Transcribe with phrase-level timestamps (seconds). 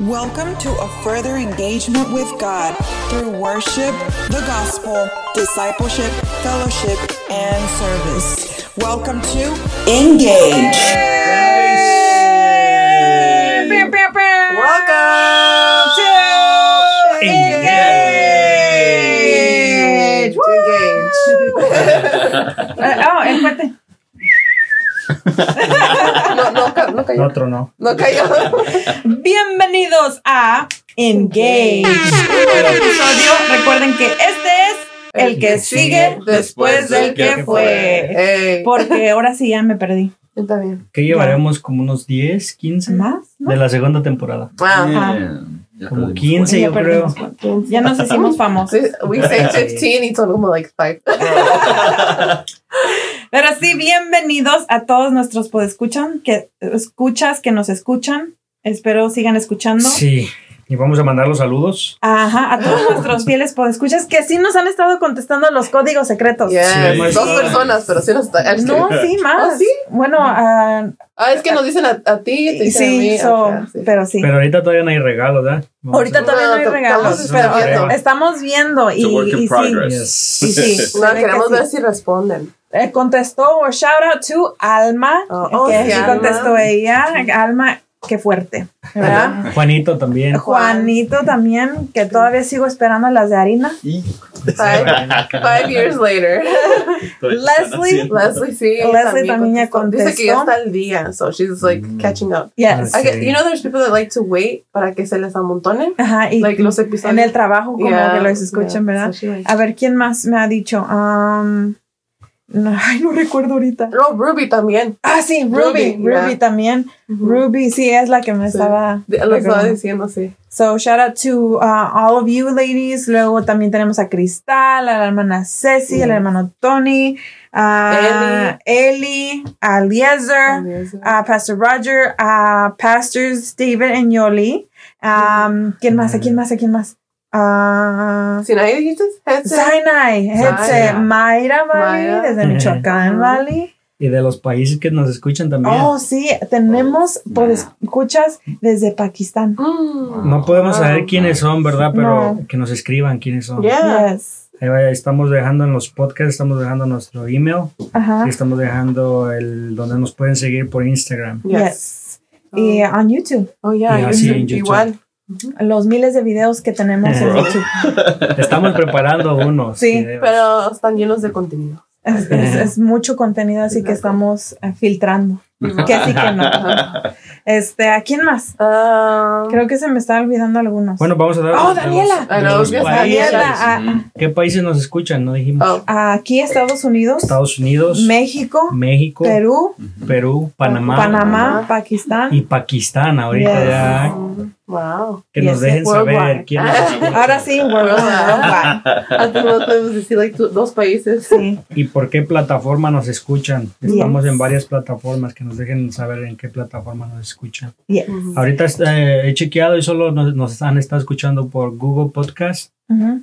[0.00, 2.76] Welcome to a further engagement with God
[3.08, 3.94] through worship,
[4.28, 6.10] the gospel, discipleship,
[6.42, 6.98] fellowship,
[7.30, 8.76] and service.
[8.76, 9.54] Welcome to
[9.88, 10.76] Engage.
[14.52, 15.00] Welcome
[15.96, 16.12] to
[17.22, 17.56] Engage.
[21.24, 21.52] To
[22.76, 23.75] oh, el fuerte.
[26.36, 27.24] No, no, no cayó.
[27.24, 27.72] Otro no.
[27.78, 28.22] No cayó.
[29.04, 31.80] Bienvenidos a Engage.
[31.80, 33.32] Episodio.
[33.58, 34.20] Recuerden que este
[34.70, 34.76] es
[35.14, 38.56] el que sigue después del que fue.
[38.58, 40.12] Ey, Porque ahora sí ya me perdí.
[40.34, 40.86] está bien.
[40.92, 43.14] Que llevaremos como unos 10, 15 ¿Más?
[43.38, 43.50] ¿No?
[43.50, 44.50] de la segunda temporada.
[44.58, 44.68] Wow.
[44.68, 45.18] Ajá.
[45.90, 47.14] Como 15 Ya yo creo.
[47.68, 48.78] Ya nos hicimos famosos.
[48.78, 51.00] Sí, We say 15 y son como like 5.
[53.30, 58.34] Pero sí, bienvenidos a todos nuestros podescuchan, que escuchas, que nos escuchan.
[58.62, 59.88] Espero sigan escuchando.
[59.88, 60.28] Sí.
[60.68, 61.96] Y vamos a mandar los saludos.
[62.00, 66.50] Ajá, a todos nuestros fieles podescuchas que sí nos han estado contestando los códigos secretos.
[66.50, 66.66] Yes.
[66.66, 67.36] Sí, Dos sí.
[67.40, 68.56] personas, pero sí nos está.
[68.56, 69.52] No, sí, más.
[69.52, 69.68] ¿Ah, sí?
[69.90, 73.18] Bueno, ah, Ah, es que nos dicen a, a ti, te dicen a sí, mí.
[73.18, 73.78] so, ok, sí.
[73.86, 74.18] pero sí.
[74.20, 75.64] Pero ahorita todavía no hay regalos, ¿verdad?
[75.82, 77.90] Vamos Ahorita a- todavía no hay regalos, estamos pero viendo.
[77.94, 79.92] estamos viendo y, It's a work in y sí, progress.
[79.92, 80.42] Yes.
[80.42, 81.52] y sí, No, que queremos sí.
[81.52, 82.54] ver si responden.
[82.72, 86.06] Eh, contestó, o shout out to Alma, Oh, oh, que sí, sí Alma.
[86.14, 89.52] contestó ella, Alma, qué fuerte, ¿verdad?
[89.54, 90.36] Juanito también.
[90.36, 93.70] Juanito también, que todavía sigo esperando las de harina.
[93.80, 94.84] Five,
[95.30, 96.42] five years later.
[97.20, 98.78] Leslie, Leslie sí.
[98.92, 100.04] Leslie también ya contestó.
[100.08, 102.50] Dice que ya está al día, so she's like catching up.
[102.56, 102.94] yes.
[102.94, 103.26] Ah, I get- Sí.
[103.26, 105.94] you know, there's people that like to wait para que se les amontonen.
[105.98, 107.12] Ajá, y Like los episodios.
[107.12, 109.12] en el trabajo como Yeah, que los escuchan, yeah, ¿verdad?
[109.12, 110.82] so A ver, ¿quién más me ha dicho?
[110.82, 111.74] Um,
[112.48, 113.88] no, ay, no recuerdo ahorita.
[113.88, 114.98] No, Ruby también.
[115.02, 116.38] Ah, sí, Ruby, Ruby, Ruby yeah.
[116.38, 116.86] también.
[117.08, 118.56] Ruby, sí, es la que me Sí.
[118.56, 119.02] estaba...
[119.08, 120.32] Lo estaba diciendo, sí.
[120.48, 123.08] So, shout out to uh, all of you ladies.
[123.08, 127.18] Luego también tenemos a Cristal, a la hermana Ceci, al hermano Tony,
[127.52, 134.66] a Eli, a Eliezer, a Pastor Roger, a Pastors David and Yoli.
[135.02, 136.14] Um, ¿Quién más?
[136.14, 136.50] ¿A quién más?
[136.52, 136.96] ¿A quién más?
[137.32, 139.04] Uh, ¿Si nadie dijiste?
[139.44, 141.64] Sinai, Hetze, Mayra.
[141.64, 142.22] Valley, Mayra.
[142.22, 143.18] desde Michoacán.
[143.18, 143.72] Valley.
[143.98, 145.74] Y de los países que nos escuchan también.
[145.80, 149.52] Oh, sí, tenemos por escuchas desde Pakistán.
[149.58, 150.28] Mm.
[150.28, 150.86] No podemos Wow.
[150.86, 151.92] saber quiénes son, ¿verdad?
[151.94, 152.46] Pero No.
[152.46, 153.62] que nos escriban quiénes son.
[153.62, 154.50] Yes.
[154.60, 158.24] Estamos dejando en los podcasts, estamos dejando nuestro email Ajá.
[158.26, 161.42] y estamos dejando el donde nos pueden seguir por Instagram.
[161.42, 161.58] Yes.
[161.58, 162.20] Yes.
[162.54, 163.98] Y uh, on YouTube, Oh, yeah.
[163.98, 164.12] En
[164.46, 164.56] YouTube.
[164.56, 164.98] Igual.
[165.60, 167.34] Los miles de videos que tenemos en.
[167.34, 167.64] YouTube.
[168.38, 169.78] Estamos preparando unos.
[169.78, 170.20] Sí, videos.
[170.22, 171.84] Pero están llenos de contenido.
[172.04, 175.40] Es, es- es mucho contenido, así que estamos eh, filtrando.
[175.60, 176.44] Que sí que no.
[177.46, 178.56] Este, ¿a quién más?
[178.58, 180.98] Ah, Creo que se me está olvidando algunos.
[180.98, 181.54] Bueno, vamos a dar.
[181.56, 182.26] Oh, de Daniela.
[182.42, 183.30] los- los países.
[183.30, 185.24] Daniela, ah, ¿Qué países nos escuchan?
[185.24, 185.64] No dijimos.
[185.66, 185.82] oh.
[185.86, 189.76] aquí Estados Unidos, Estados Unidos, México, México, Perú,
[190.08, 191.64] Perú, Panamá, Panamá.
[191.68, 192.34] Pakistán.
[192.34, 193.20] y Pakistán.
[193.20, 193.68] Ahorita Yes.
[193.68, 194.14] ya
[194.68, 195.22] Wow.
[195.32, 196.16] que Yes, nos dejen worldwide.
[196.18, 199.16] saber quién escucha Ahora sí, worldwide.
[199.16, 201.26] Antes no podemos decir like dos países.
[201.28, 201.58] Sí.
[201.74, 203.68] y por qué plataforma nos escuchan.
[203.80, 204.32] Estamos Yes.
[204.32, 207.72] en varias plataformas que nos dejen saber en qué plataforma nos escuchan.
[207.86, 208.06] Yes.
[208.34, 212.72] Ahorita eh, he chequeado y solo nos, nos han estado escuchando por Google Podcast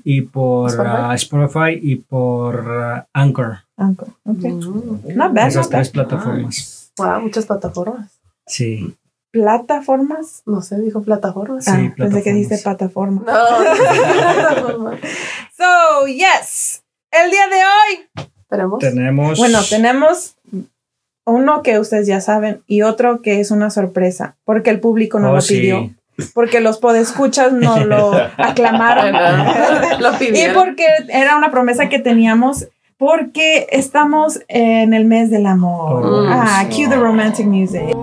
[0.03, 0.95] y por Spotify.
[0.97, 3.57] ah, Spotify y por ah, Anchor.
[3.77, 4.43] Anchor, ok.
[4.43, 5.15] Mm.
[5.15, 5.79] Not bad, Esas not bad.
[5.79, 6.91] tres plataformas.
[6.97, 8.11] Wow, muchas plataformas.
[8.45, 8.93] Sí.
[9.33, 10.43] Plataformas.
[10.45, 11.65] No sé, dijo plataformas.
[11.65, 12.35] Sí, ah, pensé que plataformas.
[12.35, 13.23] dice plataforma.
[13.25, 14.91] No.
[15.57, 16.83] So, yes.
[17.11, 18.27] El día de hoy.
[18.79, 19.39] Tenemos.
[19.39, 20.35] Bueno, tenemos
[21.25, 25.31] uno que ustedes ya saben y otro que es una sorpresa, porque el público no
[25.31, 25.55] Oh, lo sí.
[25.55, 25.89] pidió,
[26.35, 29.13] porque los podescuchas no lo aclamaron
[29.99, 32.67] Lo y porque era una promesa que teníamos.
[32.97, 36.05] Porque estamos en el mes del amor.
[36.05, 36.75] Oh, ah, sí.
[36.85, 37.95] cue the romantic music.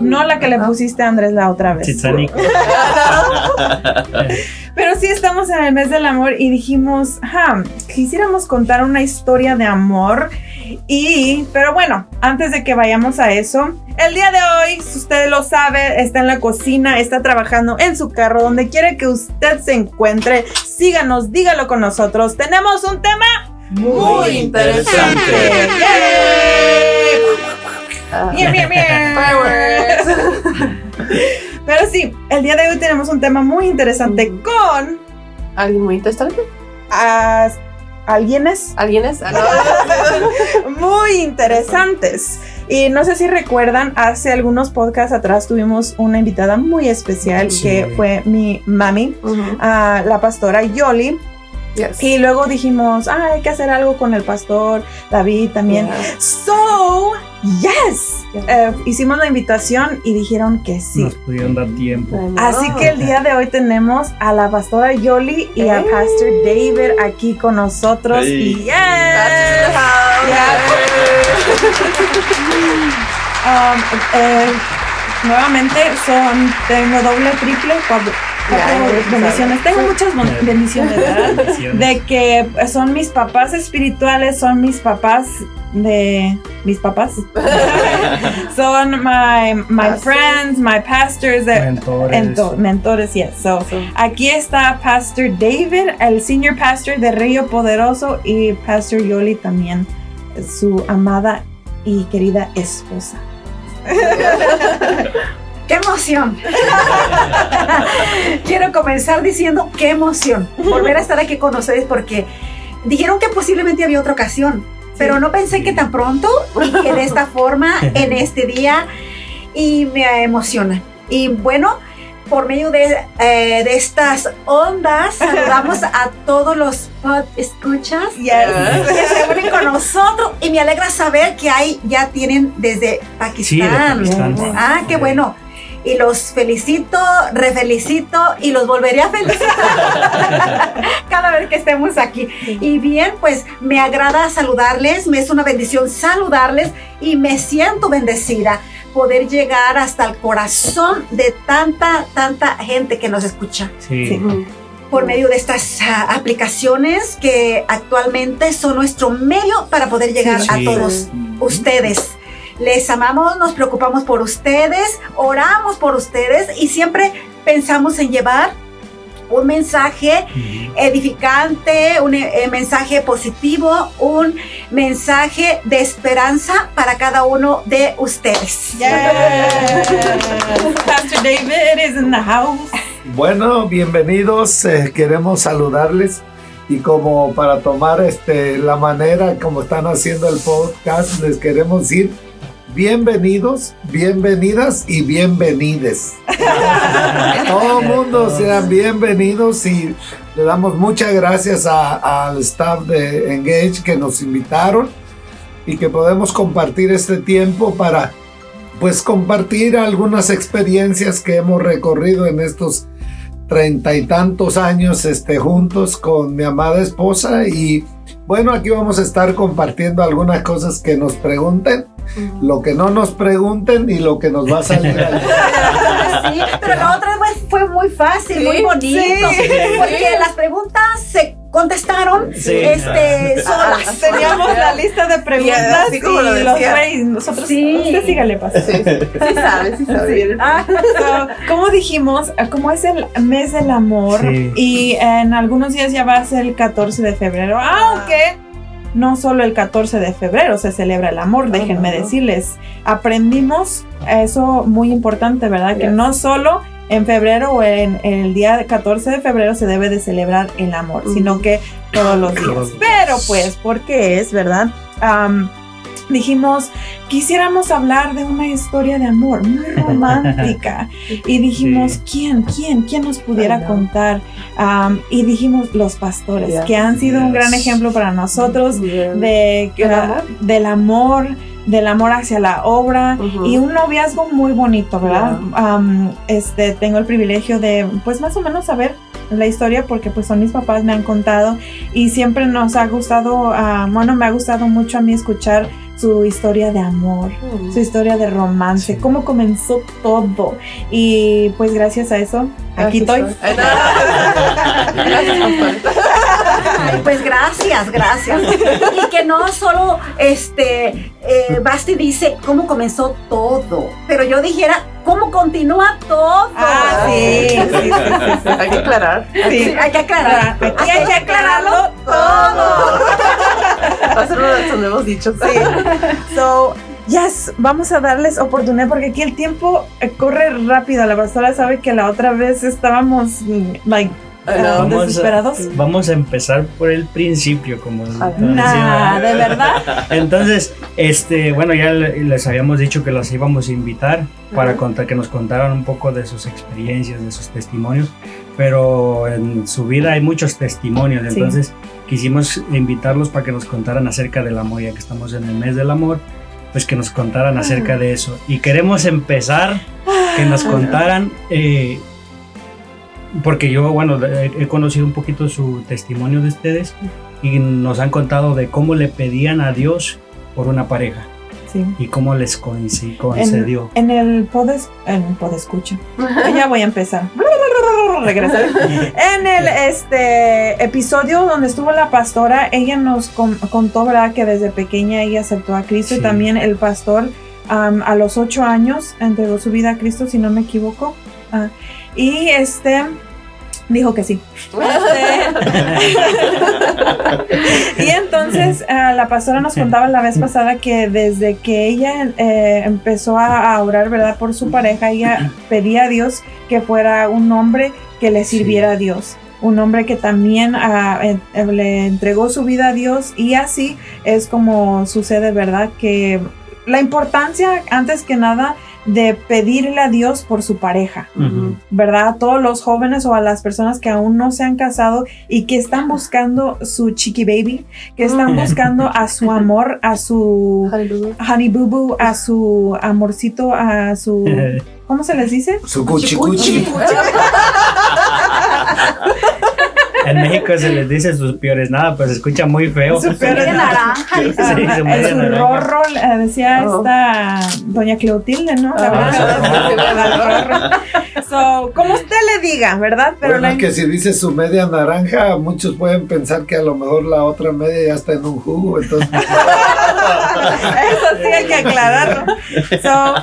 [0.00, 1.86] No la que le pusiste a Andrés la otra vez.
[1.86, 2.32] Titanic.
[4.74, 7.62] Pero sí estamos en el mes del amor y dijimos, "Ja,
[7.92, 10.30] quisiéramos contar una historia de amor.
[10.86, 15.28] Y, pero bueno, antes de que vayamos a eso, el día de hoy, si usted
[15.28, 19.60] lo sabe, está en la cocina, está trabajando en su carro, donde quiere que usted
[19.60, 22.36] se encuentre, síganos, dígalo con nosotros.
[22.36, 23.26] Tenemos un tema
[23.70, 25.68] Muy interesante.
[25.80, 26.69] ¡Yay!
[28.32, 29.14] Bien, bien, bien.
[31.66, 34.98] Pero sí, el día de hoy tenemos un tema muy interesante con
[35.56, 36.36] ¿Alguien muy interesante?
[36.90, 37.58] as-
[38.06, 39.22] alguienes ¿Alguienes?
[39.22, 40.70] Ah, no.
[40.80, 42.40] muy interesantes.
[42.68, 47.62] Y no sé si recuerdan, hace algunos podcasts atrás tuvimos una invitada muy especial Sí.
[47.62, 49.16] que fue mi mami,
[49.60, 51.18] la pastora Yoli.
[51.74, 52.02] Yes.
[52.02, 55.86] Y luego dijimos, ah, hay que hacer algo con el pastor David también.
[55.86, 56.20] Yeah.
[56.20, 57.12] So,
[57.60, 58.24] yes.
[58.32, 58.68] Yeah.
[58.68, 61.04] Eh, hicimos la invitación y dijeron que sí.
[61.04, 62.18] Nos pudieron dar tiempo.
[62.36, 65.86] Así que el día de hoy tenemos a la pastora Yoli y a Hey.
[65.90, 68.24] Pastor David aquí con nosotros.
[68.26, 68.56] Hey.
[68.58, 68.74] Y yes.
[73.40, 73.80] Um,
[74.12, 74.52] eh,
[75.24, 78.12] nuevamente son, tengo doble, triple, cuatro,
[78.50, 79.62] Ya, bendiciones.
[79.62, 80.08] Tengo muchas
[80.44, 81.46] bendiciones, ¿verdad?
[81.74, 85.26] De que son mis papás espirituales, son mis papás
[85.72, 87.12] de mis papás.
[88.56, 92.16] son my, my friends, my pastors, Mentores.
[92.16, 93.34] ento- mentores, yes.
[93.40, 93.64] So.
[93.94, 99.86] Aquí está Pastor David, el senior pastor de Río Poderoso, y Pastor Yoli también,
[100.58, 101.44] su amada
[101.84, 103.16] y querida esposa.
[105.70, 106.36] ¡Qué emoción!
[108.44, 112.26] Quiero comenzar diciendo qué emoción volver a estar aquí con ustedes porque
[112.84, 114.66] dijeron que posiblemente había otra ocasión,
[114.98, 116.28] pero no pensé que tan pronto
[116.60, 118.88] y que de esta forma en este día
[119.54, 120.82] y me emociona.
[121.08, 121.78] Y bueno,
[122.28, 129.30] por medio de, eh, de estas ondas saludamos a todos los pod escuchas que se
[129.30, 132.98] unen con nosotros y me alegra saber que hay ya tienen desde
[133.44, 133.98] Sí, de Pakistán.
[133.98, 134.36] Pakistán.
[134.56, 135.36] Ah, qué bueno.
[135.84, 136.98] Y los felicito,
[137.32, 139.48] refelicito y los volveré a felicitar
[141.08, 142.28] cada vez que estemos aquí.
[142.60, 148.60] Y bien, pues me agrada saludarles, me es una bendición saludarles y me siento bendecida
[148.92, 154.16] poder llegar hasta el corazón de tanta, tanta gente que nos escucha Sí.
[154.22, 154.44] Ujú.
[154.90, 160.56] por medio de estas ah, aplicaciones que actualmente son nuestro medio para poder llegar a
[160.56, 160.64] Sí.
[160.64, 161.06] todos
[161.38, 162.10] ustedes.
[162.60, 167.10] Les amamos, nos preocupamos por ustedes, oramos por ustedes y siempre
[167.42, 168.50] pensamos en llevar
[169.30, 170.26] un mensaje
[170.76, 174.34] edificante, un eh, mensaje positivo, un
[174.70, 178.74] mensaje de esperanza para cada uno de ustedes.
[178.78, 178.90] Yes.
[180.84, 182.70] Pastor David is in the house.
[183.16, 184.66] Bueno, bienvenidos.
[184.66, 186.20] eh, queremos saludarles
[186.68, 192.12] y como para tomar este la manera como están haciendo el podcast, les queremos decir
[192.74, 196.14] bienvenidos, bienvenidas y bienvenides.
[197.46, 199.94] Todo mundo sean bienvenidos y
[200.36, 204.88] le damos muchas gracias a- al staff de Engage que nos invitaron
[205.66, 208.12] y que podemos compartir este tiempo para
[208.78, 212.86] pues compartir algunas experiencias que hemos recorrido en estos
[213.48, 217.84] treinta y tantos años este, juntos con mi amada esposa y
[218.26, 221.84] bueno, aquí vamos a estar compartiendo algunas cosas que nos pregunten,
[222.42, 224.98] lo que no nos pregunten y lo que nos va a salir.
[225.00, 225.20] al-
[226.32, 229.42] Sí, pero la otra vez fue muy fácil, Sí, muy bonito, sí.
[229.78, 232.56] porque las preguntas se contestaron Sí.
[232.56, 233.98] este, solas.
[234.00, 237.06] Teníamos la lista de preguntas así como lo y los reyes.
[237.06, 237.76] Nosotros, Sí.
[237.84, 238.62] usted sígale, pastor.
[238.62, 240.36] Sí, sí sabe, sí sabe.
[240.38, 244.52] Ah, So, como dijimos, eh, como es el mes del amor Sí.
[244.56, 248.36] y en algunos días ya va a ser el 14 de febrero, aunque
[248.94, 252.02] no solo el 14 de febrero se celebra el amor, déjenme no.
[252.02, 255.76] decirles, aprendimos eso muy importante, ¿verdad?
[255.76, 259.88] Que no solo en febrero o en, en el día 14 de febrero se debe
[259.88, 261.60] de celebrar el amor, sino que
[261.92, 262.68] todos los días.
[262.78, 264.70] Pero pues, ¿por qué es, verdad?
[266.10, 266.70] Dijimos,
[267.08, 270.88] quisiéramos hablar de una historia de amor muy romántica.
[271.26, 272.42] y dijimos, ¿quién?
[272.42, 272.82] ¿Quién?
[272.82, 273.66] ¿Quién nos pudiera Ay, no.
[273.68, 274.20] contar?
[274.56, 276.60] Am, y dijimos, los pastores, Yes.
[276.66, 280.24] que han sido un gran ejemplo para nosotros de, ¿Del amor?
[280.40, 281.28] del amor,
[281.66, 285.38] del amor hacia la obra y un noviazgo muy bonito, ¿verdad?
[285.52, 288.94] Am, este, tengo el privilegio de, pues más o menos saber
[289.30, 291.56] la historia porque pues son mis papás, me han contado
[291.94, 296.24] y siempre nos ha gustado, ah, bueno, me ha gustado mucho a mí escuchar su
[296.24, 297.72] historia de amor, Mm.
[297.72, 300.56] su historia de romance, cómo comenzó todo
[300.90, 303.20] y pues gracias a eso, aquí estoy.
[304.94, 306.26] Gracias.
[306.80, 308.40] Ay, pues gracias, gracias.
[308.42, 315.30] Y que no solo este eh, Basti dice cómo comenzó todo, pero yo dijera cómo
[315.30, 316.50] continúa todo.
[316.56, 317.90] Ah, sí, sí, sí,
[318.42, 318.48] sí.
[318.48, 319.26] Hay que aclarar.
[319.32, 319.74] Sí.
[319.78, 320.56] Hay que aclarar.
[320.60, 323.00] Aquí hay que aclararlo todo.
[324.16, 325.34] Va a ser uno de nuestros nuevos dichos.
[325.42, 325.58] Sí.
[326.34, 326.74] So,
[327.06, 329.86] yes, vamos a darles oportunidad porque aquí el tiempo
[330.16, 331.04] corre rápido.
[331.06, 334.12] La pastora sabe que la otra vez estábamos, mm, like,
[334.46, 335.22] Ah, Vamos a-.
[335.76, 338.04] Vamos a empezar por el principio, como.
[338.38, 340.06] Nah, de verdad.
[340.10, 345.06] Entonces, este, bueno, ya le- les habíamos dicho que los íbamos a invitar para contar,
[345.06, 348.08] que nos contaran un poco de sus experiencias, de sus testimonios,
[348.56, 351.38] pero en su vida hay muchos testimonios, Sí.
[351.38, 351.72] entonces
[352.08, 355.76] quisimos invitarlos para que nos contaran acerca del amor, ya que estamos en el mes
[355.76, 356.18] del amor,
[356.72, 358.38] pues que nos contaran acerca de eso.
[358.48, 359.80] Y queremos empezar
[360.36, 362.00] que nos contaran, eh,
[363.42, 366.94] porque yo, bueno, he, conocido un poquito su testimonio de ustedes
[367.42, 370.18] y nos han contado de cómo le pedían a Dios
[370.54, 371.26] por una pareja
[371.72, 371.84] Sí.
[372.00, 373.90] y cómo les conci- En, concedió.
[373.94, 375.96] en el podes, en el podescucha.
[376.54, 377.28] Ya voy a empezar.
[378.24, 378.62] Regresar.
[379.38, 384.32] En el este episodio donde estuvo la pastora, ella nos con- contó, ¿verdad?
[384.34, 386.22] Que desde pequeña ella aceptó a Cristo y Sí.
[386.22, 387.30] también el pastor
[387.68, 391.14] am, a los ocho años entregó su vida a Cristo, si no me equivoco.
[391.52, 391.68] Ah,
[392.16, 393.04] y este
[393.88, 394.40] dijo que sí.
[397.96, 402.28] Este- y entonces ah, la pastora nos contaba la vez pasada que desde que ella
[402.36, 404.36] eh, empezó a, a orar, ¿verdad?
[404.36, 408.96] Por su pareja, ella pedía a Dios que fuera un hombre que le sirviera a
[408.96, 409.36] Dios.
[409.62, 413.98] Un hombre que también ah, en- eh, le entregó su vida a Dios y así
[414.24, 415.90] es como sucede, ¿verdad?
[415.98, 416.40] Que
[416.86, 418.74] la importancia, antes que nada,
[419.06, 421.28] de pedirle a Dios por su pareja.
[421.90, 422.28] ¿verdad?
[422.28, 425.64] A todos los jóvenes o a las personas que aún no se han casado y
[425.64, 427.84] que están buscando su chiqui baby,
[428.16, 434.16] que están buscando a su amor, a su honey boo boo, a su amorcito, a
[434.16, 434.44] su
[435.06, 435.80] ¿cómo se les dice?
[435.84, 436.86] Su cuchi cuchi.
[440.30, 443.20] en México se les dice sus peores nada, pues se escucha muy feo.
[443.20, 444.62] Su peor De naranja, dice.
[444.64, 445.58] Sí, su media naranja.
[445.58, 446.98] rorro, eh, decía Oh.
[446.98, 448.94] esta doña Clotilde, ¿no?
[448.96, 449.10] La Ah,
[449.98, 450.90] verdad.
[451.48, 453.34] So, como usted le diga, ¿verdad?
[453.40, 456.94] Pero bueno, la- que si dice su media naranja, muchos pueden pensar que a lo
[456.94, 459.00] mejor la otra media ya está en un jugo.
[459.02, 459.28] Entonces,
[461.10, 462.54] Eso sí hay que aclararlo.
[463.02, 463.34] So,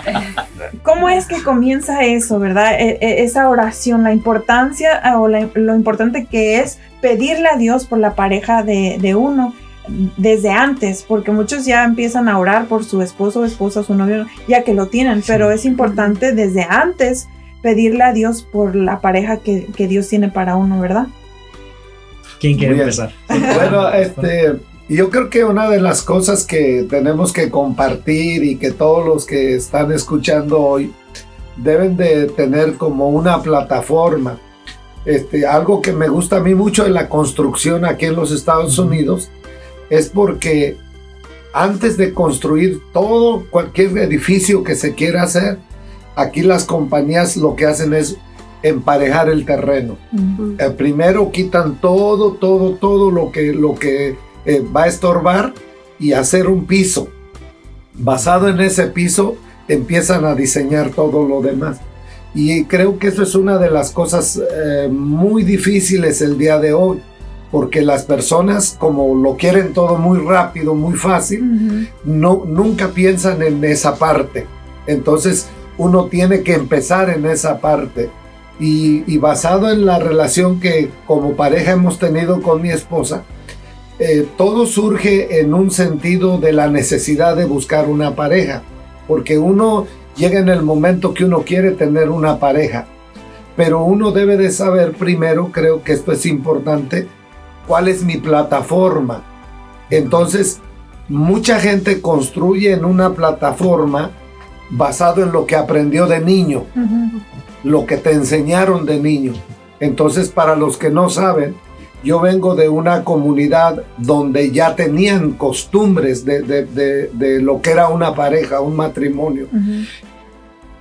[0.84, 2.80] ¿Cómo es que comienza eso, verdad?
[2.80, 7.58] E- e- esa oración, la importancia ah, o la- lo importante que es pedirle a
[7.58, 9.54] Dios por la pareja de, de uno
[10.18, 14.26] desde antes, porque muchos ya empiezan a orar por su esposo o esposa, su novio,
[14.48, 17.28] ya que lo tienen, pero es importante desde antes
[17.62, 21.08] pedirle a Dios por la pareja que, que Dios tiene para uno, ¿verdad?
[22.40, 22.84] ¿Quién quiere bien.
[22.84, 23.12] empezar?
[23.30, 24.56] bueno, este,
[24.96, 29.26] yo creo que una de las cosas que tenemos que compartir y que todos los
[29.26, 30.94] que están escuchando hoy
[31.58, 34.40] deben de tener como una plataforma.
[35.06, 38.78] Este, algo que me gusta a mí mucho en la construcción aquí en los Estados.
[38.78, 39.30] Unidos
[39.90, 40.78] es porque
[41.54, 45.60] antes de construir todo, cualquier edificio que se quiera hacer,
[46.16, 48.18] aquí las compañías lo que hacen es
[48.64, 49.98] emparejar el terreno.
[50.60, 54.18] Eh, primero quitan todo, todo, todo lo que, lo que
[54.48, 55.54] eh, va a estorbar
[56.00, 57.10] y hacer un piso.
[57.94, 59.36] Basado en ese piso,
[59.68, 61.80] empiezan a diseñar todo lo demás.
[62.34, 66.72] Y creo que eso es una de las cosas eh, muy difíciles el día de
[66.72, 67.02] hoy,
[67.52, 73.62] porque las personas, como lo quieren todo muy rápido, muy fácil, no, nunca piensan en
[73.66, 74.46] esa parte.
[74.86, 78.10] Entonces uno tiene que empezar en esa parte.
[78.60, 83.24] Y, y basado en la relación que como pareja hemos tenido con mi esposa,
[84.00, 88.62] eh, todo surge en un sentido de la necesidad de buscar una pareja.
[89.08, 92.86] Porque uno llega en el momento que uno quiere tener una pareja.
[93.56, 97.08] Pero uno debe de saber primero, creo que esto es importante,
[97.68, 99.24] cuál es mi plataforma.
[99.90, 100.60] Entonces,
[101.10, 104.12] mucha gente construye en una plataforma
[104.70, 106.66] basado en lo que aprendió de niño,
[107.64, 109.34] lo que te enseñaron de niño.
[109.80, 111.56] Entonces, para los que no saben,
[112.08, 117.72] yo vengo de una comunidad donde ya tenían costumbres de, de- de- de lo que
[117.72, 119.48] era una pareja, un matrimonio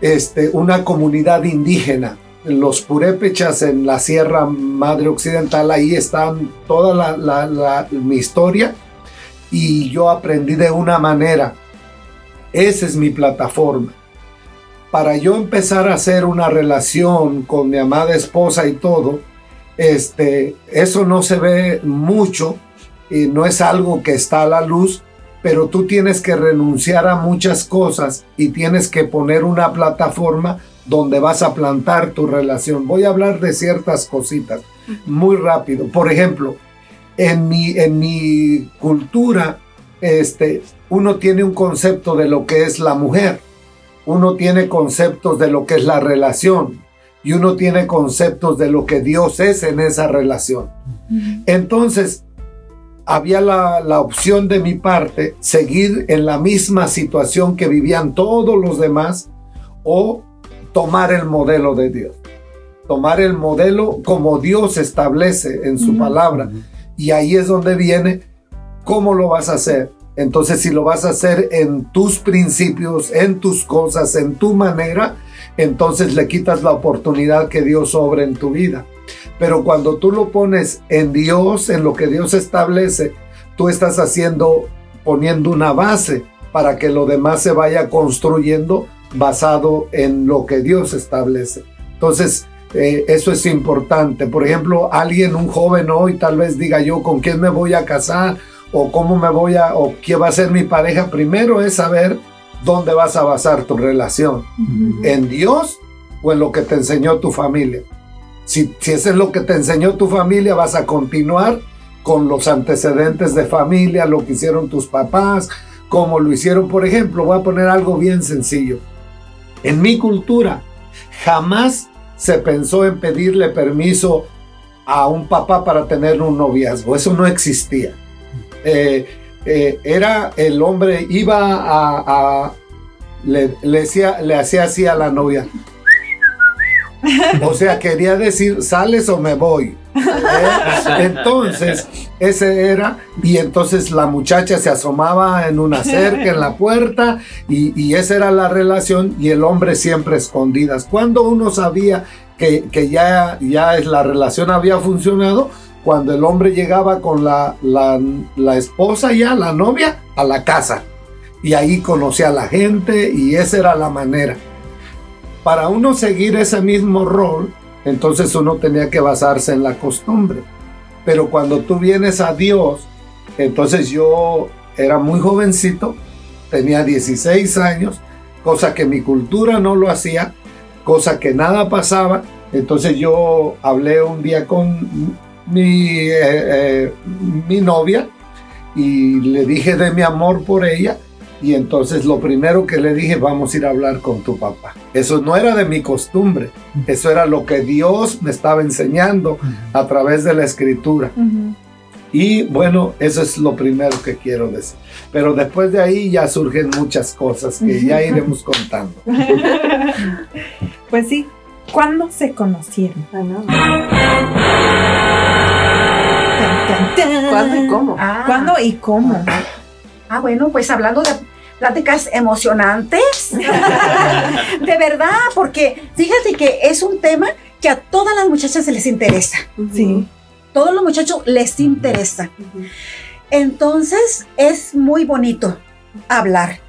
[0.00, 2.16] este, una comunidad indígena.
[2.44, 8.74] Los purépechas en la Sierra Madre Occidental, ahí están toda la, la- la- mi historia
[9.50, 11.54] y yo aprendí de una manera.
[12.52, 13.92] Esa es mi plataforma.
[14.90, 19.20] Para yo empezar a hacer una relación con mi amada esposa y todo,
[19.76, 22.56] este, eso no se ve mucho
[23.10, 25.02] y no es algo que está a la luz,
[25.42, 31.20] pero tú tienes que renunciar a muchas cosas y tienes que poner una plataforma donde
[31.20, 32.86] vas a plantar tu relación.
[32.86, 34.62] Voy a hablar de ciertas cositas
[35.04, 35.86] muy rápido.
[35.88, 36.56] Por ejemplo,
[37.16, 39.58] en mi, en mi cultura,
[40.00, 43.40] este, uno tiene un concepto de lo que es la mujer.
[44.04, 46.84] Uno tiene conceptos de lo que es la relación.
[47.26, 50.70] Y uno tiene conceptos de lo que Dios es en esa relación.
[51.46, 52.22] Entonces,
[53.04, 58.56] había la, la, opción de mi parte seguir en la misma situación que vivían todos
[58.56, 59.28] los demás
[59.82, 60.22] o
[60.72, 62.14] tomar el modelo de Dios.
[62.86, 66.48] Tomar el modelo como Dios establece en su palabra.
[66.96, 68.20] Y ahí es donde viene
[68.84, 69.90] cómo lo vas a hacer.
[70.14, 75.16] Entonces, si lo vas a hacer en tus principios, en tus cosas, en tu manera,
[75.56, 78.84] entonces le quitas la oportunidad que Dios sobre en tu vida.
[79.38, 83.12] Pero cuando tú lo pones en Dios, en lo que Dios establece,
[83.56, 84.68] tú estás haciendo,
[85.04, 90.94] poniendo una base para que lo demás se vaya construyendo basado en lo que Dios
[90.94, 91.64] establece.
[91.94, 94.26] Entonces, eh, eso es importante.
[94.26, 97.84] Por ejemplo, alguien, un joven hoy, tal vez diga yo con quién me voy a
[97.84, 98.36] casar
[98.72, 101.10] o cómo me voy a, o quién va a ser mi pareja.
[101.10, 102.18] Primero es saber
[102.64, 104.44] dónde vas a basar tu relación.
[105.02, 105.78] ¿En Dios
[106.22, 107.82] o en lo que te enseñó tu familia?
[108.44, 111.60] Si, si eso es lo que te enseñó tu familia, vas a continuar
[112.02, 115.48] con los antecedentes de familia, lo que hicieron tus papás,
[115.88, 118.78] como lo hicieron, por ejemplo, voy a poner algo bien sencillo.
[119.62, 120.62] En mi cultura,
[121.24, 124.26] jamás se pensó en pedirle permiso
[124.84, 126.94] a un papá para tener un noviazgo.
[126.94, 127.92] Eso no existía.
[128.64, 129.06] Eh,
[129.46, 132.52] eh, era el hombre, iba a,
[133.24, 135.46] le, hacía, le hacía así a la novia.
[137.42, 139.76] O sea, quería decir, sales o me voy.
[139.94, 140.96] ¿Eh?
[140.98, 141.86] Entonces,
[142.18, 147.80] ese era, y entonces la muchacha se asomaba en una cerca, en la puerta, y,
[147.80, 150.84] y esa era la relación, y el hombre siempre escondidas.
[150.84, 152.04] Cuando uno sabía
[152.38, 155.50] que, que ya, ya la relación había funcionado,
[155.86, 157.98] cuando el hombre llegaba con la, la,
[158.36, 160.82] la esposa ya, la novia, a la casa.
[161.42, 164.36] Y ahí conocía a la gente, y esa era la manera
[165.46, 167.52] para uno seguir ese mismo rol,
[167.84, 170.40] entonces uno tenía que basarse en la costumbre.
[171.04, 172.80] Pero cuando tú vienes a Dios,
[173.38, 175.94] entonces yo era muy jovencito,
[176.50, 178.00] tenía 16 años,
[178.42, 180.34] cosa que mi cultura no lo hacía,
[180.82, 182.22] cosa que nada pasaba.
[182.52, 186.92] Entonces yo hablé un día con mi, eh, eh,
[187.48, 188.08] mi novia
[188.74, 190.98] y le dije de mi amor por ella
[191.42, 194.74] y entonces lo primero que le dije, vamos a ir a hablar con tu papá.
[194.94, 196.50] Eso no era de mi costumbre,
[196.86, 199.38] eso era lo que Dios me estaba enseñando
[199.72, 201.10] a través de la escritura.
[202.12, 204.78] Y bueno, eso es lo primero que quiero decir.
[205.12, 208.94] Pero después de ahí ya surgen muchas cosas que ya iremos contando.
[210.88, 211.26] pues sí,
[211.70, 213.06] ¿cuándo se conocieron?
[217.30, 217.96] ¿Cuándo y cómo?
[217.98, 218.22] Ah.
[218.26, 219.24] ¿Cuándo y cómo?
[220.08, 221.10] Ah, bueno, pues hablando de
[221.58, 223.30] pláticas emocionantes,
[224.60, 227.28] de verdad, porque fíjate que es un tema
[227.60, 229.38] que a todas las muchachas se les interesa.
[229.72, 230.06] Sí.
[230.52, 232.30] Todos los muchachos les interesa.
[233.30, 235.58] Entonces es muy bonito
[236.08, 236.60] hablar.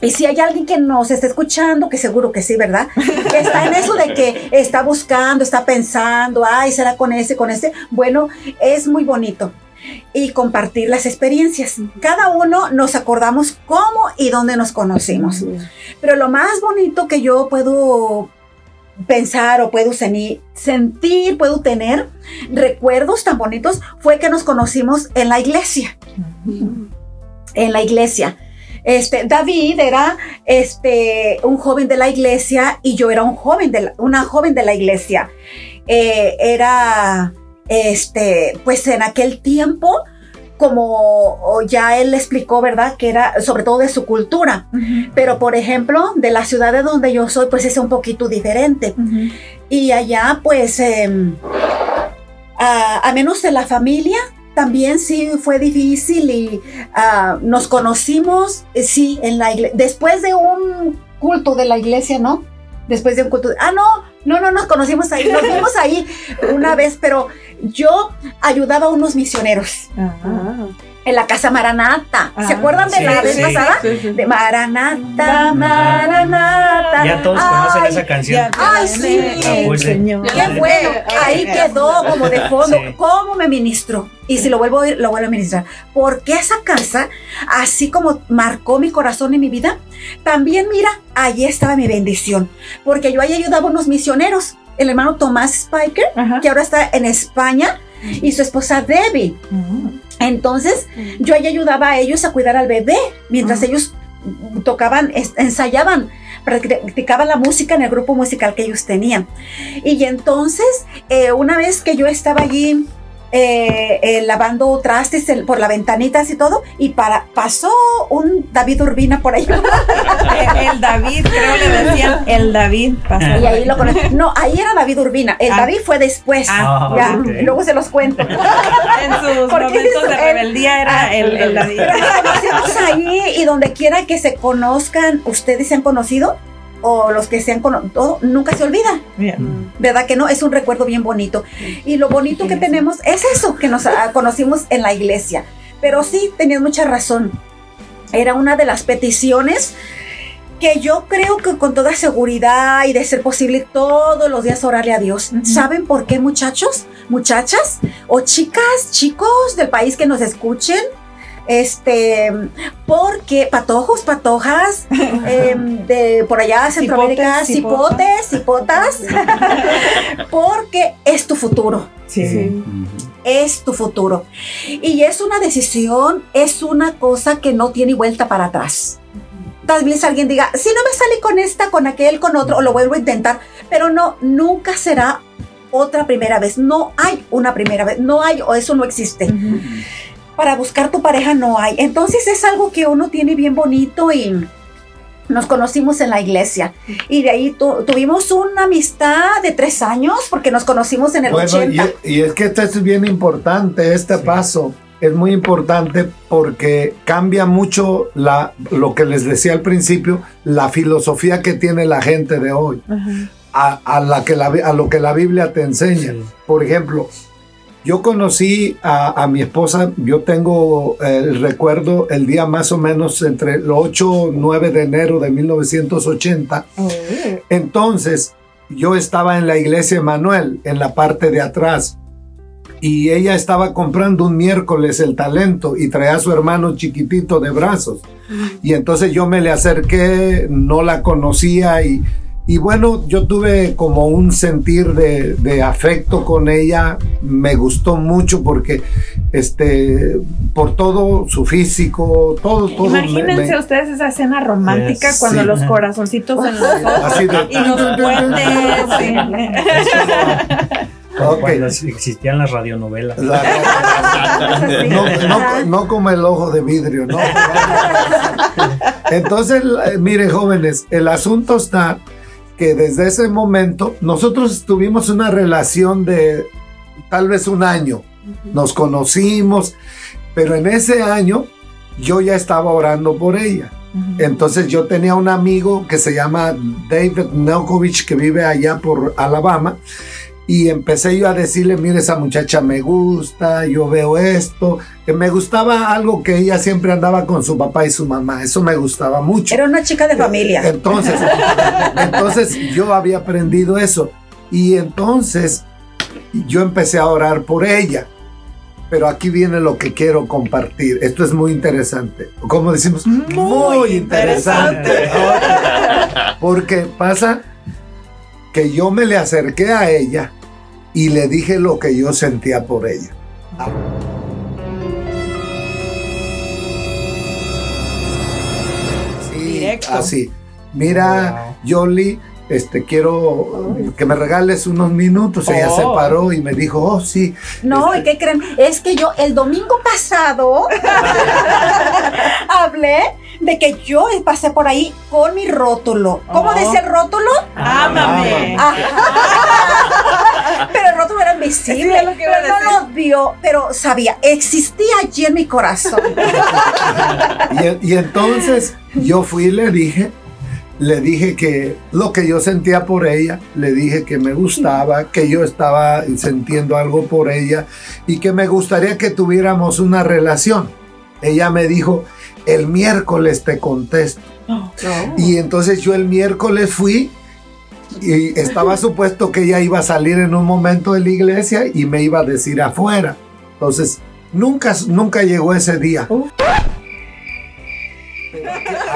[0.00, 2.88] Y si hay alguien que nos está escuchando, que seguro que sí, ¿verdad?
[3.30, 7.50] Que está en eso de que está buscando, está pensando, ay, será con ese, con
[7.50, 7.72] ese.
[7.90, 8.28] Bueno,
[8.60, 9.52] es muy bonito
[10.12, 11.76] y compartir las experiencias.
[12.00, 15.44] Cada uno nos acordamos cómo y dónde nos conocimos.
[16.00, 18.30] Pero lo más bonito que yo puedo
[19.06, 22.08] pensar o puedo sentir, puedo tener
[22.52, 25.96] recuerdos tan bonitos fue que nos conocimos en la iglesia.
[27.54, 28.36] En la iglesia.
[28.88, 33.92] Este, David era este, un joven de la iglesia y yo era un joven de
[33.98, 35.28] una joven de la iglesia.
[35.86, 37.34] Eh, era
[37.68, 40.04] este, pues en aquel tiempo,
[40.56, 42.96] como ya él explicó, ¿verdad?
[42.96, 44.68] Que era sobre todo de su cultura.
[45.14, 48.94] Pero, por ejemplo, de la ciudad de donde yo soy, pues es un poquito diferente.
[49.68, 51.36] Y allá, pues, em,
[52.58, 54.18] a, menos de la familia,
[54.58, 56.60] también sí fue difícil y
[56.92, 62.42] ah, nos conocimos, eh, sí, en la después de un culto de la iglesia, ¿no?
[62.88, 63.50] Después de un culto.
[63.60, 63.84] Ah, no,
[64.24, 66.04] no, no nos conocimos ahí, nos vimos ahí
[66.52, 67.28] una vez, pero
[67.62, 69.90] yo ayudaba a unos misioneros.
[71.08, 72.32] En la casa Maranata.
[72.46, 73.78] ¿Se ah, acuerdan de la vez pasada?
[73.82, 77.02] de Maranata, Maranata.
[77.06, 78.50] Ya todos conocen esa canción.
[78.58, 79.78] Ay, sí.
[79.78, 80.26] Señor.
[80.26, 80.90] Qué bueno.
[81.24, 82.76] Ahí quedó como de fondo.
[82.98, 84.10] ¿Cómo me ministró?
[84.26, 85.64] Y si lo vuelvo a oír, lo vuelvo a ministrar.
[85.94, 87.08] Porque esa casa,
[87.48, 89.78] así como marcó mi corazón y mi vida,
[90.22, 92.50] también, mira, allí estaba mi bendición.
[92.84, 96.04] Porque yo ahí ayudaba a unos misioneros el hermano Tomás Spiker,
[96.42, 99.34] que ahora está en España, y su esposa Debbie.
[100.20, 102.96] Entonces, yo ahí ayudaba a ellos a cuidar al bebé
[103.28, 103.94] mientras ellos
[104.64, 106.10] tocaban, ensayaban,
[106.44, 109.26] practicaban la música en el grupo musical que ellos tenían.
[109.84, 112.86] Y entonces, eh, una vez que yo estaba allí
[113.32, 117.70] eh, eh, lavando trastes el- por las ventanitas y todo, y para, pasó
[118.10, 119.46] un David Urbina por ahí.
[119.46, 122.94] El, el David, creo le decían el David.
[123.08, 124.00] pasó y ahí lo conocí.
[124.12, 125.36] No, ahí era David Urbina.
[125.38, 125.56] El Ah.
[125.58, 126.46] David fue después.
[126.50, 128.22] Ah, ya, luego se los cuento.
[129.02, 131.76] En sus Porque momentos de rebeldía era Ah, el, el David.
[131.78, 136.36] Pero ahí y donde quiera que se conozcan, ustedes se han conocido
[136.80, 139.72] o los que se han conocido, nunca se olvida, Bien.
[139.78, 140.28] ¿verdad que no?
[140.28, 141.44] Es un recuerdo bien bonito.
[141.84, 145.44] Y lo bonito que tenemos es eso, que nos ah, conocimos en la iglesia.
[145.80, 147.32] Pero sí, tenías mucha razón.
[148.12, 149.74] Era una de las peticiones
[150.60, 154.92] que yo creo que con toda seguridad y de ser posible todos los días orarle
[154.92, 155.30] a Dios.
[155.44, 160.80] ¿Saben por qué muchachos, muchachas o chicas, chicos del país que nos escuchen?
[161.48, 162.30] Este,
[162.86, 164.86] porque patojos, patojas,
[165.26, 169.02] em, de por allá Centroamérica, Cipotes, cipotes, cipotas,
[170.30, 172.62] porque es tu futuro Sí.
[173.24, 174.24] es tu futuro.
[174.66, 178.98] Y es una decisión, es una cosa que no tiene vuelta para atrás.
[179.66, 182.62] Tal vez alguien diga, si no me sale con esta, con aquel, con otro, o
[182.62, 185.20] lo vuelvo a intentar, pero no, nunca será
[185.70, 186.56] otra primera vez.
[186.56, 189.26] No hay una primera vez, no hay, o eso no existe.
[189.26, 189.60] Ujú.
[190.38, 191.74] Para buscar tu pareja no hay.
[191.78, 194.46] Entonces es algo que uno tiene bien bonito y
[195.28, 196.72] nos conocimos en la iglesia.
[197.08, 201.32] Y de ahí tu- tuvimos una amistad de tres años porque nos conocimos en el
[201.32, 201.86] Bueno, 80.
[202.04, 204.22] y, y es que esto es bien importante, este Sí.
[204.24, 210.68] paso es muy importante porque cambia mucho la, lo que les decía al principio, la
[210.70, 212.80] filosofía que tiene la gente de hoy,
[213.52, 216.12] a, a la que la, Bi- a lo que la Biblia te enseña.
[216.12, 216.20] Sí.
[216.46, 217.08] Por ejemplo,
[217.88, 222.76] yo conocí a, a mi esposa, yo tengo eh, el recuerdo el día más o
[222.76, 226.66] menos entre el 8 o 9 de enero de 1980.
[226.76, 226.88] Oh.
[227.48, 228.34] Entonces,
[228.68, 231.96] yo estaba en la iglesia Emanuel, en la parte de atrás,
[232.82, 237.52] y ella estaba comprando un miércoles el talento y traía a su hermano chiquitito de
[237.52, 238.00] brazos.
[238.62, 242.02] Y entonces yo me le acerqué, no la conocía y,
[242.50, 248.42] y bueno, yo tuve como un sentir de, de afecto con ella, me gustó mucho
[248.42, 248.82] porque,
[249.32, 250.16] este,
[250.54, 252.88] por todo su físico, todo, todo.
[252.88, 255.46] me- Imagínense me- ustedes esa escena romántica Yes, cuando sí.
[255.46, 258.48] los corazoncitos en los ojos así de- y los puentes.
[258.98, 259.14] sí.
[261.20, 261.40] Ok.
[261.40, 263.18] Cuando existían las radionovelas.
[263.18, 263.42] La-
[264.88, 267.18] no, no- no como el ojo de vidrio, ¿no?
[269.10, 271.98] Entonces, eh, miren jóvenes, el asunto está
[272.58, 276.44] que desde ese momento nosotros tuvimos una relación de
[277.08, 278.02] tal vez un año.
[278.52, 279.74] Nos conocimos,
[280.34, 281.46] pero en ese año
[281.98, 283.70] yo ya estaba orando por ella.
[284.18, 286.54] Entonces yo tenía un amigo que se llama
[286.90, 289.78] David Nelkovich que vive allá por Alabama
[290.48, 295.28] y empecé yo a decirle, mire, esa muchacha me gusta, yo veo esto, que me
[295.28, 299.20] gustaba algo que ella siempre andaba con su papá y su mamá, eso me gustaba
[299.20, 299.54] mucho.
[299.54, 300.66] Era una chica de familia.
[300.66, 301.20] Entonces,
[301.98, 304.10] entonces yo había aprendido eso
[304.50, 305.64] y entonces
[306.46, 308.06] yo empecé a orar por ella.
[308.88, 310.98] Pero aquí viene lo que quiero compartir.
[311.02, 312.30] Esto es muy interesante.
[312.40, 315.10] Como decimos, muy, interesante.
[316.40, 317.42] Porque pasa
[318.54, 320.32] que yo me le acerqué a ella
[320.98, 323.10] y le dije lo que yo sentía por ella.
[329.30, 329.92] Sí, Directo.
[329.94, 330.30] así.
[330.74, 335.48] Mira, Yoli, este quiero que me regales unos minutos.
[335.48, 335.94] Ella se Oh.
[335.94, 337.34] paró y me dijo, oh, sí.
[337.62, 338.42] No, ¿y qué creen?
[338.56, 340.66] Es que yo el domingo pasado
[342.48, 342.98] hablé
[343.40, 346.22] de que yo pasé por ahí con mi rótulo.
[346.32, 346.54] ¿Cómo Oh.
[346.54, 347.30] decía el rótulo?
[347.54, 348.56] Ámame.
[348.58, 348.74] Ah.
[350.72, 352.02] pero el rótulo era invisible.
[352.02, 356.00] Lo pero no lo vio, pero sabía, existía allí en mi corazón.
[357.80, 360.10] Y, y entonces yo fui y le dije,
[360.78, 365.28] le dije que lo que yo sentía por ella, le dije que me gustaba, que
[365.28, 367.66] yo estaba sintiendo algo por ella
[368.06, 370.70] y que me gustaría que tuviéramos una relación.
[371.22, 372.04] Ella me dijo,
[372.46, 374.20] el miércoles te contesto.
[375.16, 377.10] Y entonces yo el miércoles fui
[378.00, 381.84] y estaba supuesto que ella iba a salir en un momento de la iglesia y
[381.84, 383.16] me iba a decir afuera.
[383.54, 384.00] Entonces,
[384.32, 386.08] nunca, nunca llegó ese día.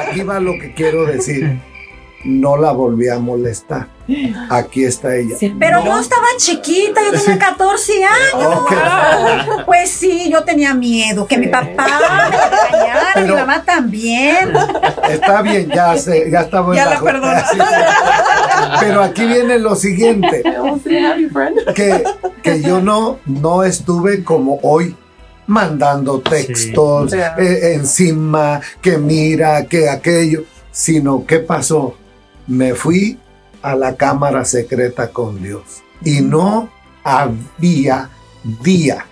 [0.09, 1.59] Aquí va lo que quiero decir.
[2.25, 3.89] no la volví a molestar.
[4.51, 5.37] Aquí está ella.
[5.38, 5.55] Sí.
[5.59, 5.87] Pero No.
[5.87, 8.61] yo estaba chiquita, yo tenía 14 años.
[9.66, 11.87] Pues sí, yo tenía miedo que mi papá
[12.31, 14.53] me regañara, mi mamá también.
[15.09, 17.46] Está bien, ya sé, ya estaba en Ya la la.
[17.53, 17.59] Sí.
[18.81, 20.42] Pero aquí viene lo siguiente,
[21.75, 22.05] que,
[22.42, 24.96] que yo no, no estuve como hoy
[25.46, 27.18] mandando textos Sí.
[27.18, 31.96] eh, encima, que mira, que aquello, sino ¿qué pasó?
[32.46, 33.18] Me fui
[33.62, 36.68] a la cámara secreta con Dios y no
[37.05, 38.11] había
[38.62, 39.07] día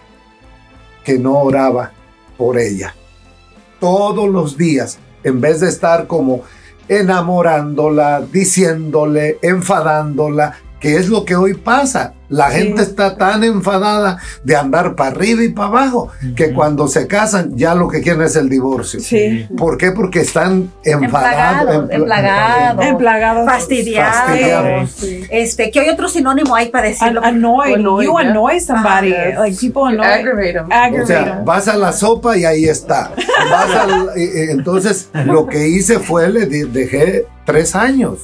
[1.04, 1.92] que no oraba
[2.36, 2.94] por ella.
[3.78, 6.42] Todos los días, en vez de estar como
[6.88, 12.14] enamorándola, diciéndole, enfadándola, que es lo que hoy pasa.
[12.28, 12.58] La Sí.
[12.58, 17.56] gente está tan enfadada de andar para arriba y para abajo que cuando se casan
[17.56, 19.00] ya lo que quieren es el divorcio.
[19.00, 19.48] Sí.
[19.58, 19.90] ¿Por qué?
[19.90, 21.90] Porque están enfadados.
[21.90, 23.46] Emplagados, emplagados.
[23.46, 24.14] Fastidiados.
[24.16, 24.90] Fastidiados.
[24.92, 25.24] Sí.
[25.28, 27.20] Este, ¿qué hay otro sinónimo hay para An- decirlo?
[27.24, 27.74] annoy.
[27.74, 28.30] Annoy, you yeah.
[28.30, 29.12] annoy somebody.
[29.12, 29.40] Ah.
[29.40, 30.06] Like people You annoy.
[30.06, 30.66] aggravate 'em.
[30.66, 31.44] O Aggravate sea, 'em.
[31.44, 33.10] vas a la sopa y ahí está.
[33.50, 38.18] Vas al- eh, eh, entonces, lo que hice fue, le de- dejé tres años.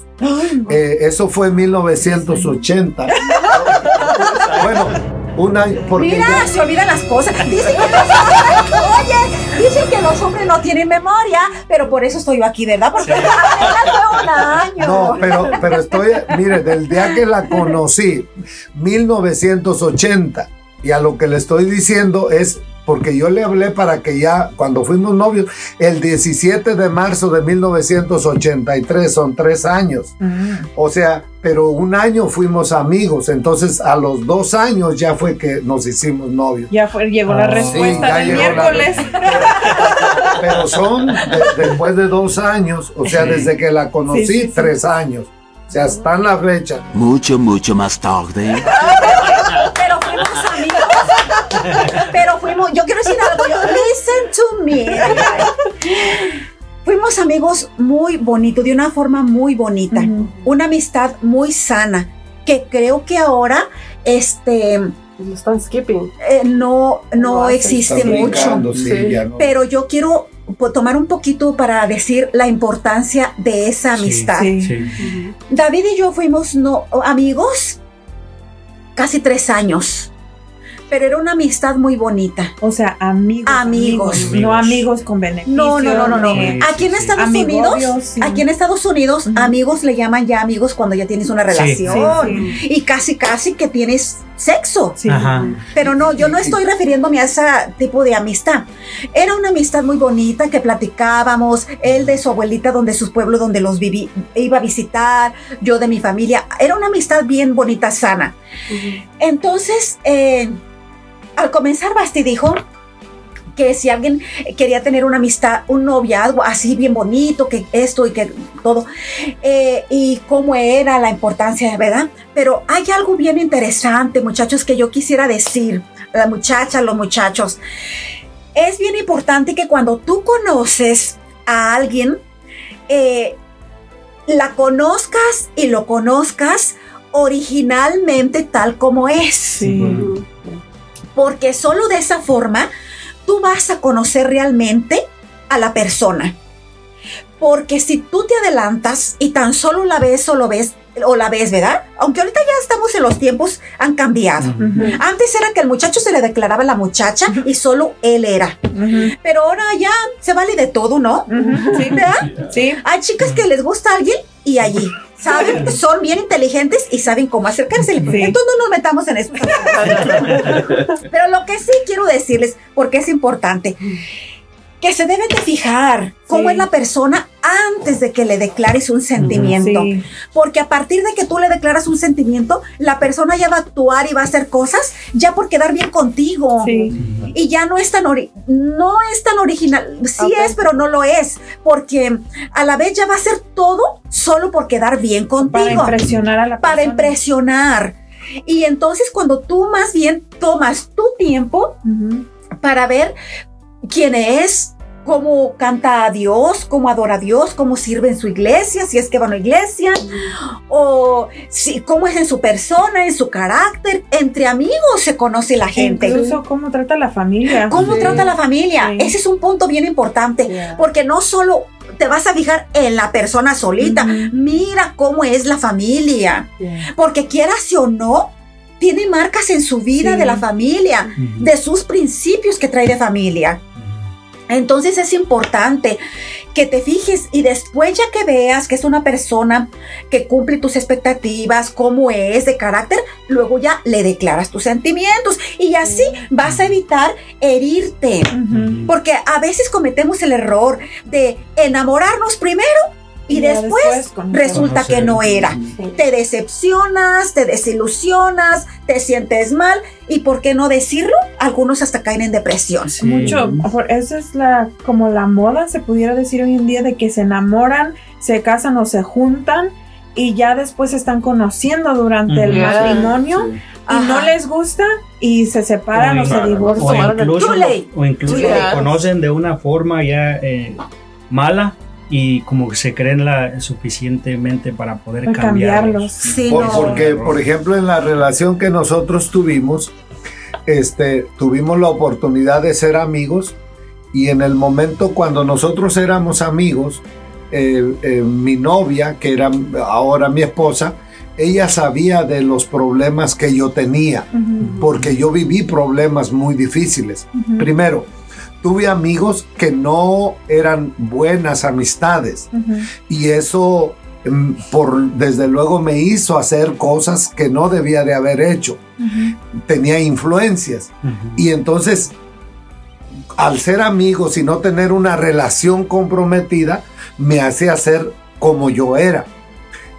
[0.71, 3.07] Eh, eso fue en 1980.
[4.63, 4.87] bueno,
[5.37, 5.81] un año.
[5.89, 7.35] Porque Mira, ya- se olvidan las cosas.
[7.49, 12.19] Dicen que los hombres, oye, dicen que los hombres no tienen memoria, pero por eso
[12.19, 12.93] estoy yo aquí, ¿verdad?
[12.93, 13.33] Porque apenas
[13.85, 14.87] fue un año.
[14.87, 18.27] No, pero, pero estoy, mire, del día que la conocí,
[18.75, 20.49] 1980,
[20.83, 24.51] y a lo que le estoy diciendo es porque yo le hablé para que ya,
[24.57, 25.47] cuando fuimos novios,
[25.79, 30.15] el 17 de marzo de 1983, son tres años.
[30.21, 30.53] Mm.
[30.77, 35.61] O sea, pero un año fuimos amigos, entonces a los dos años ya fue que
[35.63, 36.71] nos hicimos novios.
[36.71, 38.97] Ya fue, llegó la Ah, respuesta sí, ya del llegó la miércoles.
[40.41, 41.15] Pero son de-
[41.57, 44.53] después de dos años, o sea, desde que la conocí, Sí, sí, sí.
[44.55, 45.27] tres años.
[45.67, 46.81] O sea, están la fecha.
[46.95, 48.55] Mucho, mucho más tarde.
[52.13, 54.87] Pero fuimos yo quiero decir algo, yo, listen to me.
[56.85, 60.03] Fuimos amigos muy bonitos, de una forma muy bonita.
[60.45, 62.09] Una amistad muy sana,
[62.45, 63.65] que creo que ahora
[64.05, 64.81] este,
[65.59, 66.13] skipping.
[66.31, 68.31] eh, no, no existe mucho.
[68.31, 69.11] brincando, sí, Sí.
[69.11, 69.37] ya no.
[69.37, 70.29] Pero yo quiero
[70.73, 74.41] tomar un poquito para decir la importancia de esa amistad.
[74.43, 74.61] Sí.
[74.63, 75.35] Sí.
[75.51, 77.81] David y yo fuimos no, amigos
[78.95, 80.13] casi tres años,
[80.89, 82.53] pero era una amistad muy bonita.
[82.61, 83.53] O sea, amigos.
[83.55, 84.31] Amigos.
[84.33, 85.57] No amigos con beneficios.
[85.57, 86.35] No, no, no, no, no.
[86.35, 87.03] ni- Sí, Aquí en sí, sí.
[87.03, 88.21] Estados Amigobios, Unidos, sí.
[88.23, 91.49] aquí en Estados Unidos, amigos le llaman ya amigos cuando ya tienes una Sí.
[91.49, 94.93] relación Sí, y casi, casi que tienes sexo.
[94.97, 95.09] Sí.
[95.09, 95.47] Ajá.
[95.75, 97.43] Pero no, yo no estoy refiriéndome a ese
[97.79, 98.65] tipo de amistad.
[99.15, 103.61] Era una amistad muy bonita que platicábamos, él de su abuelita, donde sus pueblos, donde
[103.61, 106.45] los viví, iba a visitar, yo de mi familia.
[106.61, 108.35] Era una amistad bien bonita, sana.
[109.21, 110.51] Entonces, eh,
[111.37, 112.55] al comenzar, Basti dijo
[113.57, 114.23] que si alguien
[114.57, 118.31] quería tener una amistad, un noviazgo así bien bonito, que esto y que
[118.63, 118.85] todo,
[119.43, 122.11] eh, y cómo era la importancia, ¿verdad?
[122.35, 127.59] Pero hay algo bien interesante, muchachos, que yo quisiera decir, la muchacha, los muchachos.
[128.55, 132.19] Es bien importante que cuando tú conoces a alguien,
[132.89, 133.37] eh,
[134.27, 136.77] la conozcas y lo conozcas
[137.13, 140.06] originalmente tal como es Sí.
[141.17, 142.71] Porque solo de esa forma
[143.27, 145.03] tú vas a conocer realmente
[145.49, 146.37] a la persona.
[147.41, 150.75] Porque si tú te adelantas y tan solo la ves o lo ves
[151.05, 151.83] o la ves, ¿verdad?
[151.99, 154.55] Aunque ahorita ya estamos en los tiempos han cambiado.
[155.01, 158.59] Antes era que el muchacho se le declaraba a la muchacha y solo él era.
[159.23, 161.27] Pero ahora ya se vale de todo, ¿no?
[161.77, 161.89] Sí.
[161.91, 162.51] ¿Verdad?
[162.51, 162.75] Sí.
[162.85, 164.91] Hay chicas que les gusta a alguien y allí.
[165.19, 167.93] Saben, son bien inteligentes y saben cómo acercarse.
[167.93, 167.99] Sí.
[167.99, 169.33] Entonces no nos metamos en eso.
[171.11, 173.77] Pero lo que sí quiero decirles, porque es importante,
[174.87, 176.53] que se deben de fijar cómo Sí.
[176.53, 177.29] es la persona
[177.77, 179.83] antes de que le declares un sentimiento.
[179.83, 180.03] Sí.
[180.33, 183.61] Porque a partir de que tú le declaras un sentimiento, la persona ya va a
[183.61, 186.63] actuar y va a hacer cosas ya por quedar bien contigo.
[186.65, 186.93] Sí.
[187.35, 189.99] Y ya no es tan ori- no es tan original.
[190.05, 192.19] Sí es, pero no lo es, porque
[192.53, 196.39] a la vez ya va a ser todo solo por quedar bien Para contigo impresionar
[196.39, 196.93] a la para persona.
[196.93, 197.95] impresionar.
[198.47, 201.77] Y entonces cuando tú más bien tomas tu tiempo
[202.61, 203.15] para ver
[203.89, 204.73] quién es,
[205.07, 209.09] cómo canta a Dios, cómo adora a Dios, cómo sirve en su iglesia, si es
[209.09, 209.93] que va a una iglesia,
[210.69, 214.05] o si, cómo es en su persona, en su carácter.
[214.11, 216.09] Entre amigos se conoce la gente.
[216.09, 217.69] Incluso cómo trata a la familia.
[217.71, 218.01] ¿Cómo Sí.
[218.01, 218.89] trata a la familia?
[218.91, 218.99] Sí.
[219.07, 220.77] Ese es un punto bien importante, Yeah.
[220.77, 221.65] porque no solo
[221.99, 224.05] te vas a fijar en la persona solita.
[224.05, 226.49] Mira cómo es la familia.
[226.97, 228.31] Porque quieras o no,
[228.79, 230.19] tiene marcas en su vida Sí.
[230.19, 233.61] de la familia, de sus principios que trae de familia.
[234.49, 235.99] Entonces es importante
[236.55, 239.69] que te fijes y después ya que veas que es una persona
[240.11, 245.75] que cumple tus expectativas, cómo es de carácter, luego ya le declaras tus sentimientos y
[245.75, 248.23] así vas a evitar herirte.
[248.87, 252.81] Porque a veces cometemos el error de enamorarnos primero
[253.29, 255.59] y, después, resulta que no era.
[255.97, 262.23] Te decepcionas, te desilusionas, te sientes mal y por qué no decirlo, algunos hasta caen
[262.23, 262.89] en depresión.
[262.91, 263.05] Sí.
[263.07, 266.95] Mucho, por- esa es la como la moda se pudiera decir hoy en día de
[266.95, 269.71] que se enamoran, se casan o se juntan
[270.15, 273.61] y ya después se están conociendo durante el matrimonio Sí.
[273.91, 274.85] y no les gusta
[275.21, 276.87] y se separan O o, se divorcian.
[277.95, 280.77] O incluso, o lo conocen de una forma ya eh,
[281.31, 281.75] mala
[282.09, 285.83] y como que se creen la suficientemente para poder Para cambiarlos.
[285.85, 286.13] cambiarlos.
[286.13, 286.73] Sí, Por- no.
[286.73, 289.93] porque, por ejemplo, en la relación que nosotros tuvimos,
[290.67, 293.55] este, tuvimos la oportunidad de ser amigos
[294.13, 297.03] y en el momento cuando nosotros éramos amigos,
[297.53, 299.51] eh, eh, mi novia, que era
[299.85, 300.95] ahora mi esposa,
[301.39, 304.25] ella sabía de los problemas que yo tenía,
[304.81, 307.29] porque yo viví problemas muy difíciles.
[307.59, 308.07] Primero,
[308.63, 312.79] tuve amigos que no eran buenas amistades ujú.
[313.09, 318.41] y eso mm, por desde luego me hizo hacer cosas que no debía de haber
[318.41, 318.79] hecho.
[318.99, 319.61] Ujú.
[319.67, 321.35] Tenía influencias Ujú.
[321.37, 322.13] y entonces
[323.37, 326.83] al ser amigos y no tener una relación comprometida
[327.19, 329.27] me hacía ser como yo era.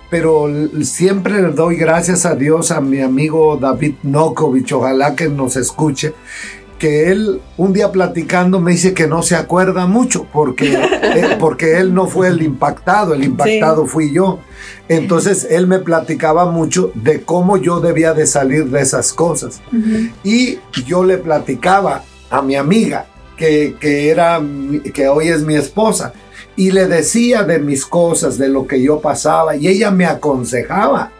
[0.09, 0.47] Pero
[0.83, 6.13] siempre le doy gracias a Dios a mi amigo David Nokovich, ojalá que nos escuche,
[6.77, 11.77] que él un día platicando me dice que no se acuerda mucho porque, eh, porque
[11.77, 14.39] él no fue el impactado, el impactado fui yo.
[14.87, 19.61] Entonces él me platicaba mucho de cómo yo debía de salir de esas cosas.
[20.23, 24.41] Y yo le platicaba a mi amiga, que, que era,
[24.93, 26.13] que hoy es mi esposa,
[26.55, 31.11] y le decía de mis cosas, de lo que yo pasaba, y ella me aconsejaba.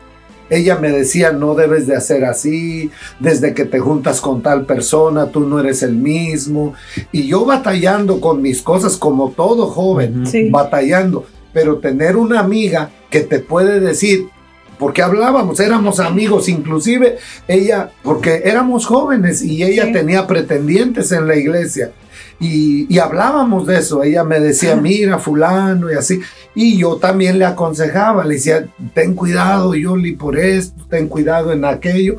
[0.50, 5.28] Ella me decía, no debes de hacer así, desde que te juntas con tal persona,
[5.32, 6.74] tú no eres el mismo.
[7.12, 10.26] Y yo batallando con mis cosas, como todo joven.
[10.26, 10.50] Sí.
[10.50, 14.28] batallando, pero tener una amiga que te puede decir,
[14.80, 19.94] porque hablábamos, éramos amigos, inclusive ella, porque éramos jóvenes y ella Sí.
[19.94, 21.92] tenía pretendientes en la iglesia.
[22.40, 26.20] Y, y hablábamos de eso, ella me decía, mira, fulano y así.
[26.54, 31.66] Y yo también le aconsejaba, le decía, ten cuidado, Yoli, por esto, ten cuidado en
[31.66, 32.18] aquello,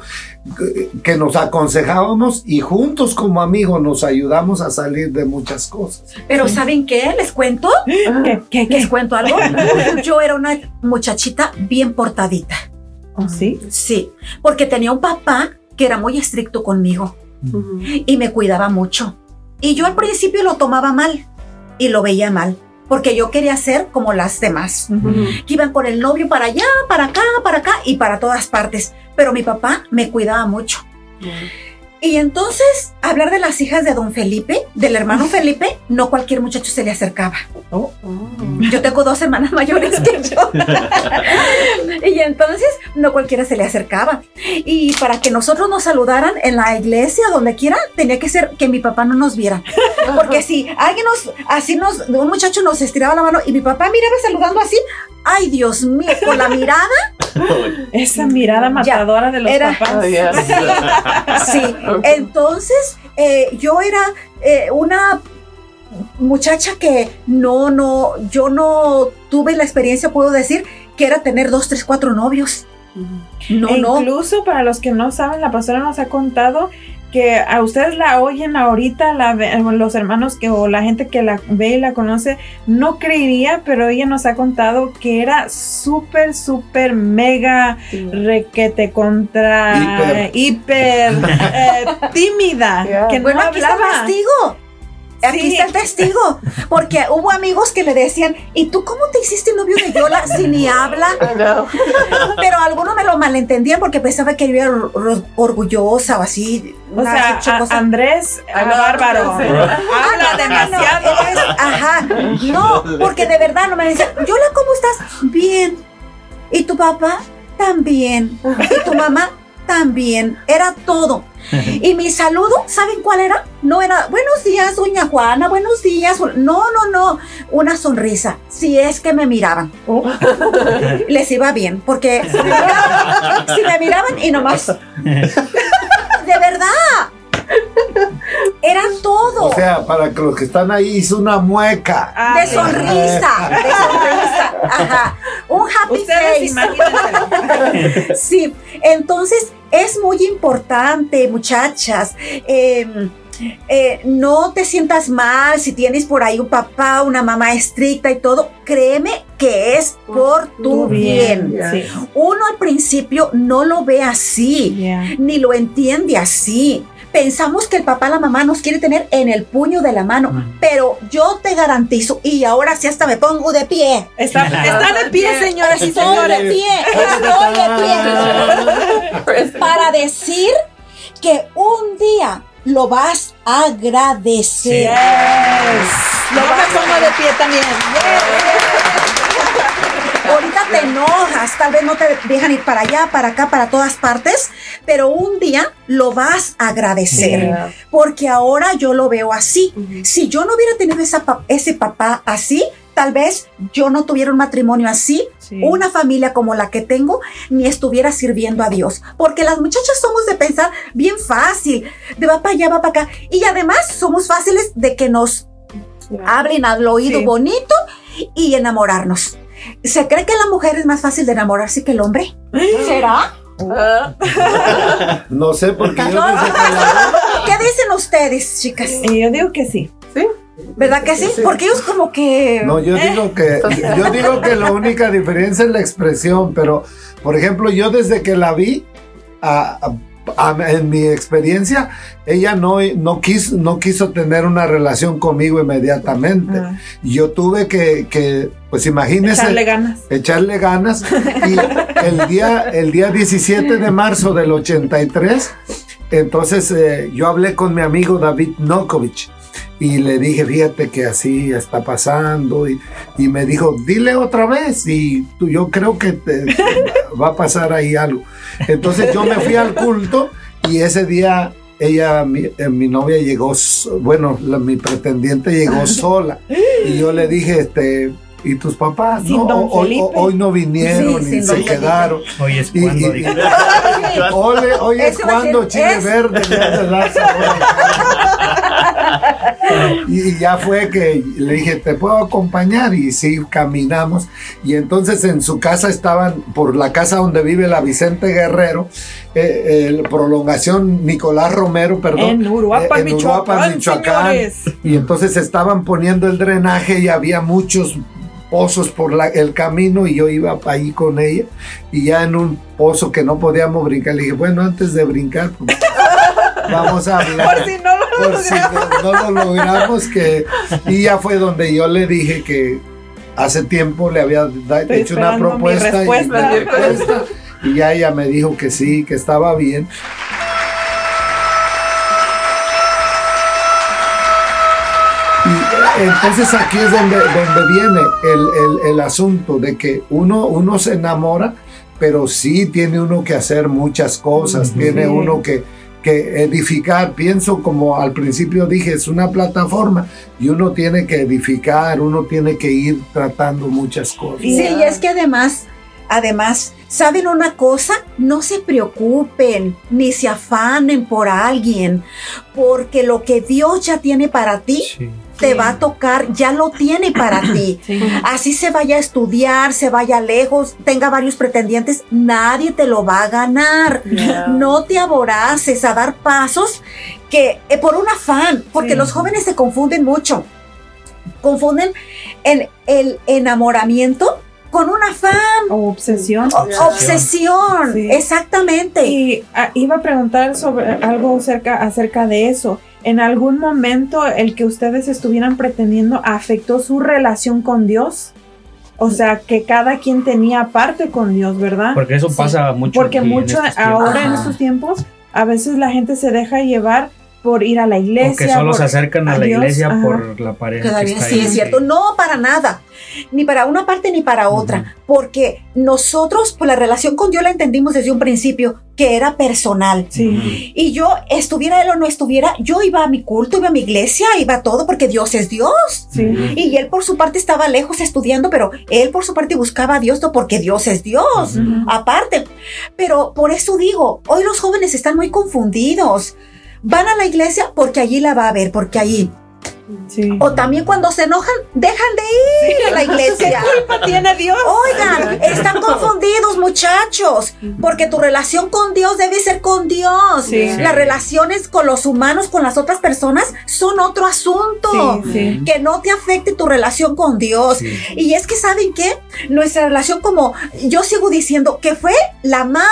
[1.04, 6.14] que- nos aconsejábamos y juntos como amigos nos ayudamos a salir de muchas cosas.
[6.26, 7.14] Pero ¿saben qué?
[7.16, 7.68] ¿Les cuento?
[7.86, 8.88] ¿Qué, qué, ¿Les qué?
[8.88, 9.36] cuento algo?
[10.02, 12.56] Yo era una muchachita bien portadita.
[13.14, 13.60] ¿Oh, sí?
[13.68, 14.10] Sí,
[14.42, 17.14] porque tenía un papá que era muy estricto conmigo
[18.06, 19.16] y me cuidaba mucho.
[19.60, 21.26] Y yo al principio lo tomaba mal
[21.78, 22.56] y lo veía mal,
[22.88, 24.88] porque yo quería ser como las demás,
[25.46, 28.94] que iban con el novio para allá, para acá, para acá y para todas partes.
[29.16, 30.84] Pero mi papá me cuidaba mucho.
[32.00, 36.70] Y entonces, hablar de las hijas de don Felipe, del hermano Felipe, no cualquier muchacho
[36.70, 37.36] se le acercaba.
[38.70, 40.50] Yo tengo dos hermanas mayores que yo.
[42.04, 44.22] y entonces no cualquiera se le acercaba.
[44.36, 48.68] Y para que nosotros nos saludaran en la iglesia, donde quiera, tenía que ser que
[48.68, 49.62] mi papá no nos viera.
[50.14, 53.90] Porque si alguien nos, así nos, un muchacho nos estiraba la mano y mi papá
[53.90, 54.76] miraba saludando así,
[55.24, 56.88] ay Dios mío, con la mirada,
[57.92, 60.04] Esa mirada matadora de los Era- papás.
[60.04, 61.62] Oh, sí.
[62.04, 64.00] Entonces, eh, yo era
[64.42, 65.20] eh, una
[66.18, 70.64] muchacha que no, no, yo no tuve la experiencia, puedo decir,
[70.96, 72.66] que era tener dos, tres, cuatro novios.
[73.48, 74.00] No, E no.
[74.00, 76.70] Incluso para los que no saben, la pastora nos ha contado
[77.12, 81.22] que a ustedes la oyen ahorita, la ve- los hermanos que o la gente que
[81.22, 86.34] la ve y la conoce, no creería, pero ella nos ha contado que era súper,
[86.34, 87.78] súper, mega
[88.12, 90.30] requete contra Hiper.
[90.34, 91.12] hiper,
[91.54, 93.08] eh, tímida, Yeah.
[93.08, 94.56] que Bueno, no aquí está el testigo.
[95.22, 95.52] Aquí Sí.
[95.56, 96.40] está el testigo.
[96.68, 100.46] Porque hubo amigos que le decían, ¿y tú cómo te hiciste novio de Yola si
[100.46, 101.08] ni habla?
[102.36, 106.74] Pero algunos me lo malentendían porque pensaba que yo era or- or- orgullosa o así.
[106.96, 107.76] O sea, a-.
[107.76, 111.14] Andrés no, Bárbaro habla demasiado.
[111.14, 112.06] no, eres- ajá.
[112.42, 115.06] No, porque de verdad no me decían, Yola, ¿cómo estás?
[115.22, 115.76] Bien.
[116.50, 117.18] ¿Y tu papá?
[117.58, 118.38] También.
[118.70, 119.30] ¿Y tu mamá?
[119.66, 120.38] También.
[120.46, 121.24] Era todo.
[121.50, 123.44] Y mi saludo, ¿saben cuál era?
[123.62, 126.20] No era, buenos días, doña Juana, buenos días.
[126.20, 126.34] No,
[126.72, 127.18] no, no,
[127.50, 128.38] una sonrisa.
[128.48, 129.72] Si es que me miraban.
[131.08, 134.66] Les iba bien, porque si me miraban, si me miraban y nomás.
[135.04, 137.17] De verdad.
[138.62, 139.46] Era todo.
[139.46, 142.12] O sea, para que los que están ahí hizo una mueca.
[142.16, 144.54] Ah, de sonrisa, de sonrisa.
[144.64, 145.16] Ajá.
[145.48, 148.14] Un happy Ustedes face.
[148.14, 152.14] Sí, entonces es muy importante, muchachas.
[152.18, 153.08] eh,
[153.68, 158.16] eh, no te sientas mal si tienes por ahí un papá, una mamá estricta y
[158.18, 158.50] todo.
[158.64, 161.56] Créeme que es por tu bien.
[161.70, 161.84] Sí.
[162.14, 165.14] Uno al principio no lo ve así, Yeah.
[165.18, 166.84] ni lo entiende así.
[167.12, 170.44] Pensamos que el papá, la mamá nos quiere tener en el puño de la mano,
[170.60, 174.08] pero yo te garantizo, y ahora sí hasta me pongo de pie.
[174.16, 176.42] Está, está de pie, señoras y señores.
[176.42, 177.68] de pie, estoy de
[179.42, 179.58] pie.
[179.58, 180.50] Para decir
[181.20, 184.90] que un día lo vas a agradecer.
[184.90, 186.18] Yes.
[186.34, 187.64] Yo me pongo de pie también.
[187.64, 188.67] Ahorita
[190.70, 194.50] te enojas, tal vez no te dejan ir para allá, para acá, para todas partes,
[194.86, 197.40] pero un día lo vas a agradecer.
[197.40, 197.74] Yeah.
[197.90, 199.72] Porque ahora yo lo veo así.
[200.04, 202.64] Si yo no hubiera tenido esa ese papá así,
[202.94, 205.60] tal vez yo no tuviera un matrimonio así, Sí.
[205.62, 209.02] una familia como la que tengo, ni estuviera sirviendo a Dios.
[209.16, 213.12] Porque las muchachas somos de pensar bien fácil, de va para allá, va para acá.
[213.30, 215.46] Y además somos fáciles de que nos
[216.26, 217.24] hablen al oído Sí.
[217.24, 217.74] bonito
[218.34, 219.38] y enamorarnos.
[219.84, 222.34] ¿Se cree que la mujer es más fácil de enamorarse que el hombre?
[222.86, 223.34] ¿Será?
[225.30, 227.12] No sé, yo que la
[227.46, 228.90] ¿Qué dicen ustedes, chicas?
[229.02, 229.90] Y yo digo que sí.
[230.76, 231.30] ¿Verdad que sí?
[231.44, 232.62] Porque ellos como que...
[232.64, 233.60] No, yo digo que
[233.96, 236.82] yo digo que la única diferencia es la expresión, pero
[237.22, 238.84] por ejemplo, yo desde que la vi
[239.40, 239.96] a- a- a-
[240.68, 241.90] en mi experiencia,
[242.26, 246.58] ella no, no, quiso, no quiso tener una relación conmigo inmediatamente.
[246.58, 250.00] Ah, Yo tuve que, que, pues imagínese, echarle ganas.
[250.10, 251.04] echarle ganas.
[251.46, 251.56] Y
[252.06, 255.50] el día, el día 17 de marzo del 83,
[256.10, 259.30] entonces eh, yo hablé con mi amigo David Nokovich
[259.80, 262.68] y le dije, fíjate que así está pasando.
[262.68, 262.80] Y,
[263.16, 264.86] y me dijo, dile otra vez.
[264.86, 266.44] Y tú, yo creo que te-
[267.20, 268.22] va a pasar ahí algo.
[268.66, 270.30] Entonces yo me fui al culto
[270.68, 275.86] y ese día ella, mi, eh, mi novia llegó, so- bueno, la- mi pretendiente llegó
[275.86, 276.38] sola.
[276.84, 279.22] Y yo le dije, este, ¿y tus papás?
[279.22, 282.20] Sin no, hoy, hoy no vinieron Sí, y se quedaron.
[282.40, 283.30] Hoy es Y- cuando y- dije.
[284.32, 286.88] Ole, hoy es cuando chile es- verde le ha de
[290.08, 292.94] y ya fue que le dije, ¿te puedo acompañar?
[292.94, 294.28] Y sí, caminamos.
[294.64, 298.88] Y entonces en su casa estaban, por la casa donde vive la Vicente Guerrero,
[299.34, 302.42] eh, prolongación Nicolás Romero, perdón.
[302.42, 304.32] En Uruapan, eh, en Uruapan, Michoacán, Michoacán.
[304.32, 304.62] señores.
[304.82, 307.96] Y entonces estaban poniendo el drenaje y había muchos
[308.50, 311.44] pozos por la- el camino y yo iba ahí con ella.
[311.92, 315.50] Y ya en un pozo que no podíamos brincar le dije bueno antes de brincar
[315.58, 315.76] pues,
[316.70, 320.44] vamos a hablar Por si no lo por si no, no lo logramos que
[320.86, 322.78] y ya fue donde yo le dije que
[323.36, 326.50] hace tiempo le había da- hecho una propuesta y, respuesta.
[326.50, 327.24] mi respuesta,
[327.62, 329.86] y ya ella me dijo que sí que estaba bien
[336.04, 340.94] entonces aquí es donde, donde viene el, el- el asunto de que uno, uno se
[340.94, 341.54] enamora,
[341.98, 345.64] pero sí tiene uno que hacer muchas cosas, tiene uno que,
[346.02, 347.12] que edificar.
[347.14, 350.06] Pienso como al principio dije, es una plataforma
[350.38, 354.42] y uno tiene que edificar, uno tiene que ir tratando muchas cosas.
[354.42, 355.66] Sí, y es que además,
[356.08, 357.94] además, ¿saben una cosa?
[358.16, 362.04] No se preocupen ni se afanen por alguien,
[362.54, 365.10] porque lo que Dios ya tiene para ti Sí.
[365.38, 367.80] Te va a tocar, ya lo tiene para ti.
[367.86, 368.00] Sí.
[368.24, 373.22] Así se vaya a estudiar, se vaya lejos, tenga varios pretendientes, nadie te lo va
[373.22, 374.02] a ganar.
[374.48, 376.82] No te aboraces a dar pasos
[377.30, 378.96] que eh, por un afán, porque Sí.
[378.96, 380.44] los jóvenes se confunden mucho.
[381.40, 381.92] Confunden
[382.44, 385.38] el, el enamoramiento con un afán,
[385.70, 386.50] O obsesión.
[386.54, 388.08] o- obsesión, Sí.
[388.10, 389.06] exactamente.
[389.06, 392.80] Y ah, iba a preguntar sobre algo acerca, acerca de eso.
[393.04, 398.32] ¿En algún momento el que ustedes estuvieran pretendiendo afectó su relación con Dios?
[398.96, 401.92] O sea, que cada quien tenía parte con Dios, ¿verdad?
[401.94, 402.34] Porque eso Sí.
[402.36, 402.98] pasa mucho.
[403.00, 407.10] Porque en mucho ahora en estos tiempos, a veces la gente se deja llevar
[407.44, 408.46] por ir a la O iglesia.
[408.48, 410.02] que solo por- se acercan a, a la Dios, iglesia ajá.
[410.02, 410.88] por la pareja.
[410.88, 411.46] Queda que bien, está sí, ahí.
[411.46, 411.78] es cierto.
[411.78, 412.80] No para nada.
[413.30, 414.96] Ni para una parte ni para otra.
[415.06, 418.80] Porque nosotros, pues la relación con Dios la entendimos desde un principio.
[418.98, 420.06] Que era personal.
[420.10, 420.72] Sí.
[420.74, 423.80] Y yo, estuviera él o no estuviera, yo iba a mi culto, iba a mi
[423.80, 426.08] iglesia, iba a todo, porque Dios es Dios.
[426.10, 426.26] Sí.
[426.56, 430.00] Y él por su parte estaba lejos estudiando, pero él por su parte buscaba a
[430.00, 432.44] Dios, no porque Dios es Dios, aparte.
[432.96, 436.34] Pero por eso digo, hoy los jóvenes están muy confundidos.
[436.82, 439.30] Van a la iglesia porque allí la va a ver, porque allí.
[440.08, 440.36] Sí.
[440.40, 443.62] O también cuando se enojan, dejan de ir a la iglesia.
[443.62, 444.58] ¿Qué culpa tiene Dios?
[444.66, 450.44] Oigan, están confundidos muchachos, porque tu relación con Dios debe ser con Dios.
[450.46, 450.68] Sí.
[450.76, 455.22] Las relaciones con los humanos, con las otras personas, son otro asunto.
[455.24, 455.62] Sí, sí.
[455.64, 457.78] Que no te afecte tu relación con Dios.
[457.78, 457.98] Sí.
[458.16, 459.18] Y es que, ¿saben qué?
[459.48, 462.12] Nuestra relación, como yo sigo diciendo, que fue
[462.42, 462.84] la más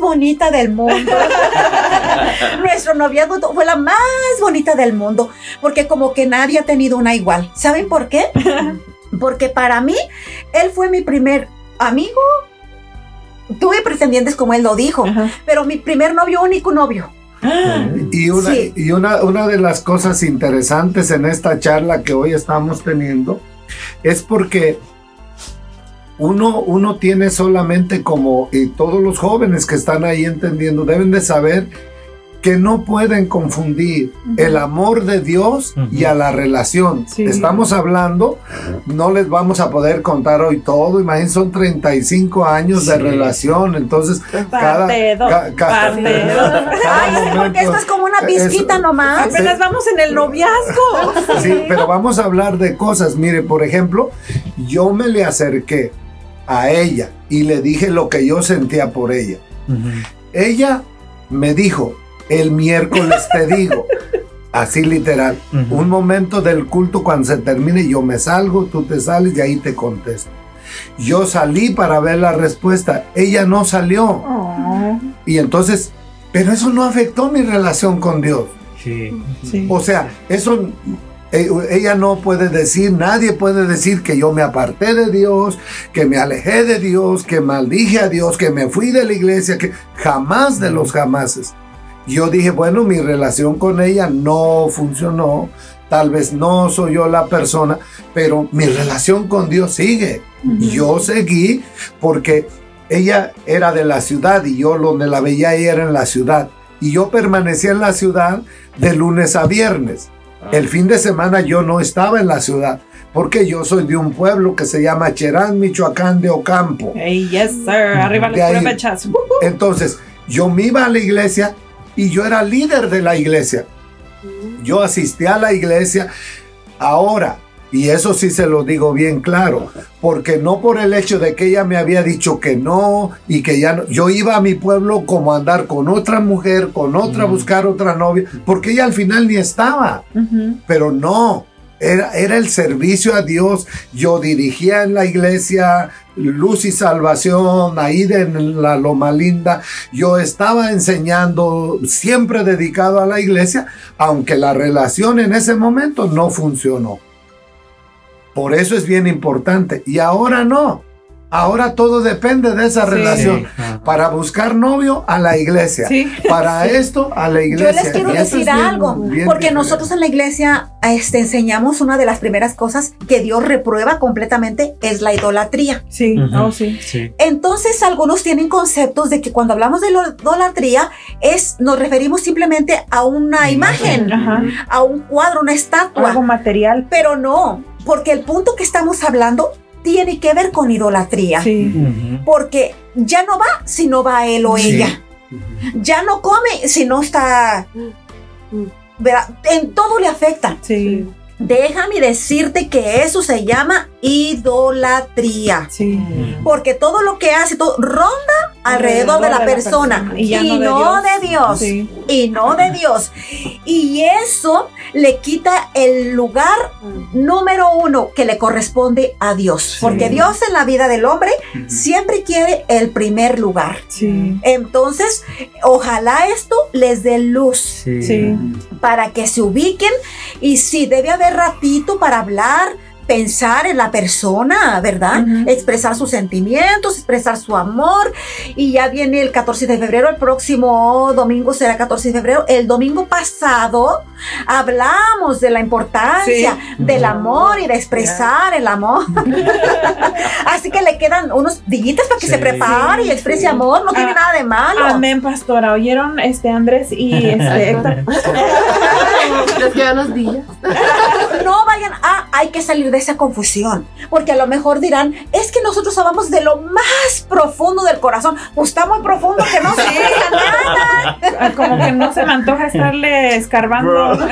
[0.00, 1.12] bonita del mundo.
[2.60, 3.96] Nuestro noviazgo fue la más
[4.40, 5.30] bonita del mundo,
[5.60, 7.50] porque como que nadie ha tenido una igual.
[7.54, 8.26] ¿Saben por qué?
[9.20, 9.96] Porque para mí,
[10.52, 12.20] él fue mi primer amigo.
[13.58, 15.30] Tuve pretendientes, como él lo dijo, Ajá.
[15.46, 17.10] pero mi primer novio, único novio.
[18.10, 18.72] Y una, Sí.
[18.76, 23.40] y una, una de las cosas interesantes en esta charla que hoy estamos teniendo
[24.02, 24.78] es porque
[26.18, 31.20] uno, uno tiene solamente como, y todos los jóvenes que están ahí entendiendo deben de
[31.20, 31.68] saber
[32.48, 37.04] que no pueden confundir el amor de Dios y a la relación.
[37.06, 37.24] Sí.
[37.24, 38.38] Estamos hablando,
[38.86, 43.02] no les vamos a poder contar hoy todo, imagínense, son 35 años de Sí.
[43.02, 48.04] relación, entonces cada, Parte dos, ca- ca- parte cada Ay, sí, porque esto es como
[48.04, 49.26] una pizquita Eso- nomás.
[49.26, 51.12] Apenas vamos en el noviazgo.
[51.42, 53.16] Sí, pero vamos a hablar de cosas.
[53.16, 54.10] Mire, por ejemplo,
[54.66, 55.92] yo me le acerqué
[56.46, 59.36] a ella y le dije lo que yo sentía por ella.
[60.32, 60.82] Ella
[61.30, 61.94] me dijo,
[62.28, 63.86] el miércoles te digo.
[64.52, 65.38] Así literal.
[65.70, 69.56] Un momento del culto cuando se termine, yo me salgo, tú te sales y ahí
[69.56, 70.30] te contesto.
[70.98, 73.06] Yo salí para ver la respuesta.
[73.14, 74.04] Ella no salió.
[74.06, 75.92] Oh, Y entonces,
[76.32, 78.46] pero eso no afectó mi relación con Dios.
[78.82, 79.22] Sí.
[79.42, 79.66] sí.
[79.68, 80.68] O sea, eso
[81.30, 85.58] eh, ella no puede decir, nadie puede decir que yo me aparté de Dios,
[85.92, 89.58] que me alejé de Dios, que maldije a Dios, que me fui de la iglesia,
[89.58, 91.54] que jamás de los jamases.
[92.08, 95.50] Yo dije, bueno, mi relación con ella no funcionó,
[95.90, 97.78] tal vez no soy yo la persona,
[98.14, 100.22] pero mi relación con Dios sigue.
[100.58, 101.62] Yo seguí
[102.00, 102.48] porque
[102.88, 106.48] ella era de la ciudad y yo donde la veía ella era en la ciudad.
[106.80, 108.40] Y yo permanecía en la ciudad
[108.78, 110.08] de lunes a viernes.
[110.50, 112.80] El fin de semana yo no estaba en la ciudad
[113.12, 116.92] porque yo soy de un pueblo que se llama Cherán, Michoacán de Ocampo.
[116.94, 117.98] Hey, yes, sir.
[117.98, 119.02] Arriba las ahí.
[119.42, 119.98] Entonces,
[120.28, 121.54] yo me iba a la iglesia
[121.98, 123.66] y yo era líder de la iglesia.
[124.62, 126.06] Yo asistí a la iglesia
[126.78, 127.38] ahora,
[127.72, 131.46] y eso sí se lo digo bien claro, porque no por el hecho de que
[131.46, 135.06] ella me había dicho que no y que ya no, yo iba a mi pueblo
[135.06, 139.26] como a andar con otra mujer, con otra, buscar otra novia, porque ella al final
[139.26, 140.04] ni estaba
[140.68, 141.46] pero no.
[141.80, 143.66] Era, era el servicio a Dios.
[143.92, 149.62] Yo dirigía en la iglesia Luz y Salvación, ahí en la Loma Linda.
[149.92, 153.66] Yo estaba enseñando, siempre dedicado a la iglesia,
[153.96, 156.98] aunque la relación en ese momento no funcionó.
[158.34, 159.82] Por eso es bien importante.
[159.86, 160.87] Y ahora no.
[161.30, 162.90] Ahora todo depende de esa Sí.
[162.90, 163.40] relación.
[163.40, 163.80] Sí, ajá.
[163.84, 165.86] Para buscar novio a la iglesia.
[165.88, 166.10] Sí.
[166.28, 167.82] Para esto a la Yo iglesia.
[167.82, 169.54] les quiero decir bien- algo, bien porque diferente.
[169.54, 174.74] nosotros en la iglesia este, enseñamos una de las primeras cosas que Dios reprueba completamente,
[174.80, 175.84] es la idolatría.
[175.88, 176.78] Sí, oh, sí.
[176.80, 177.12] Sí.
[177.18, 182.84] Entonces algunos tienen conceptos de que cuando hablamos de lo- idolatría es nos referimos simplemente
[182.90, 184.42] a una imagen, Ajá.
[184.68, 186.86] a un cuadro, una estatua, Algo material.
[186.88, 189.52] pero no, porque el punto que estamos hablando
[189.92, 191.42] tiene que ver con idolatría.
[191.42, 191.72] Sí.
[192.26, 194.70] Porque ya no va si no va él o Sí.
[194.74, 195.00] ella.
[195.74, 197.66] Ya no come si no está.
[198.98, 199.30] ¿verdad?
[199.50, 200.58] En todo le afecta.
[200.60, 201.06] Sí.
[201.38, 205.68] Déjame decirte que eso se llama idolatría.
[205.70, 205.98] Sí.
[206.44, 211.58] Porque todo lo que hace todo ronda alrededor de la persona y, no, de Dios.
[211.58, 211.88] Sí.
[212.06, 213.10] Y no de Dios.
[213.64, 216.72] Y eso le quita el lugar
[217.12, 219.62] número uno que le corresponde a Dios.
[219.62, 219.78] Sí.
[219.80, 221.30] Porque Dios en la vida del hombre
[221.66, 223.78] siempre quiere el primer lugar.
[224.42, 225.24] Entonces,
[225.62, 227.84] ojalá esto les dé luz
[228.80, 229.92] para que se ubiquen
[230.40, 232.68] y si debe haber ratito para hablar,
[233.08, 235.24] pensar en la persona, ¿verdad?
[235.46, 238.12] Expresar sus sentimientos, expresar su amor.
[238.54, 242.44] Y ya viene el 14 de febrero, el próximo domingo será 14 de febrero.
[242.46, 244.02] El domingo pasado
[244.46, 246.74] hablamos de la importancia Sí.
[246.78, 249.04] del amor y de expresar el amor.
[250.46, 252.32] Así que le quedan unos dillitas para que Sí.
[252.32, 253.46] se prepare y exprese Sí.
[253.46, 254.84] amor, no tiene Ah, nada de malo.
[254.84, 255.72] Amén, pastora.
[255.72, 258.04] ¿Oyeron este Andrés y este Héctor?
[259.58, 260.44] Les quedan los días.
[261.48, 265.50] No vayan a, hay que salir de esa confusión, porque a lo mejor dirán, es
[265.50, 269.74] que nosotros hablamos de lo más profundo del corazón, pues está muy profundo que no
[269.74, 271.18] se deja nada.
[271.40, 274.18] Ah, Como que no se me antoja estarle escarbando.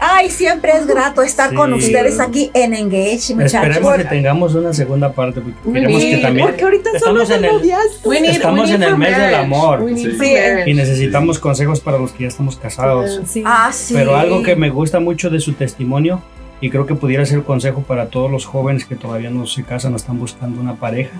[0.00, 1.56] Ay, siempre es grato estar Sí.
[1.56, 3.54] con ustedes aquí en Engage, muchachos.
[3.54, 7.44] Esperemos que tengamos una segunda parte porque queremos que también Porque ahorita estamos son en
[7.44, 9.84] el need- Estamos en el mes del amor.
[9.94, 10.16] Sí.
[10.18, 10.34] Sí.
[10.66, 13.20] y necesitamos consejos para los que ya estamos casados.
[13.26, 13.42] Sí.
[13.46, 13.83] Ah, sí.
[13.92, 16.22] Pero algo que me gusta mucho de su testimonio
[16.60, 19.92] y creo que pudiera ser consejo para todos los jóvenes que todavía no se casan
[19.92, 21.12] o están buscando una pareja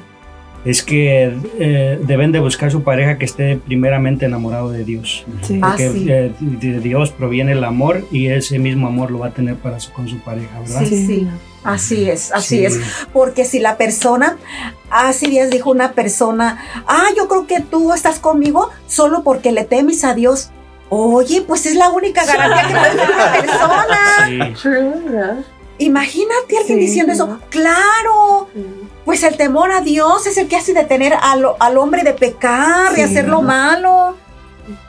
[0.65, 5.27] es que eh, deben de buscar su pareja que esté primeramente enamorado de Dios.
[5.43, 5.59] Sí.
[5.63, 6.07] Ah, Porque sí.
[6.09, 9.79] eh, de Dios proviene el amor y ese mismo amor lo va a tener para
[9.79, 10.85] su- con su pareja, ¿verdad?
[10.87, 11.29] Sí, sí.
[11.65, 12.65] Así es, así Sí.
[12.65, 12.81] es.
[13.13, 14.39] Porque si la persona,
[14.91, 16.57] hace días dijo una persona,
[16.87, 20.51] ah, yo creo que tú estás conmigo solo porque le temes a Dios.
[20.89, 24.55] Oye, pues es la única garantía que puede tener una persona.
[24.61, 25.45] Sí.
[25.79, 26.85] Imagínate a alguien Sí.
[26.87, 27.39] diciendo eso.
[27.51, 28.49] Claro,
[29.05, 32.93] pues el temor a Dios es el que hace detener al, al hombre de pecar,
[32.95, 34.17] de hacer lo malo.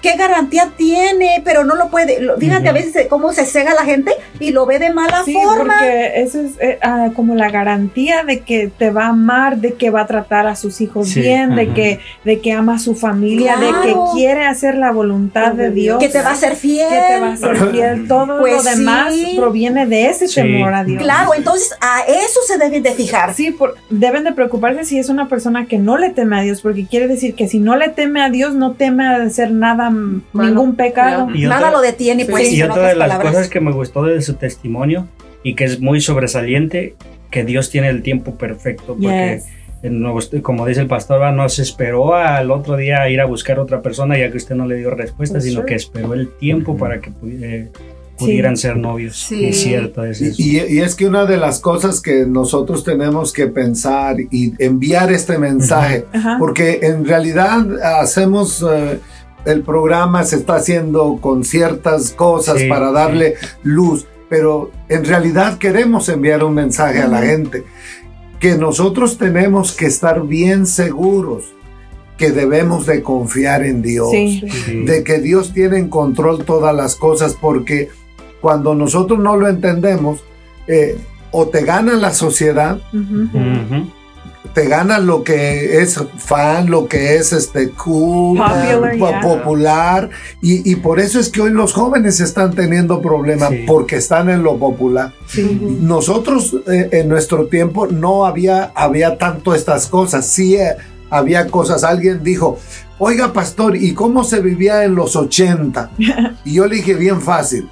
[0.01, 1.41] ¿Qué garantía tiene?
[1.43, 2.21] Pero no lo puede.
[2.21, 5.33] lo- Fíjate a veces cómo se cega la gente y lo ve de mala Sí,
[5.33, 5.73] forma.
[5.75, 9.73] porque eso es eh, ah, como la garantía de que te va a amar, de
[9.73, 12.79] que va a tratar a sus hijos Sí, bien, de que, de que ama a
[12.79, 15.99] su familia, de que quiere hacer la voluntad de Dios.
[15.99, 16.87] Que te va a ser fiel.
[16.89, 18.07] que te va a ser fiel.
[18.07, 19.33] Todo Pues lo demás sí.
[19.37, 20.35] proviene de ese Sí.
[20.35, 21.01] temor a Dios.
[21.03, 23.33] Claro, entonces a eso se deben de fijar.
[23.33, 26.61] Sí, por- deben de preocuparse si es una persona que no le teme a Dios,
[26.61, 29.64] porque quiere decir que si no le teme a Dios, no teme a hacer nada,
[29.73, 30.21] Malo.
[30.33, 31.27] ningún pecado.
[31.33, 32.51] Y Nada otra- lo detiene, pues.
[32.53, 33.31] y en otra de las palabras.
[33.33, 35.07] cosas que me gustó de su testimonio
[35.43, 36.95] y que es muy sobresaliente,
[37.31, 39.41] que Dios tiene el tiempo perfecto, porque
[39.81, 40.41] Yes.
[40.41, 43.57] como dice el pastor, va, no se esperó al otro día a ir a buscar
[43.57, 45.69] a otra persona ya que usted no le dio respuesta, That's sino true.
[45.69, 47.69] que esperó el tiempo para que eh,
[48.17, 49.17] pudieran ser novios.
[49.17, 49.45] Sí.
[49.47, 50.41] Es cierto, es eso.
[50.41, 55.11] Y, y es que una de las cosas que nosotros tenemos que pensar y enviar
[55.11, 56.37] este mensaje, Ajá.
[56.39, 57.65] porque en realidad
[57.99, 58.99] hacemos eh,
[59.45, 65.57] el programa, se está haciendo con ciertas cosas Sí, para darle luz, pero en realidad
[65.57, 67.63] queremos enviar un mensaje a la gente,
[68.39, 71.53] que nosotros tenemos que estar bien seguros
[72.17, 74.41] que debemos de confiar en Dios Sí.
[74.85, 77.89] De que Dios tiene en control todas las cosas, porque
[78.41, 80.23] cuando nosotros no lo entendemos,
[80.67, 80.97] eh,
[81.31, 82.79] o te gana la sociedad.
[84.53, 89.21] Te gana lo que es fan, lo que es este cool, Popular, po- yeah.
[89.21, 90.09] popular,
[90.41, 93.63] y, y por eso es que hoy los jóvenes están teniendo problemas, Sí.
[93.67, 95.11] porque están en lo popular.
[95.27, 95.59] Sí.
[95.81, 100.75] Nosotros eh, en nuestro tiempo no había, había tanto estas cosas, sí eh,
[101.09, 102.57] había cosas, alguien dijo,
[102.97, 105.91] oiga pastor, ¿y cómo se vivía en los 80?
[106.45, 107.69] Y yo le dije, bien fácil,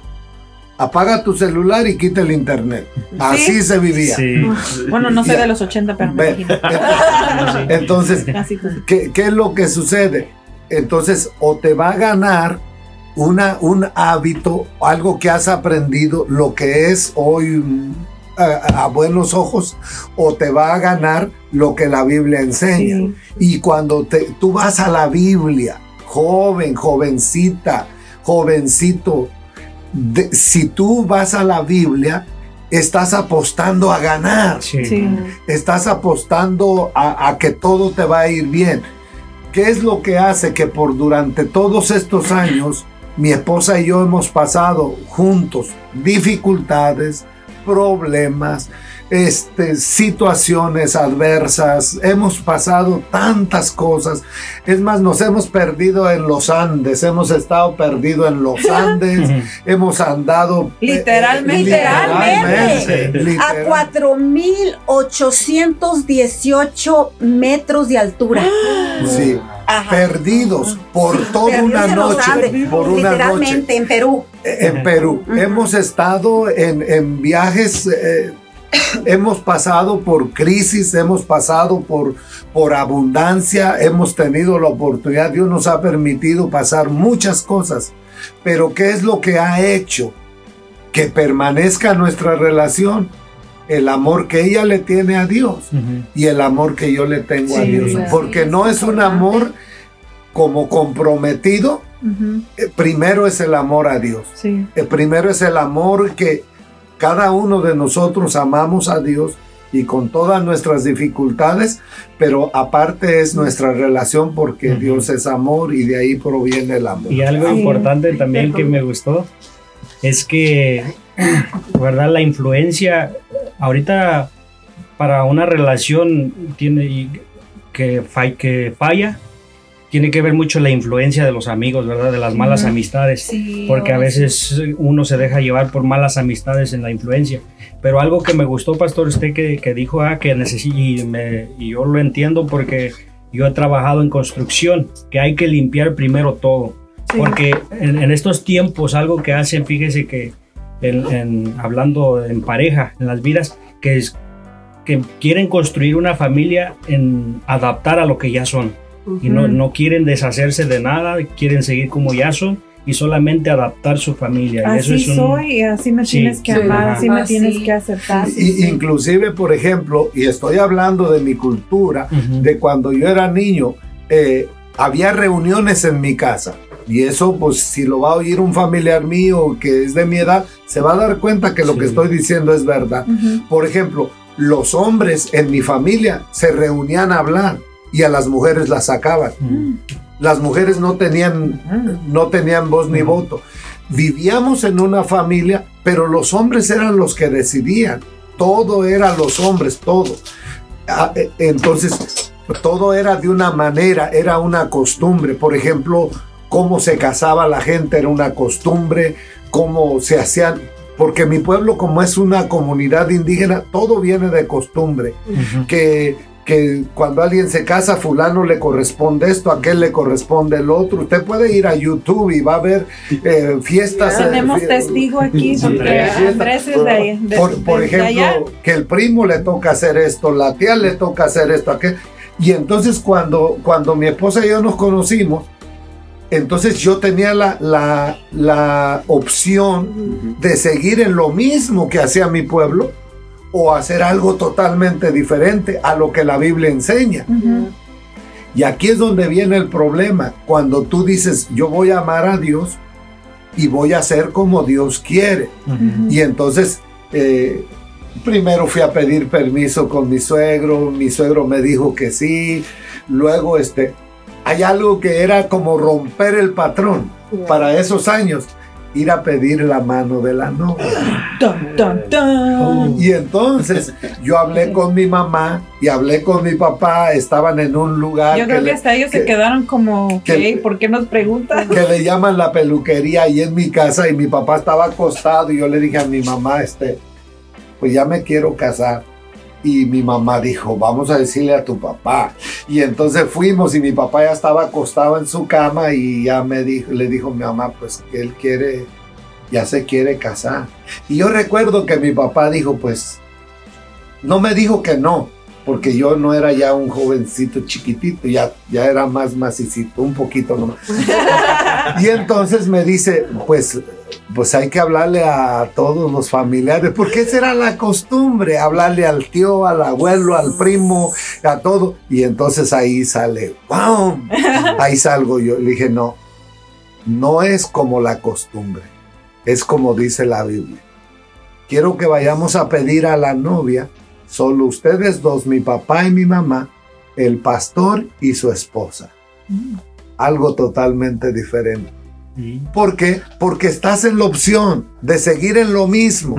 [0.78, 2.86] apaga tu celular y quita el internet.
[3.18, 4.16] Así se vivía.
[4.16, 4.42] Sí.
[4.88, 6.54] Bueno, no sé de los 80, pero me imagino.
[7.68, 8.24] Entonces.
[8.86, 10.28] ¿qué, qué es lo que sucede?
[10.70, 12.58] Entonces, o te va a ganar
[13.16, 17.62] una, un hábito, algo que has aprendido, lo que es hoy
[18.36, 19.76] a, a buenos ojos,
[20.16, 22.96] o te va a ganar lo que la Biblia enseña.
[22.96, 23.14] Sí.
[23.38, 27.86] Y cuando te, tú vas a la Biblia, joven, jovencita,
[28.22, 29.28] jovencito,
[29.94, 32.26] de- si tú vas a la Biblia,
[32.70, 34.84] estás apostando a ganar Sí.
[34.84, 35.08] Sí.
[35.46, 38.82] estás apostando a, a que todo te va a ir bien.
[39.52, 42.84] ¿Qué es lo que hace que por durante todos estos años
[43.16, 45.68] mi esposa y yo hemos pasado juntos
[46.02, 47.24] dificultades,
[47.64, 48.70] problemas,
[49.10, 54.22] este, situaciones adversas, hemos pasado tantas cosas.
[54.66, 59.30] Es más, nos hemos perdido en los Andes, hemos estado perdidos en los Andes,
[59.66, 61.64] hemos andado eh, Literalmente.
[61.64, 63.90] literalmente, A literal-
[65.74, 68.42] 4.818 metros de altura.
[69.08, 69.90] Sí, Ajá.
[69.90, 74.24] perdidos por toda Perdidos una noche, Andes, por una noche Literalmente, en Perú.
[74.44, 75.22] en Perú.
[75.36, 78.32] Hemos estado en, en viajes, eh,
[79.04, 82.14] hemos pasado por crisis, hemos pasado por,
[82.52, 87.92] por abundancia, hemos tenido la oportunidad, Dios nos ha permitido pasar muchas cosas,
[88.42, 90.12] pero ¿qué es lo que ha hecho?
[90.94, 93.08] que permanezca nuestra relación,
[93.66, 95.70] el amor que ella le tiene a Dios
[96.14, 97.90] y el amor que yo le tengo a Dios.
[97.90, 99.52] sí, Porque no es un amor
[100.32, 101.82] como comprometido,
[102.56, 104.24] eh, primero es el amor a Dios.
[104.34, 104.68] Sí.
[104.76, 106.44] El primero es el amor que
[107.04, 109.32] cada uno de nosotros amamos a Dios
[109.72, 111.80] y con todas nuestras dificultades,
[112.16, 114.74] pero aparte es nuestra relación porque.
[114.76, 117.12] Dios es amor y de ahí proviene el amor.
[117.12, 117.58] Y algo Sí.
[117.58, 119.26] importante también que me gustó
[120.02, 120.84] es que,
[121.80, 122.10] ¿verdad?
[122.12, 123.12] La influencia,
[123.58, 124.30] ahorita
[124.96, 127.10] para una relación tiene
[127.72, 129.18] que, fa- que falla,
[129.94, 132.10] tiene que ver mucho la influencia de los amigos, ¿verdad?
[132.10, 133.22] De las malas amistades.
[133.22, 137.38] Sí, Porque a veces uno se deja llevar por malas amistades en la influencia.
[137.80, 141.46] Pero algo que me gustó, Pastor, usted que, que dijo, ah, que necesito, y, me-
[141.60, 142.90] y yo lo entiendo porque
[143.32, 146.74] yo he trabajado en construcción, que hay que limpiar primero todo.
[147.12, 147.18] Sí.
[147.18, 150.32] Porque en, en estos tiempos algo que hacen, fíjese que
[150.82, 154.16] en- en- hablando en pareja, en las vidas, que es
[154.84, 158.72] que quieren construir una familia en adaptar a lo que ya son
[159.22, 163.98] y no, no quieren deshacerse de nada, quieren seguir como ya son y solamente adaptar
[163.98, 164.62] su familia.
[164.74, 166.18] y eso Así es un- soy y así me Sí.
[166.18, 166.60] tienes que Sí.
[166.60, 166.92] amar, Ajá.
[166.98, 167.38] así me Así.
[167.38, 168.28] tienes que aceptar.
[168.36, 172.08] Y, inclusive, por ejemplo, y estoy hablando de mi cultura,
[172.42, 173.74] de cuando yo era niño,
[174.10, 176.56] eh, había reuniones en mi casa.
[176.86, 180.18] Y eso, pues, si lo va a oír un familiar mío que es de mi
[180.18, 181.78] edad, se va a dar cuenta que lo Sí.
[181.78, 183.06] que estoy diciendo es verdad.
[183.48, 187.56] Por ejemplo, los hombres en mi familia se reunían a hablar
[187.94, 189.32] y a las mujeres las sacaban.
[189.40, 189.76] Ujú.
[190.18, 191.60] Las mujeres no tenían,
[192.08, 193.12] no tenían voz ni Ujú.
[193.12, 193.40] voto.
[193.88, 198.00] Vivíamos en una familia, pero los hombres eran los que decidían.
[198.36, 200.16] Todo era los hombres, todo.
[200.88, 202.32] Ah, eh, Entonces,
[202.62, 205.34] todo era de una manera, era una costumbre.
[205.34, 206.10] Por ejemplo,
[206.48, 209.14] cómo se casaba la gente era una costumbre,
[209.50, 210.60] cómo se hacían,
[210.96, 215.14] porque mi pueblo como es una comunidad indígena, todo viene de costumbre
[215.68, 220.68] que, que cuando alguien se casa, fulano le corresponde esto, a aquel le corresponde el
[220.70, 221.02] otro.
[221.02, 222.86] Usted puede ir a YouTube y va a ver
[223.24, 224.20] eh, fiestas.
[224.20, 228.02] eh, Tenemos fie- testigo aquí, porque Andrés es de, ahí, de- por, por de- de
[228.02, 228.30] allá.
[228.32, 231.96] ejemplo, que el primo le toca hacer esto, la tía le toca hacer esto, aquel.
[232.38, 235.44] Y entonces cuando, cuando mi esposa y yo nos conocimos,
[236.30, 242.42] entonces yo tenía la, la, la opción de seguir en lo mismo que hacía mi
[242.42, 242.90] pueblo
[243.56, 247.24] o hacer algo totalmente diferente a lo que la Biblia enseña.
[248.52, 250.34] Y aquí es donde viene el problema.
[250.44, 252.78] Cuando tú dices, yo voy a amar a Dios
[253.56, 255.50] y voy a hacer como Dios quiere.
[256.10, 256.80] Y entonces,
[257.12, 257.64] eh,
[258.24, 262.64] primero fui a pedir permiso con mi suegro, mi suegro me dijo que sí,
[263.08, 263.94] luego este,
[264.44, 267.08] hay algo que era como romper el patrón
[267.46, 268.46] para esos años,
[268.94, 270.84] ir a pedir la mano de la novia.
[272.98, 273.92] Y entonces
[274.22, 278.46] yo hablé con mi mamá y hablé con mi papá, estaban en un lugar Yo
[278.46, 280.58] creo que hasta ellos se que- quedaron como, que-.
[280.62, 281.68] ¿por qué nos preguntan?
[281.68, 285.58] que le llaman la peluquería ahí en mi casa y mi papá estaba acostado y
[285.58, 286.98] yo le dije a mi mamá, este,
[287.80, 289.02] pues ya me quiero casar.
[289.64, 292.34] Y mi mamá dijo, vamos a decirle a tu papá.
[292.68, 296.62] Y entonces fuimos y mi papá ya estaba acostado en su cama y ya me
[296.62, 298.86] dijo, le dijo mi mamá, pues que él quiere,
[299.50, 300.66] ya se quiere casar.
[301.08, 303.18] Y yo recuerdo que mi papá dijo, pues,
[304.22, 305.30] no me dijo que no,
[305.64, 310.56] porque yo no era ya un jovencito chiquitito, ya, ya era más macicito, un poquito
[310.56, 310.78] nomás.
[312.00, 313.78] Y entonces me dice, pues,
[314.32, 319.26] pues hay que hablarle a todos los familiares, porque esa era la costumbre, hablarle al
[319.26, 321.12] tío, al abuelo, al primo,
[321.42, 321.96] a todo.
[322.08, 324.28] Y entonces ahí sale, ¡pum!
[324.78, 325.58] Ahí salgo yo.
[325.58, 326.16] Le dije, no,
[327.06, 328.82] no es como la costumbre,
[329.44, 330.80] es como dice la Biblia.
[331.68, 333.88] Quiero que vayamos a pedir a la novia,
[334.26, 336.70] solo ustedes dos, mi papá y mi mamá,
[337.16, 339.10] el pastor y su esposa.
[340.16, 342.03] Algo totalmente diferente.
[342.72, 343.22] ¿Por qué?
[343.38, 346.34] Porque estás en la opción de seguir en lo mismo.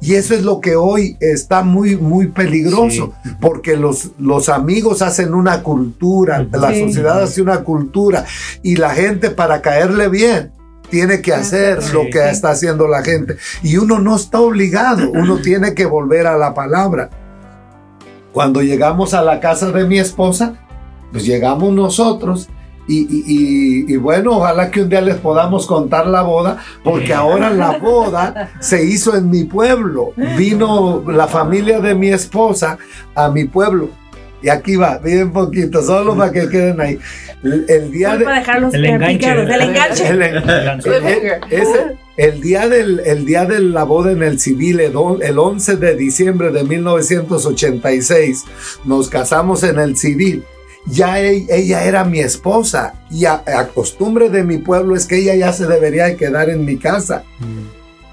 [0.00, 5.32] Y eso es lo que hoy está muy, muy peligroso, porque los, los amigos hacen
[5.34, 6.80] una cultura, la Sí.
[6.80, 8.24] sociedad hace una cultura,
[8.62, 10.50] y la gente para caerle bien
[10.90, 11.92] tiene que hacer Sí.
[11.92, 13.36] lo que está haciendo la gente.
[13.62, 17.08] Y uno no está obligado, uno tiene que volver a la palabra.
[18.32, 20.54] Cuando llegamos a la casa de mi esposa,
[21.12, 22.48] pues llegamos nosotros.
[22.90, 27.14] Y, y- y- y bueno, ojalá que un día les podamos contar la boda, porque
[27.14, 30.12] ahora la boda se hizo en mi pueblo.
[30.36, 32.78] Vino la familia de mi esposa
[33.14, 33.90] a mi pueblo.
[34.42, 36.98] Y aquí va, bien poquito, solo para que queden ahí.
[37.44, 38.24] El, el día de...
[38.24, 39.18] para dejarlos El enganche.
[39.18, 40.08] picados, el enganche.
[40.08, 40.90] el- Enganche.
[41.50, 45.94] ese, El día, del, el día de la boda en el civil, el 11 de
[45.94, 48.44] diciembre de 1986,
[48.84, 50.42] nos casamos en el civil.
[50.86, 55.18] Ya e- ella era mi esposa y a, a costumbre de mi pueblo es que
[55.18, 57.24] ella ya se debería de quedar en mi casa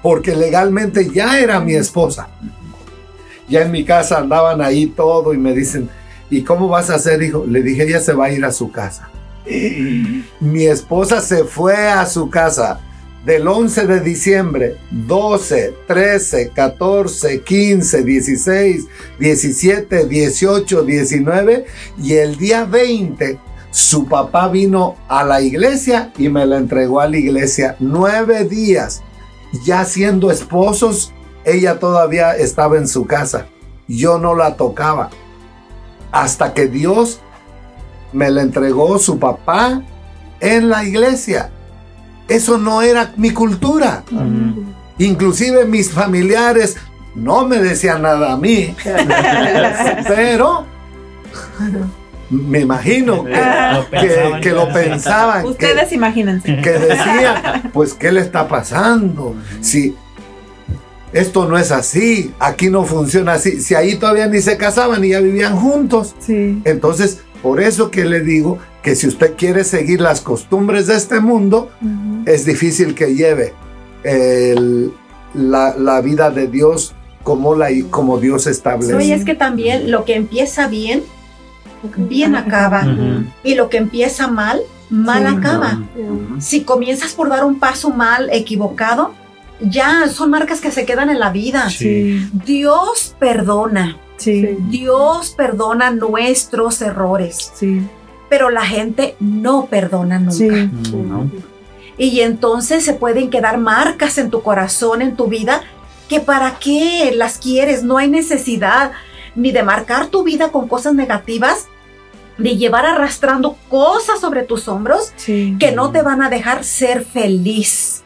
[0.02, 2.28] porque legalmente ya era mi esposa.
[3.48, 5.88] Ya en mi casa andaban ahí todo y me dicen,
[6.30, 7.44] ¿y cómo vas a hacer, hijo?
[7.46, 9.08] Le dije, ella se va a ir a su casa.
[10.40, 12.80] Mi esposa se fue a su casa
[13.24, 18.86] del 11 de diciembre, 12, 13, 14, 15, 16,
[19.18, 21.64] 17, 18, 19
[22.02, 23.38] y el día 20
[23.70, 29.02] su papá vino a la iglesia y me la entregó a la iglesia nueve días.
[29.64, 31.12] Ya siendo esposos,
[31.44, 33.46] ella todavía estaba en su casa.
[33.86, 35.10] Yo no la tocaba.
[36.10, 37.20] Hasta que Dios
[38.12, 39.82] me la entregó su papá
[40.40, 41.52] en la iglesia.
[42.28, 44.04] Eso no era mi cultura.
[44.98, 46.76] Inclusive mis familiares
[47.14, 48.74] no me decían nada a mí.
[50.08, 50.64] pero
[52.30, 54.40] me imagino que, Lo que- pensaban.
[54.42, 55.42] que lo pensaban.
[55.42, 56.56] que- Ustedes imagínense.
[56.60, 59.34] que decían, pues, ¿qué le está pasando?
[59.62, 59.96] Si
[61.12, 65.10] esto no es así, aquí no funciona así, si ahí todavía ni se casaban y
[65.10, 66.14] ya vivían juntos.
[66.18, 66.60] Sí.
[66.64, 68.58] Entonces, por eso que le digo
[68.88, 71.70] que si usted quiere seguir las costumbres de este mundo,
[72.24, 73.52] es difícil que lleve
[74.02, 74.90] el-
[75.34, 78.94] la, la vida de Dios como, la, como Dios establece.
[78.94, 81.02] Oye, es que también lo que empieza bien,
[81.98, 82.82] bien acaba.
[83.44, 85.34] Y lo que empieza mal, mal Sí.
[85.36, 85.82] acaba.
[86.38, 89.12] Si comienzas por dar un paso mal, equivocado,
[89.60, 91.68] ya son marcas que se quedan en la vida.
[91.68, 92.26] Sí.
[92.32, 94.56] Dios perdona, Sí.
[94.70, 97.82] Dios perdona nuestros errores, Sí.
[98.28, 100.32] Pero la gente no perdona nunca.
[100.34, 100.48] Sí.
[100.48, 101.30] No.
[101.96, 105.62] Y entonces se pueden quedar marcas en tu corazón, en tu vida,
[106.08, 108.92] que para qué las quieres, no hay necesidad
[109.34, 111.66] ni de marcar tu vida con cosas negativas,
[112.38, 115.56] de llevar arrastrando cosas sobre tus hombros Sí.
[115.58, 118.04] que no te van a dejar ser feliz.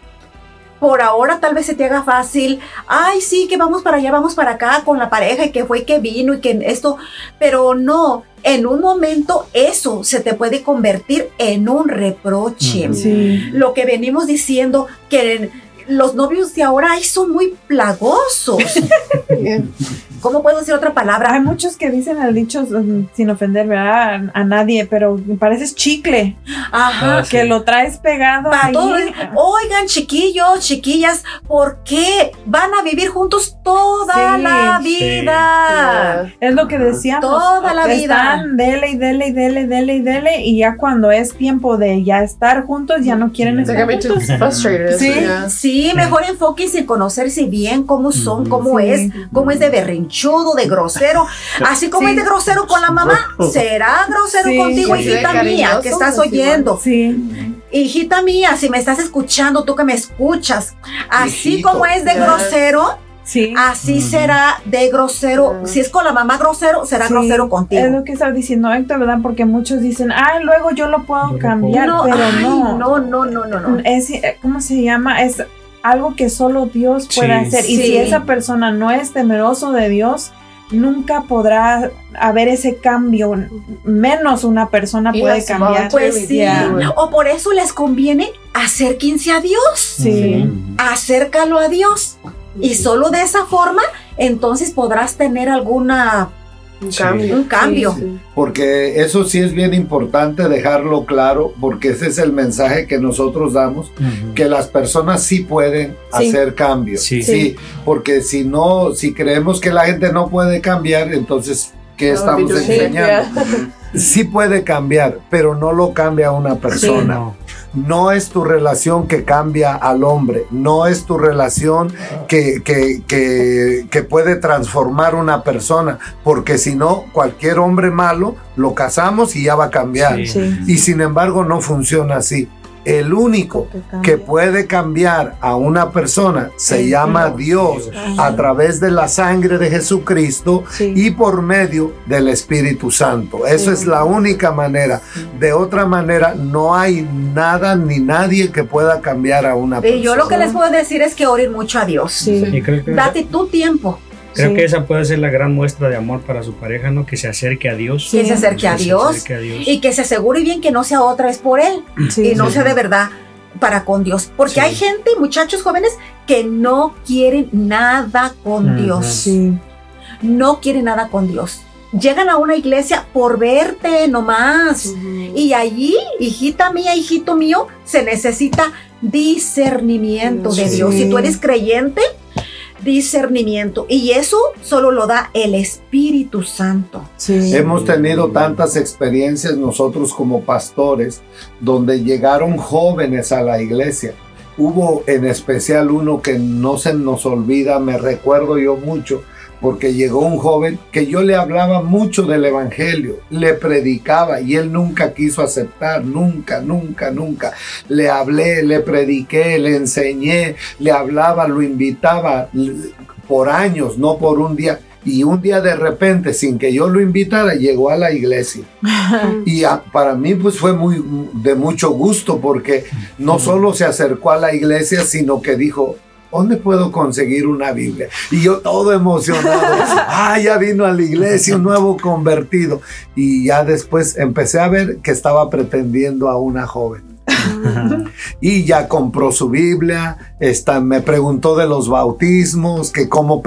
[0.83, 2.59] Por ahora tal vez se te haga fácil,
[2.89, 5.79] ay sí, que vamos para allá, vamos para acá con la pareja y que fue
[5.79, 6.97] y que vino y que esto,
[7.39, 12.93] pero no, en un momento eso se te puede convertir en un reproche.
[12.95, 13.51] Sí.
[13.53, 15.51] Lo que venimos diciendo, que
[15.97, 18.63] los novios de ahora ay, son muy plagosos.
[20.21, 21.33] ¿Cómo puedo decir otra palabra?
[21.35, 24.31] Hay muchos que dicen el dicho mm, sin ofender ¿verdad?
[24.33, 26.37] a, nadie, pero pareces chicle,
[26.71, 27.19] Ajá.
[27.19, 27.31] Ah, sí.
[27.33, 28.73] que lo traes pegado Para ahí.
[28.73, 28.95] todo.
[29.35, 34.85] Oigan, chiquillos, chiquillas, ¿por qué van a vivir juntos toda Sí, la sí.
[34.85, 36.33] vida?
[36.39, 37.23] Es lo que decíamos.
[37.29, 38.37] Toda la vida.
[38.37, 41.77] Están dele y dele y dele y dele y dele y ya cuando es tiempo
[41.79, 44.23] de ya estar juntos ya no quieren estar juntos.
[44.99, 45.13] Sí.
[45.13, 45.51] Yeah.
[45.51, 48.87] Sí, mejor enfóquense en conocerse bien cómo son, cómo Sí.
[48.91, 51.27] es, cómo es de berrinchudo, de grosero.
[51.69, 52.15] Así como Sí.
[52.15, 53.19] es de grosero con la mamá,
[53.53, 54.57] será grosero Sí.
[54.59, 56.79] contigo, Sí, hijita mía, que estás oyendo.
[56.83, 60.75] Sí, Hijita mía, si me estás escuchando, tú que me escuchas,
[61.09, 61.71] así Hijito.
[61.71, 63.55] como es de grosero, sí.
[63.57, 65.63] así será de grosero.
[65.65, 67.87] Si es con la mamá grosero, será Sí, grosero Es contigo.
[67.87, 69.19] lo que estaba diciendo Héctor, ¿verdad?
[69.23, 72.77] Porque muchos dicen, ah, luego yo lo puedo Yo lo cambiar, No, pero ay, no.
[72.77, 73.79] no, no, no, no, no.
[73.85, 75.23] Es, eh, ¿Cómo se llama?
[75.23, 75.43] Es
[75.83, 77.47] algo que solo Dios puede Sí.
[77.57, 77.65] hacer.
[77.71, 77.83] Y Sí.
[77.83, 80.33] si esa persona no es temeroso de Dios,
[80.71, 83.33] nunca podrá haber ese cambio.
[83.85, 85.91] Menos una persona Y puede cambiar.
[85.91, 86.43] Pues sí.
[86.97, 89.61] O por eso les conviene acérquense a Dios.
[89.77, 90.51] Sí.
[90.79, 92.17] acércalo a Dios.
[92.61, 93.83] Y solo de esa forma,
[94.17, 96.29] entonces podrás tener alguna
[96.83, 96.99] Un Sí.
[97.03, 97.37] cambio.
[97.37, 97.95] un cambio.
[97.97, 98.19] Sí.
[98.35, 103.53] Porque eso sí es bien importante dejarlo claro, porque ese es el mensaje que nosotros
[103.53, 103.91] damos,
[104.35, 106.29] que las personas sí pueden Sí.
[106.29, 107.03] hacer cambios.
[107.03, 107.23] Sí.
[107.23, 112.51] Sí, porque si no, si creemos que la gente no puede cambiar, entonces, ¿qué estamos
[112.51, 113.41] enseñando?
[113.95, 117.15] Sí puede cambiar, pero no lo cambia una persona.
[117.15, 117.37] No.
[117.75, 121.93] No es tu relación que cambia al hombre, no es tu relación
[122.29, 128.75] que, que, que, que puede transformar una persona, porque si no, cualquier hombre malo lo
[128.75, 130.17] casamos y ya va a cambiar.
[130.17, 130.27] Sí.
[130.27, 130.59] Sí.
[130.67, 132.49] Y sin embargo no funciona así.
[132.85, 133.69] El único
[134.03, 137.43] que puede cambiar a una persona se llama Dios.
[137.91, 140.93] Dios a través de la sangre de Jesucristo Sí.
[140.97, 143.47] y por medio del Espíritu Santo.
[143.47, 143.83] Eso Sí.
[143.83, 145.01] es la única manera.
[145.39, 147.03] De otra manera, no hay
[147.35, 150.01] nada ni nadie que pueda cambiar a una persona.
[150.01, 152.13] Y yo lo que les puedo decir es que oren mucho a Dios.
[152.13, 152.45] Sí.
[152.53, 153.99] Y creo que, Date tu tiempo,
[154.35, 154.55] creo Sí.
[154.57, 157.07] que esa puede ser la gran muestra de amor para su pareja, ¿no?
[157.07, 158.09] Que se acerque a Dios.
[158.11, 159.63] que se acerque a Que se Dios acerque a Dios.
[159.67, 162.33] y que se asegure bien que no sea otra vez por él Sí.
[162.33, 162.55] y no Sí.
[162.55, 163.11] sea de verdad.
[163.61, 164.33] para con Dios.
[164.37, 164.61] Porque Sí.
[164.61, 165.93] hay gente, muchachos jóvenes,
[166.27, 168.83] que no quieren nada con Ujú.
[168.83, 169.07] Dios.
[169.07, 169.53] Sí.
[170.23, 171.61] No quieren nada con Dios.
[171.93, 174.93] Llegan a una iglesia por verte nomás.
[175.37, 178.73] Y allí, hijita mía, hijito mío, se necesita
[179.03, 180.69] discernimiento de.
[180.71, 180.95] Dios.
[180.95, 182.01] Si tú eres creyente,
[182.85, 183.87] discernimiento.
[183.89, 187.03] Y eso solo lo da el Espíritu Santo.
[187.17, 187.55] Sí.
[187.55, 191.23] Hemos tenido tantas experiencias nosotros como pastores
[191.61, 194.15] donde llegaron jóvenes a la iglesia.
[194.59, 199.23] Hubo en especial uno que no se nos olvida, me recuerdo yo mucho,
[199.63, 204.73] porque llegó un joven que yo le hablaba mucho del Evangelio, le predicaba y él
[204.73, 207.53] nunca quiso aceptar, nunca, nunca, nunca.
[207.89, 212.49] Le hablé, le prediqué, le enseñé, le hablaba, lo invitaba
[213.29, 214.81] por años, no por un día.
[215.05, 218.65] Y un día de repente, sin que yo lo invitara, llegó a la iglesia.
[219.47, 221.03] Y a- para mí pues fue muy
[221.35, 222.85] de mucho gusto porque
[223.19, 225.97] no solo se acercó a la iglesia, sino que dijo,
[226.33, 228.09] ¿dónde puedo conseguir una Biblia?
[228.31, 229.61] Y yo todo emocionado,
[230.09, 232.81] ah, ya vino a la iglesia un nuevo convertido.
[233.15, 237.13] Y ya después empecé a ver que estaba pretendiendo a una joven.
[238.41, 240.17] Y ya compró su Biblia,
[240.83, 243.43] me preguntó de los bautismos, que cómo,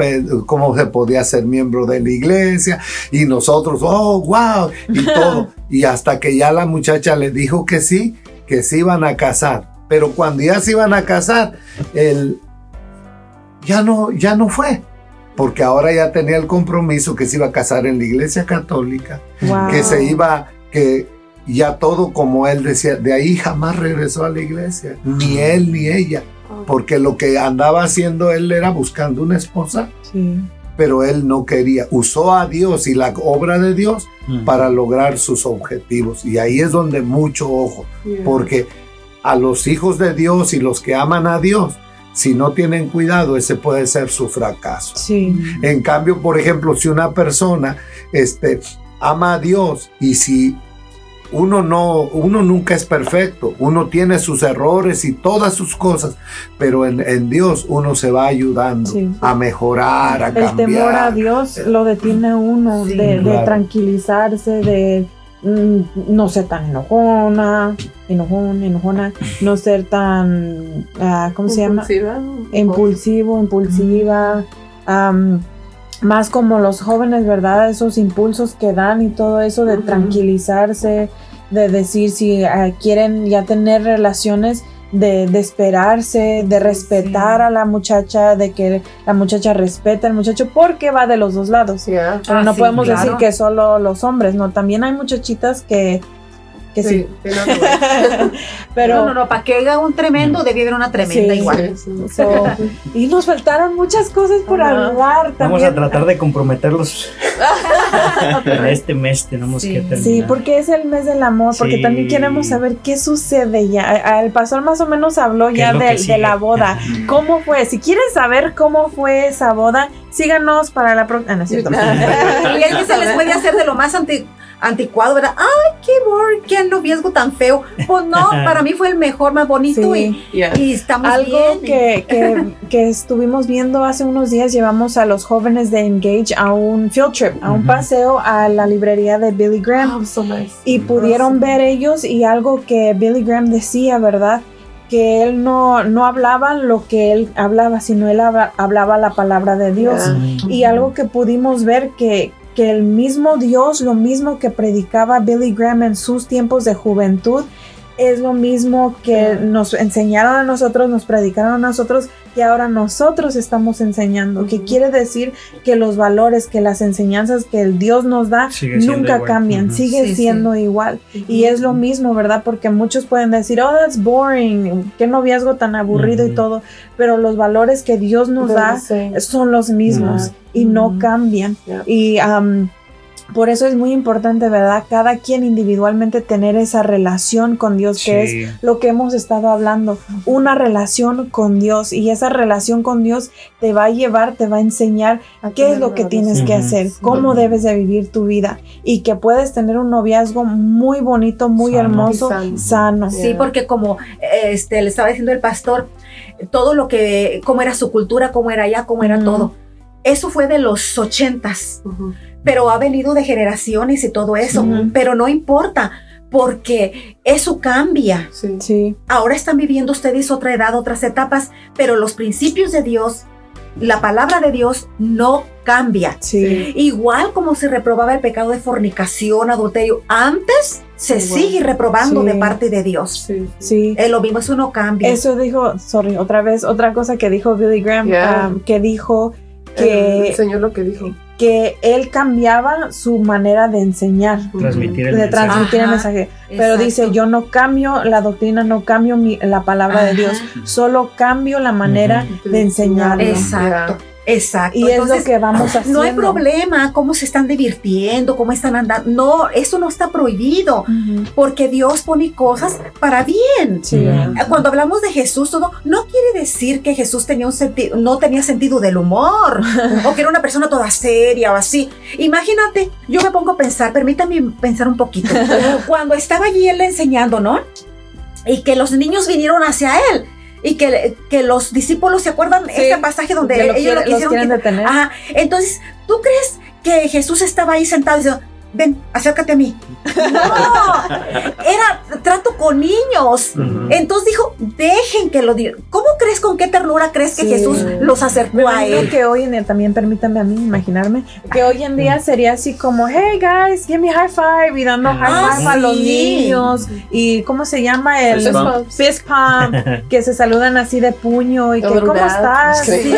[0.45, 2.79] cómo se podía ser miembro de la iglesia,
[3.11, 5.49] y nosotros, oh, wow, y todo.
[5.69, 8.15] Y hasta que ya la muchacha le dijo que sí,
[8.47, 9.75] que se iban a casar.
[9.87, 11.53] Pero cuando ya se iban a casar,
[11.93, 12.39] él
[13.65, 14.81] ya no, ya no fue.
[15.35, 19.21] Porque ahora ya tenía el compromiso que se iba a casar en la iglesia católica
[19.41, 19.67] Wow.
[19.69, 21.07] que se iba, que
[21.45, 25.87] ya todo como él decía, de ahí jamás regresó a la iglesia, ni él ni
[25.89, 26.23] ella,
[26.65, 30.39] porque lo que andaba haciendo él era buscando una esposa, Sí.
[30.77, 34.07] pero él no quería, usó a Dios y la obra de Dios
[34.45, 37.85] para lograr sus objetivos, y ahí es donde mucho ojo,
[38.23, 38.67] porque
[39.21, 41.75] a los hijos de Dios y los que aman a Dios,
[42.15, 44.95] si no tienen cuidado, ese puede ser su fracaso.
[44.97, 45.37] Sí.
[45.61, 47.77] En cambio, por ejemplo, si una persona
[48.11, 48.59] este,
[48.99, 50.55] ama a Dios y si
[51.31, 56.15] uno no, uno nunca es perfecto, uno tiene sus errores y todas sus cosas,
[56.57, 59.09] pero en, en Dios uno se va ayudando Sí.
[59.21, 60.55] a mejorar, a El cambiar.
[60.55, 62.95] temor a Dios lo detiene uno Sí.
[62.95, 65.07] de, tranquilizarse, de
[65.45, 67.75] no ser tan enojona,
[68.09, 71.83] enojón, enojona, no ser tan, ah, ¿cómo se llama?
[71.83, 72.19] Impulsiva.
[72.51, 74.43] Impulsivo, impulsiva,
[74.87, 75.41] am,
[76.01, 77.69] más como los jóvenes, ¿verdad?
[77.69, 81.09] Esos impulsos que dan y todo eso de tranquilizarse,
[81.51, 84.63] de decir si ah, quieren ya tener relaciones,
[84.99, 90.49] de, de esperarse, de respetar a la muchacha, de que la muchacha respete al muchacho,
[90.53, 91.83] porque va de los dos lados.
[91.85, 93.01] Pero Ah, no sí, podemos claro.
[93.01, 96.01] decir que solo los hombres, no, también hay muchachitas que,
[96.75, 97.07] que sí.
[97.23, 98.31] Sí, sí, no, no,
[98.75, 101.39] Pero no, no, no, para que haga un tremendo, debe haber una tremenda Sí.
[101.39, 101.73] igual.
[101.77, 102.13] sí, sí.
[102.15, 102.43] So,
[102.93, 105.65] y nos faltaron muchas cosas por hablar Vamos también.
[105.71, 107.09] a tratar de comprometerlos.
[108.45, 109.73] en este mes tenemos Sí.
[109.73, 110.03] que terminar.
[110.03, 111.81] Sí, porque es el mes del amor, porque Sí.
[111.81, 114.21] también queremos saber qué sucede ya.
[114.21, 116.77] El pastor más o menos habló ¿Qué ya de, la boda.
[117.07, 117.65] ¿Cómo fue?
[117.65, 121.33] Si quieren saber cómo fue esa boda, síganos para la próxima.
[121.33, 121.69] Ah, no es cierto.
[122.59, 124.25] Y es que se les puede hacer de lo más anti-
[124.61, 125.33] anticuado, ¿verdad?
[125.37, 127.63] Ay, qué boring, qué noviazgo tan feo.
[127.87, 130.23] Pues no, para mí fue el mejor, más bonito Sí.
[130.33, 131.61] Y, y estamos Algo bien.
[131.61, 136.53] que, que, que estuvimos viendo hace unos días, llevamos a los jóvenes de Engage a
[136.53, 140.01] un field trip, a un paseo a la librería de Billy Graham.
[140.01, 140.53] Oh, so nice.
[140.65, 144.41] y pudieron ver ellos y algo que Billy Graham decía, ¿verdad?
[144.89, 149.55] Que él no, no hablaba lo que él hablaba, sino él habla- hablaba la palabra
[149.55, 150.01] de Dios.
[150.47, 155.51] Y algo que pudimos ver que, que el mismo Dios, lo mismo que predicaba Billy
[155.51, 157.43] Graham en sus tiempos de juventud,
[157.97, 163.37] es lo mismo que nos enseñaron a nosotros, nos predicaron a nosotros, que ahora nosotros
[163.37, 164.45] estamos enseñando.
[164.45, 165.31] Que quiere decir
[165.63, 168.49] que los valores, que las enseñanzas que el Dios nos da
[168.81, 169.23] nunca igual.
[169.23, 170.15] cambian, sigue Sí, sí.
[170.15, 170.99] siendo igual.
[171.13, 172.41] Y es lo mismo, ¿verdad?
[172.43, 176.61] Porque muchos pueden decir, oh, that's boring, qué noviazgo tan aburrido y todo,
[176.97, 179.11] pero los valores que Dios nos da Sí.
[179.19, 181.55] son los mismos y no cambian.
[181.85, 182.69] Y am,
[183.33, 184.83] por eso es muy importante, ¿verdad?
[184.89, 188.43] Cada quien individualmente tener esa relación con Dios, que Sí.
[188.43, 191.91] es lo que hemos estado hablando, una relación con Dios.
[191.91, 195.21] Y esa relación con Dios te va a llevar, te va a enseñar
[195.55, 199.15] qué es lo que tienes que hacer, cómo debes de vivir tu vida y que
[199.15, 201.83] puedes tener un noviazgo muy bonito, muy Sano.
[201.83, 203.09] hermoso, Y sano.
[203.09, 203.11] sano.
[203.11, 203.97] Sí, porque como
[204.43, 205.87] este le estaba diciendo el pastor,
[206.51, 209.53] todo lo que, cómo era su cultura, cómo era allá, cómo era todo.
[210.03, 211.81] Eso fue de los ochentas.
[212.45, 215.91] Pero ha venido de generaciones y todo eso, pero no importa,
[216.31, 218.29] porque eso cambia.
[218.31, 218.55] Sí.
[218.59, 218.95] Sí.
[219.07, 223.23] Ahora están viviendo ustedes otra edad, otras etapas, pero los principios de Dios,
[223.79, 226.17] la palabra de Dios no cambia.
[226.21, 226.71] Sí.
[226.75, 231.39] Igual como se reprobaba el pecado de fornicación, adulterio, antes se Igual.
[231.41, 232.27] sigue reprobando Sí.
[232.27, 233.25] de parte de Dios.
[233.27, 233.49] Sí.
[233.59, 233.95] Sí.
[233.97, 235.09] Es lo mismo, eso no cambia.
[235.09, 238.47] Eso dijo, sorry, otra vez, otra cosa que dijo Billy Graham, Yeah.
[238.53, 239.33] um, que dijo
[239.75, 239.83] El
[240.27, 241.09] que, Señor lo que dijo.
[241.37, 245.47] Que él cambiaba su manera de enseñar, Transmitir el de mensaje.
[245.47, 245.91] transmitir el Ajá.
[245.91, 246.29] mensaje.
[246.47, 246.83] Pero Exacto.
[246.83, 250.13] dice, yo no cambio la doctrina, no cambio mi- la palabra de.
[250.13, 253.23] Dios, solo cambio la manera de enseñarlo.
[253.23, 254.77] Exacto, exacto.
[254.77, 255.99] Y es Entonces, lo que vamos haciendo.
[255.99, 259.09] no hay problema cómo se están divirtiendo, cómo están andando.
[259.09, 260.85] No, eso no está prohibido,
[261.35, 263.83] porque Dios pone cosas para bien.
[263.83, 264.07] Sí.
[264.07, 264.33] Ujú.
[264.49, 268.43] Cuando hablamos de Jesús, todo no quiere decir que Jesús tenía un sentido, no tenía
[268.43, 269.61] sentido del humor
[270.05, 271.89] o que era una persona toda seria o así.
[272.17, 275.29] Imagínate, yo me pongo a pensar, permítame pensar un poquito.
[275.87, 277.59] Cuando estaba allí él enseñando, ¿no?
[278.45, 280.25] Y que los niños vinieron hacia él
[280.67, 284.03] y que, que los discípulos se acuerdan Sí, este pasaje donde ellos lo quiere- los
[284.05, 284.85] quisieron quieren detener.
[284.87, 285.11] Ajá.
[285.29, 288.41] Entonces, ¿tú crees que Jesús estaba ahí sentado diciendo,
[288.75, 289.75] ven, acércate a mí?
[290.15, 291.15] No,
[291.59, 293.53] era trato con niños.
[293.89, 295.75] Entonces dijo, dejen que lo digan.
[295.89, 297.49] ¿Cómo crees con qué ternura crees que Sí.
[297.49, 299.09] Jesús los acercó Me a él?
[299.09, 302.75] que hoy en día, también permítanme a mí imaginarme, que hoy en día sería así
[302.75, 306.03] como, hey guys, give me high five y dando high Ah, five a los sí.
[306.03, 308.21] niños y ¿cómo se llama?
[308.21, 308.41] El
[308.89, 309.75] Fist pump,
[310.09, 312.85] que se saludan así de puño y que ¿cómo estás?
[312.85, 312.91] sí.
[313.03, 313.15] Sí,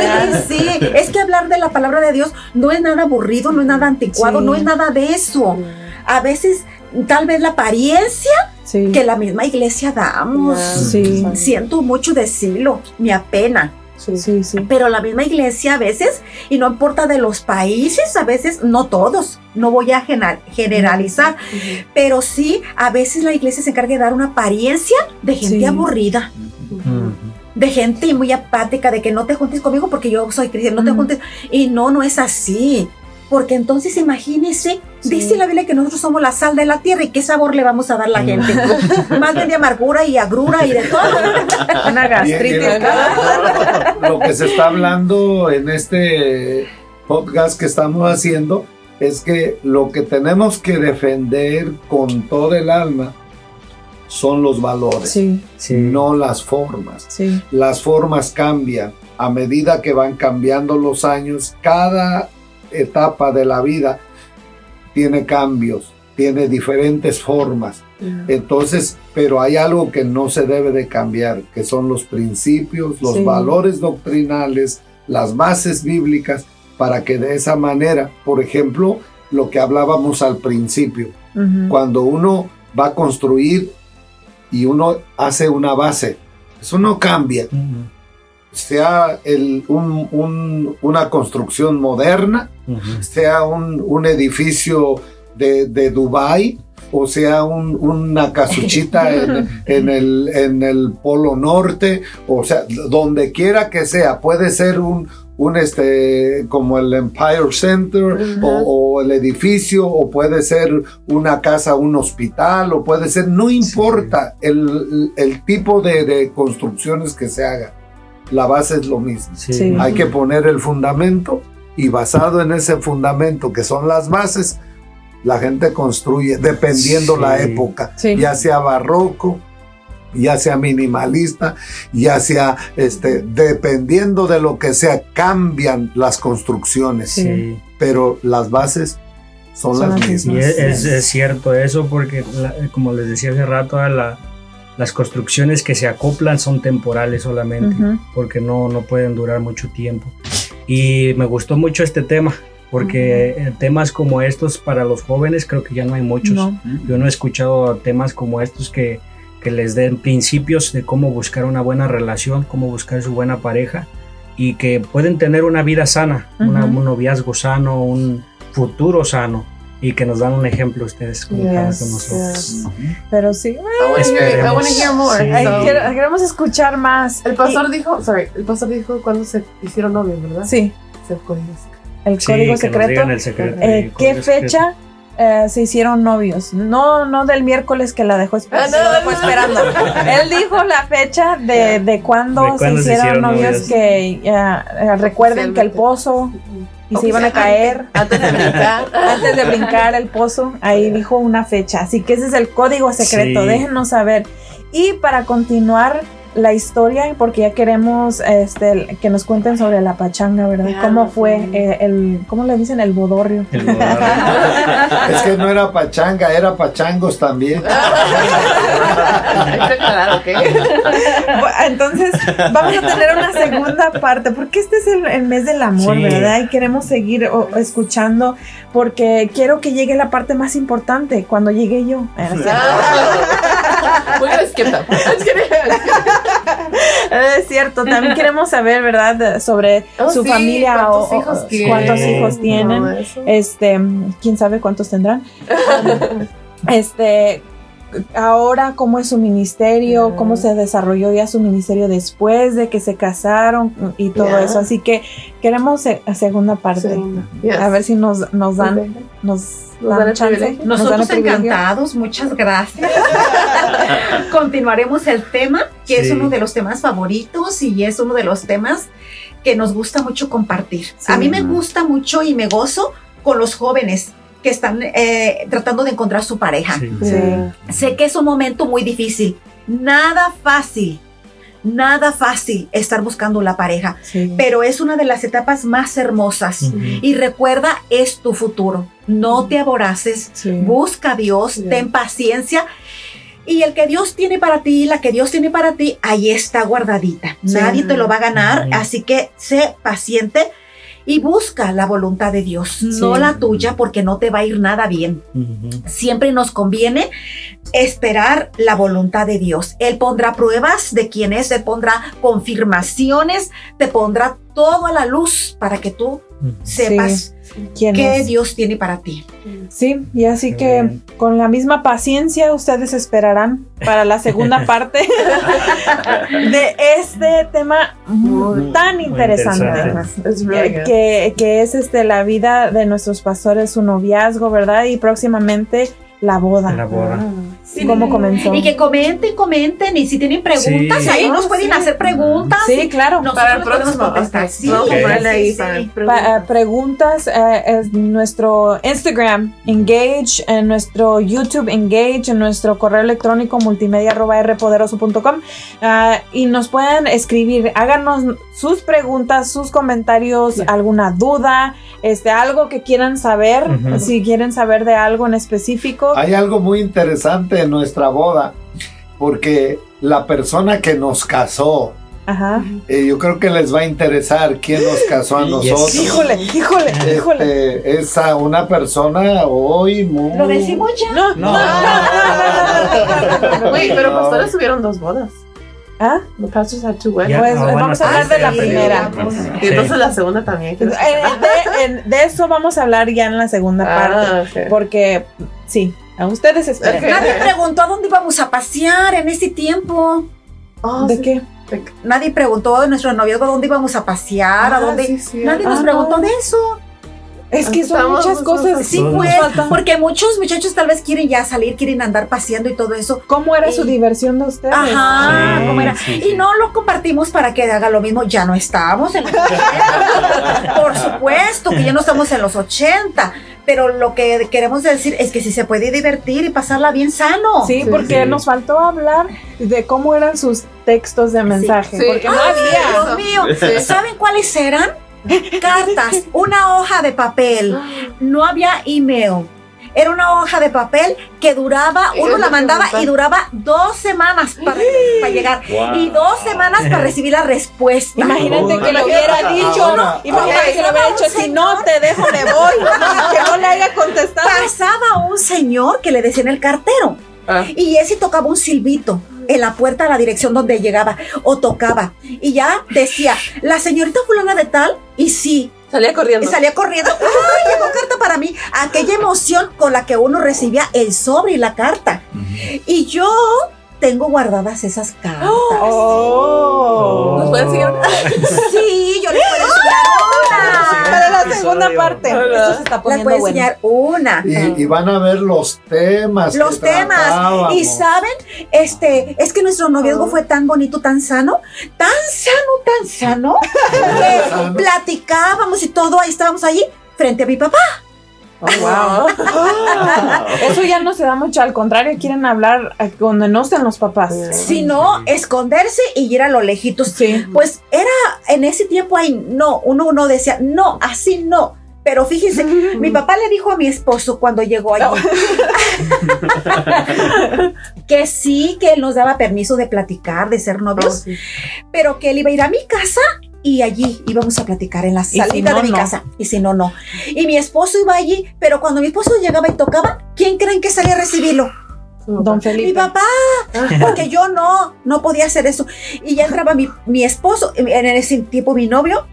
[0.48, 3.68] sí, es que hablar de la palabra de Dios no es nada aburrido, no es
[3.68, 4.46] nada anticuado, Sí.
[4.46, 5.47] no es nada de eso.
[6.06, 6.64] A veces,
[7.08, 8.32] tal vez la apariencia
[8.64, 10.60] Sí, que la misma iglesia damos.
[10.60, 11.26] Sí.
[11.36, 13.72] Siento mucho decirlo, me apena.
[13.96, 14.16] Sí.
[14.18, 14.60] sí, sí.
[14.68, 18.88] Pero la misma iglesia a veces, y no importa de los países, a veces, no
[18.88, 20.06] todos, no voy a
[20.52, 21.36] generalizar,
[21.96, 25.66] pero sí, a veces la iglesia se encarga de dar una apariencia de gente Sí.
[25.66, 26.32] aburrida,
[27.56, 30.92] de gente muy apática, de que no te juntes conmigo porque yo soy cristiano, no
[30.92, 31.20] te juntes.
[31.52, 32.88] Y no, no es así.
[33.30, 35.10] Porque entonces imagínese, Sí.
[35.10, 37.64] dice la Biblia que nosotros somos la sal de la tierra y qué sabor le
[37.64, 38.54] vamos a dar a la gente.
[39.20, 41.02] Más bien de amargura y agrura y de todo.
[41.92, 42.62] Una gastritis.
[44.02, 46.68] lo, lo que se está hablando en este
[47.08, 48.66] podcast que estamos haciendo
[49.00, 53.14] es que lo que tenemos que defender con todo el alma
[54.08, 55.74] son los valores, Sí, Sí.
[55.76, 57.06] no las formas.
[57.10, 61.56] sí, Las formas cambian a medida que van cambiando los años.
[61.62, 62.30] Cada
[62.72, 64.00] etapa de la vida
[64.94, 67.84] tiene cambios, tiene diferentes formas.
[68.28, 73.16] Entonces, pero hay algo que no se debe de cambiar, que son los principios, los
[73.16, 73.24] Sí.
[73.24, 76.46] valores doctrinales, las bases bíblicas,
[76.78, 79.00] para que de esa manera, por ejemplo,
[79.32, 81.10] lo que hablábamos al principio,
[81.70, 82.50] cuando uno
[82.80, 83.72] va a construir
[84.52, 86.18] y uno hace una base,
[86.62, 87.48] eso no cambia.
[88.58, 92.50] Sea el- un- un- una construcción moderna,
[93.00, 94.96] sea un, un edificio
[95.36, 96.60] de, de Dubái
[96.92, 103.32] o sea un- una casuchita en, en el, en el Polo Norte, o sea, donde
[103.32, 109.12] quiera que sea, puede ser un, un este, como el Empire Center o, o el
[109.12, 110.72] edificio, o puede ser
[111.08, 117.14] una casa, un hospital, o puede ser, no importa el, el tipo de, de construcciones
[117.14, 117.74] que se haga,
[118.32, 119.36] la base es lo mismo.
[119.36, 119.54] Sí.
[119.54, 119.76] Sí.
[119.80, 121.42] Hay que poner el fundamento
[121.76, 124.58] y basado en ese fundamento que son las bases,
[125.24, 127.22] la gente construye dependiendo Sí.
[127.22, 128.16] la época, Sí.
[128.16, 129.40] ya sea barroco,
[130.14, 131.56] ya sea minimalista,
[131.94, 137.60] ya sea este dependiendo de lo que sea cambian las construcciones, Sí.
[137.80, 138.98] Pero las bases
[139.54, 140.36] son, Son las mismas.
[140.36, 144.18] Y es, es- es cierto eso porque, la- como les decía hace rato, a la-
[144.78, 147.76] las construcciones que se acoplan son temporales solamente,
[148.14, 150.08] porque no, no pueden durar mucho tiempo.
[150.68, 152.34] Y me gustó mucho este tema,
[152.70, 156.36] porque eh, temas como estos para los jóvenes creo que ya no hay muchos.
[156.36, 156.60] No.
[156.88, 159.00] Yo no he escuchado temas como estos que,
[159.42, 163.88] que les den principios de cómo buscar una buena relación, cómo buscar su buena pareja
[164.36, 169.46] y que pueden tener una vida sana, una- un noviazgo sano, un futuro sano
[169.80, 172.64] y que nos dan un ejemplo ustedes como cada Yes, con nosotros.
[173.12, 173.58] Pero sí,
[175.94, 177.26] queremos escuchar más.
[177.26, 180.46] el pastor dijo, sorry, el pastor dijo cuando se hicieron novios, ¿verdad?
[180.46, 180.74] Sí,
[181.08, 181.14] Se
[182.06, 182.88] el Sí, código que nos secreto.
[182.88, 183.60] digan el secreto.
[183.62, 184.74] Eh, el ¿Qué fecha
[185.18, 186.54] eh, se hicieron novios?
[186.54, 189.18] No, no del miércoles que la dejó, esper- Ah, no, dejó no.
[189.18, 189.62] esperando.
[190.22, 193.68] Él dijo la fecha de, de cuándo De se hicieron novios, novios.
[193.68, 196.32] que eh, recuerden que el pozo
[196.90, 198.86] y se iban a caer Antes de brincar.
[198.94, 201.82] antes de brincar el pozo, ahí dijo una fecha.
[201.82, 203.48] Así que ese es el código secreto, Sí.
[203.48, 204.26] déjenos saber.
[204.72, 206.02] Y para continuar
[206.38, 210.68] la historia, porque ya queremos este, que nos cuenten sobre la pachanga, ¿verdad?
[210.68, 211.12] Ya, ¿Cómo sí.
[211.16, 212.80] fue eh, el, cómo le dicen?
[212.80, 213.46] El bodorrio.
[213.52, 213.88] El bodorrio.
[215.12, 217.64] Es que no era pachanga, era pachangos también.
[220.24, 220.36] Que
[221.66, 222.12] Entonces,
[222.52, 226.04] vamos a tener una segunda parte, porque este es el, el mes del amor, Sí.
[226.04, 226.40] ¿verdad?
[226.42, 228.36] Y queremos seguir o- escuchando,
[228.74, 232.06] porque quiero que llegue la parte más importante, cuando llegue yo.
[232.18, 232.30] Ah,
[234.20, 234.78] no es cierto.
[237.48, 239.40] Es cierto, también queremos saber, ¿verdad?
[239.40, 242.84] Sobre Oh, su sí, familia o ¿cuántos hijos o- cuántos hijos tienen.
[243.26, 243.80] Este,
[244.22, 245.24] quién sabe cuántos tendrán.
[246.68, 247.42] este,
[248.16, 252.96] ahora cómo es su ministerio, cómo se desarrolló ya su ministerio después de que se
[252.96, 254.60] casaron y todo eso.
[254.60, 255.02] Así que
[255.42, 256.82] queremos se- segunda parte.
[256.82, 257.24] Segunda.
[257.42, 257.58] Yes.
[257.58, 262.34] A ver si nos, nos dan, nos Nos dan chance, nos dan Nosotros encantados, muchas
[262.36, 262.90] gracias.
[264.32, 266.14] Continuaremos el tema, que es Sí.
[266.14, 268.88] uno de los temas favoritos y es uno de los temas
[269.44, 270.88] que nos gusta mucho compartir.
[270.98, 271.12] Sí.
[271.12, 272.92] A mí me gusta mucho y me gozo
[273.24, 274.12] con los jóvenes
[274.44, 276.78] que están eh, tratando de encontrar su pareja.
[276.80, 276.92] Sí.
[277.02, 277.74] Sí.
[277.74, 279.38] Sé que es un momento muy difícil,
[279.68, 281.00] nada fácil,
[281.64, 284.34] nada fácil estar buscando la pareja, Sí.
[284.38, 286.62] pero es una de las etapas más hermosas.
[286.62, 286.78] Ujú.
[287.02, 288.88] Y recuerda, es tu futuro.
[289.08, 290.52] No te aboraces, Sí.
[290.52, 291.70] busca a Dios, Yeah.
[291.70, 292.66] ten paciencia.
[293.46, 296.64] Y el que Dios tiene para ti, la que Dios tiene para ti, ahí está
[296.64, 297.38] guardadita.
[297.46, 297.54] Sí.
[297.56, 298.70] Nadie te lo va a ganar, Ujú.
[298.80, 300.52] así que sé paciente
[301.08, 304.60] y busca la voluntad de Dios, no la tuya, porque no te va a ir
[304.60, 305.24] nada bien.
[305.86, 307.10] Siempre nos conviene
[307.72, 309.78] esperar la voluntad de Dios.
[309.80, 315.56] Él pondrá pruebas de quién es, Él pondrá confirmaciones, te pondrá todo a la luz
[315.58, 316.22] para que tú
[316.64, 317.34] Sepas
[317.76, 318.28] ¿Quién qué es?
[318.28, 319.26] Dios tiene para ti.
[319.70, 321.04] Sí, y así que bien.
[321.18, 325.00] con la misma paciencia ustedes esperarán para la segunda parte
[326.32, 329.66] de este tema Muy- tan muy interesante.
[329.66, 330.84] eh.
[330.86, 334.84] Que, que es este la vida de nuestros pastores, su noviazgo, ¿verdad?
[334.86, 335.90] Y próximamente
[336.22, 336.74] la boda.
[336.74, 337.20] La boda.
[337.64, 338.54] Sí, ¿Cómo comenzó?
[338.56, 339.96] Y que comenten, comenten.
[339.98, 341.10] Y si tienen preguntas, Sí.
[341.10, 341.72] ahí nos pueden Sí.
[341.72, 342.60] hacer preguntas.
[342.66, 343.22] Sí, claro.
[343.22, 344.04] Nosotros Para el próximo.
[344.06, 344.50] contestar.
[344.50, 345.02] Sí, Vamos a Ok.
[345.02, 345.92] ponerle ahí sí, para sí.
[346.06, 353.02] Pa- eh, preguntas eh, es nuestro Instagram Engage, en nuestro YouTube Engage, en nuestro correo
[353.02, 355.42] electrónico multimedia arroba rpoderoso.com
[355.82, 358.24] ah, y nos pueden escribir, háganos
[358.56, 363.66] sus preguntas, sus comentarios, alguna duda, este algo que quieran saber,
[364.00, 366.07] si quieren saber de algo en específico.
[366.16, 368.54] Hay algo muy interesante en nuestra boda,
[369.18, 371.94] porque la persona que nos casó,
[372.26, 372.64] Ajá.
[372.88, 375.96] eh, yo creo que les va a interesar quién nos casó a nosotros.
[375.96, 377.76] Híjole, híjole, híjole.
[377.78, 380.38] Este, es a una persona hoy muy...
[380.38, 381.14] Lo decimos ya.
[381.14, 381.60] No, no, no,
[383.60, 385.32] no, pero pastores tuvieron dos bodas.
[386.00, 386.20] ¿Ah?
[386.40, 386.96] The pastors had.
[387.28, 389.12] Ya, Pues ah, bueno, vamos a hablar de la sí, primera.
[389.32, 389.50] sí.
[389.64, 390.78] Y entonces la segunda también.
[390.80, 394.28] Eh, De, en- de eso vamos a hablar ya en la segunda parte.
[394.32, 394.70] Ah, ok.
[394.70, 395.26] Porque,
[395.66, 397.04] sí, a ustedes esperen.
[397.04, 397.10] Ok.
[397.10, 400.26] Nadie preguntó a dónde íbamos a pasear en ese tiempo.
[400.82, 401.22] Oh, ¿De sí.
[401.24, 401.42] qué?
[402.04, 405.06] Nadie preguntó de nuestro noviazgo a dónde íbamos a pasear, a Ah, dónde.
[405.06, 405.44] sí, sí.
[405.44, 406.22] Nadie nos Ah, preguntó no.
[406.24, 406.80] de eso.
[407.50, 408.86] Es que son Estamos- muchas cosas.
[408.86, 409.34] Sí, pues,
[409.70, 413.22] porque muchos muchachos tal vez quieren ya salir, quieren andar paseando y todo eso.
[413.26, 414.76] ¿Cómo era su Y- diversión de ustedes?
[414.76, 415.96] Ajá, Sí, ¿cómo era?
[415.96, 416.34] sí, Y sí.
[416.36, 418.24] no lo compartimos para que haga lo mismo.
[418.24, 420.76] Ya no estamos en los 80.
[420.82, 423.34] Por supuesto que ya no estamos en los 80.
[423.66, 427.66] Pero lo que queremos decir es que si se puede divertir y pasarla bien sano.
[427.66, 428.30] Sí, Sí, porque sí.
[428.30, 429.28] nos faltó hablar
[429.60, 431.98] de cómo eran sus textos de mensaje.
[431.98, 432.04] Sí.
[432.08, 432.92] Porque no había.
[432.92, 433.82] Dios mío, Sí.
[433.84, 434.90] ¿saben cuáles eran?
[435.62, 437.78] Cartas, una hoja de papel.
[438.20, 439.48] No había email.
[439.96, 444.56] Era una hoja de papel que duraba, uno la lo mandaba y duraba dos semanas
[444.64, 444.80] para,
[445.22, 445.64] para llegar.
[445.96, 448.22] Y dos semanas para recibir la respuesta.
[448.22, 452.22] Imagínate que le hubiera dicho, Ahora, imagínate que le hubiera dicho, si no te dejo
[452.32, 452.74] me voy,
[453.32, 454.48] que no le haya contestado.
[454.48, 457.18] Pasaba un señor que le decían el cartero.
[457.48, 457.66] Ah.
[457.76, 462.14] Y ese tocaba un silbito en la puerta a la dirección donde llegaba o tocaba.
[462.24, 466.52] Y ya decía, la señorita fulana de tal, y sí, Salía y corriendo.
[466.52, 467.12] salía corriendo.
[467.20, 468.54] ¡Ay, llegó carta para mí!
[468.74, 472.24] Aquella emoción con la que uno recibía el sobre y la carta.
[472.86, 473.26] Y yo
[474.00, 475.50] tengo guardadas esas cartas.
[475.52, 477.38] Oh.
[477.40, 477.94] ¿Nos pueden enseñar?
[478.72, 480.06] Sí, yo les puedo enseñar
[480.48, 481.12] una.
[481.12, 481.98] Para la segunda episodio.
[481.98, 482.30] parte.
[482.30, 483.48] Esto se está Les poniendo voy a bueno.
[483.48, 484.44] enseñar una.
[484.46, 486.54] Y, y van a ver los temas.
[486.54, 487.18] que Los temas.
[487.18, 487.74] tratábamos.
[487.74, 488.32] Y saben,
[488.72, 491.62] este, es que nuestro noviazgo fue tan bonito, tan sano,
[491.98, 493.56] tan sano, tan sano,
[493.92, 494.74] que Sano.
[494.76, 496.84] platicábamos y todo, ahí estábamos allí
[497.18, 497.78] frente a mi papá.
[498.60, 499.28] Wow.
[500.70, 504.36] Eso ya no se da mucho, al contrario, quieren hablar donde no estén los papás.
[504.52, 507.10] Sino esconderse y ir a lo lejitos.
[507.10, 507.46] Sí.
[507.54, 508.10] Pues era
[508.48, 511.76] en ese tiempo ahí, no, uno no decía, no, así no.
[512.08, 512.64] Pero fíjense,
[513.00, 515.04] mi papá le dijo a mi esposo cuando llegó allí
[518.08, 521.26] que sí, que él nos daba permiso de platicar, de ser novios,
[521.92, 523.20] pero que él iba a ir a mi casa
[523.68, 525.98] y allí íbamos a platicar en la si salida no, de mi no.
[525.98, 526.24] casa.
[526.38, 526.94] Y si no, no.
[527.28, 530.90] Y mi esposo iba allí, pero cuando mi esposo llegaba y tocaba, ¿quién creen que
[530.90, 531.70] salía a recibirlo?
[532.26, 532.94] Don Mi Felipe.
[532.94, 533.22] papá,
[534.02, 535.86] porque yo no, no podía hacer eso.
[536.24, 539.28] Y ya entraba mi, mi esposo, en ese tiempo mi novio,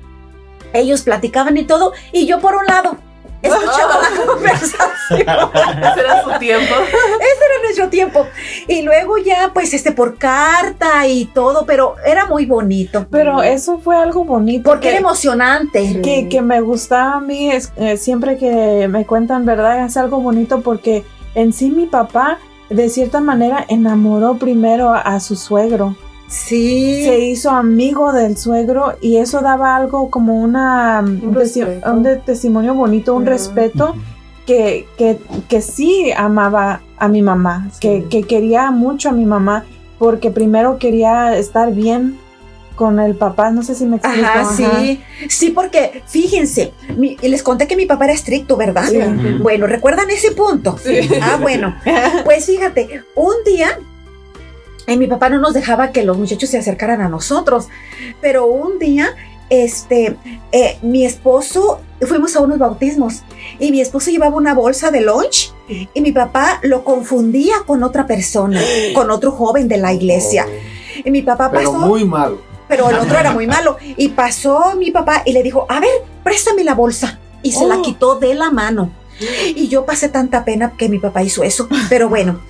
[0.73, 2.97] ellos platicaban y todo, y yo por un lado,
[3.49, 5.21] escuchaba la conversación.
[5.21, 6.75] Ese era su tiempo.
[6.75, 8.27] Era nuestro tiempo.
[8.69, 13.07] Y luego ya, pues, este, por carta y todo, pero era muy bonito.
[13.11, 14.71] Pero eso fue algo bonito.
[14.71, 16.01] Porque que- era emocionante.
[16.03, 20.21] que, que me gusta a mí es eh, siempre que me cuentan verdad es algo
[20.21, 21.05] bonito porque
[21.35, 22.39] en sí mi papá
[22.71, 25.97] de cierta manera enamoró primero a, a su suegro
[26.29, 27.05] Sí.
[27.05, 33.15] se hizo amigo del suegro y eso daba algo como una un, un testimonio bonito
[33.15, 33.95] un respeto
[34.47, 35.19] que, que,
[35.49, 39.65] que sí amaba a mi mamá que, que quería mucho a mi mamá
[39.99, 42.19] porque primero quería estar bien
[42.75, 44.55] con el papá no sé si me explico Ajá, ajá.
[44.57, 45.01] sí.
[45.29, 48.85] Sí, porque fíjense, mi- y les conté que mi papá era estricto, ¿verdad?
[48.89, 48.99] Sí.
[49.41, 50.77] Bueno, ¿recuerdan ese punto?
[50.83, 51.09] Sí.
[51.23, 51.77] Ah, bueno.
[52.25, 53.79] Pues fíjate, un día
[54.87, 57.69] eh, mi papá no nos dejaba que los muchachos se acercaran a nosotros,
[58.21, 59.09] pero un día,
[59.51, 60.17] este,
[60.53, 63.23] eh, mi esposo, fuimos a unos bautismos
[63.59, 65.53] y mi esposo llevaba una bolsa de lunch
[65.95, 68.61] y mi papá lo confundía con otra persona,
[68.95, 70.47] con otro joven de la iglesia.
[71.05, 72.39] Y mi papá Pero pasó muy malo.
[72.69, 73.77] pero el otro era muy malo.
[73.97, 75.91] Y pasó mi papá y le dijo, a ver,
[76.23, 77.19] préstame la bolsa.
[77.43, 77.83] Y se la Oh.
[77.83, 78.91] quitó de la mano.
[79.55, 81.69] Y yo pasé tanta pena que mi papá hizo eso.
[81.89, 82.41] Pero bueno,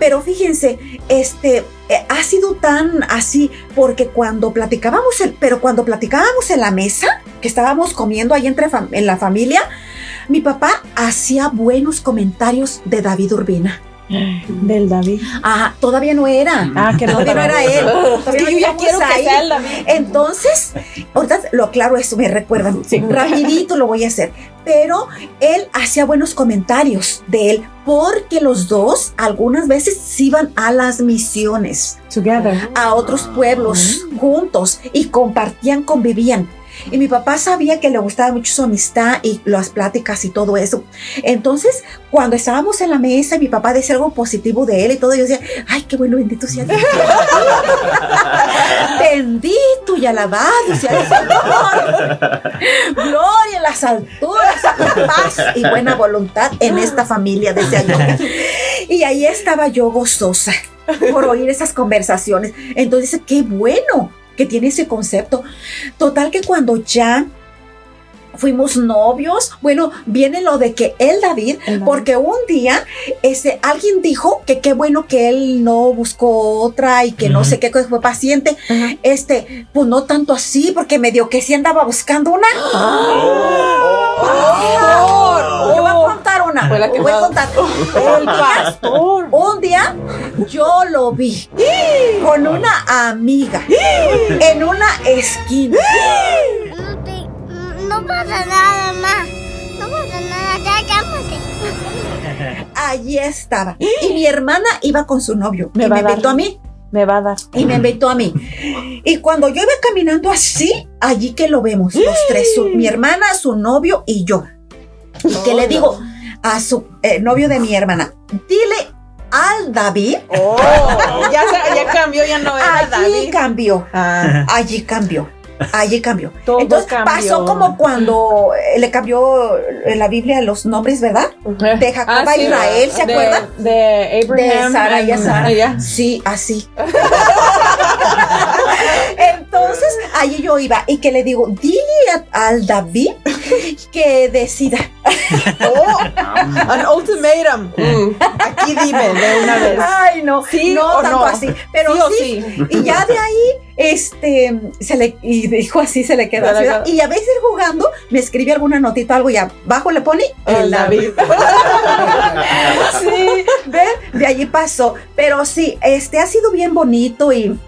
[0.00, 0.78] pero fíjense,
[1.08, 6.70] este, eh, ha sido tan así porque cuando platicábamos, el- pero cuando platicábamos en la
[6.70, 7.06] mesa,
[7.40, 9.60] que estábamos comiendo ahí entre en la familia,
[10.28, 13.80] mi papá hacía buenos comentarios de David Urbina.
[14.08, 16.70] Del David Ah, todavía no era.
[16.76, 17.86] ah que no Todavía no era él.
[17.86, 19.66] Es Todavía que no yo ya quiero que sea David.
[19.86, 20.72] Entonces,
[21.14, 22.82] ahorita lo aclaro eso, me recuerdan.
[23.08, 24.32] Rapidito lo voy a hacer.
[24.64, 25.08] Pero
[25.40, 31.00] él hacía buenos comentarios de él porque los dos algunas veces se iban a las
[31.00, 32.70] misiones, Together.
[32.74, 36.48] a otros pueblos juntos y compartían, convivían.
[36.90, 40.56] Y mi papá sabía que le gustaba mucho su amistad y las pláticas y todo
[40.56, 40.84] eso.
[41.22, 44.96] Entonces, cuando estábamos en la mesa y mi papá decía algo positivo de él y
[44.96, 46.80] todo, yo decía, ay, qué bueno, bendito sea Dios.
[48.98, 52.52] bendito y alabado sea el Señor.
[52.94, 54.62] Gloria en las alturas,
[55.06, 58.18] paz y buena voluntad en esta familia desde allá.
[58.88, 60.52] Y ahí estaba yo gozosa
[61.10, 62.52] por oír esas conversaciones.
[62.74, 65.42] Entonces, qué bueno que tiene ese concepto.
[65.98, 67.26] Total que cuando ya
[68.36, 71.84] fuimos novios, bueno, viene lo de que él, David, El David.
[71.84, 72.84] porque un día
[73.22, 77.58] este, alguien dijo que qué bueno que él no buscó otra y que no sé
[77.58, 78.56] qué que fue paciente.
[79.02, 82.46] Este, pues no tanto así, porque medio que sí andaba buscando una.
[85.74, 85.93] Yo voy a
[86.38, 86.68] contar una.
[86.68, 87.48] Fue la que voy a contar.
[88.18, 89.28] El pastor.
[89.30, 89.94] Un día
[90.48, 91.48] yo lo vi
[92.22, 95.78] con una amiga en una esquina.
[96.76, 99.28] No, te- no pasa nada, más.
[99.78, 100.74] No pasa nada, ya.
[102.76, 103.76] Allí estaba.
[103.78, 105.70] Y mi hermana iba con su novio.
[105.74, 106.60] Me y me a invitó a mí.
[106.90, 107.36] Me va a dar.
[107.54, 108.32] Y me invitó a mí.
[109.04, 113.34] Y cuando yo iba caminando así, allí que lo vemos, los tres, su- mi hermana,
[113.34, 114.44] su novio y yo.
[115.24, 115.98] Y que le digo
[116.44, 118.12] a su eh, novio de mi hermana,
[118.48, 118.76] dile
[119.32, 120.56] al David, Oh,
[121.32, 121.42] ya,
[121.92, 123.32] cambió, ya no era allí David.
[123.32, 125.28] cambió, Ah, allí cambió.
[125.72, 126.32] Allí cambió.
[126.44, 127.14] todo Entonces cambió.
[127.14, 129.56] pasó como cuando eh, le cambió
[129.86, 131.30] en la Biblia los nombres, ¿verdad?
[131.44, 132.42] De Jacob Ah, a sí.
[132.42, 133.48] Israel, ¿se de, acuerdan?
[133.58, 134.72] De Abraham.
[134.72, 135.48] De Sara y a Sara.
[135.68, 135.80] ah.
[135.80, 136.68] Sí, así.
[139.54, 141.80] Entonces, allí yo iba y que le digo, dile
[142.32, 143.10] a- al David
[143.92, 144.78] que decida.
[145.66, 147.70] Oh, an ultimatum.
[148.38, 149.78] Aquí dime de una vez.
[149.80, 151.24] Ay, no, ¿Sí no o tanto no?
[151.24, 152.66] así, pero ¿Sí sí, sí?
[152.70, 156.82] Y ya de ahí, este, se le, y dijo así, se le quedó quedó.
[156.86, 161.10] Y a veces jugando, me escribe alguna notita, algo y abajo le pone el David.
[163.00, 163.88] sí, ¿ven?
[164.12, 164.94] De allí pasó.
[165.16, 167.58] Pero sí, este ha sido bien bonito y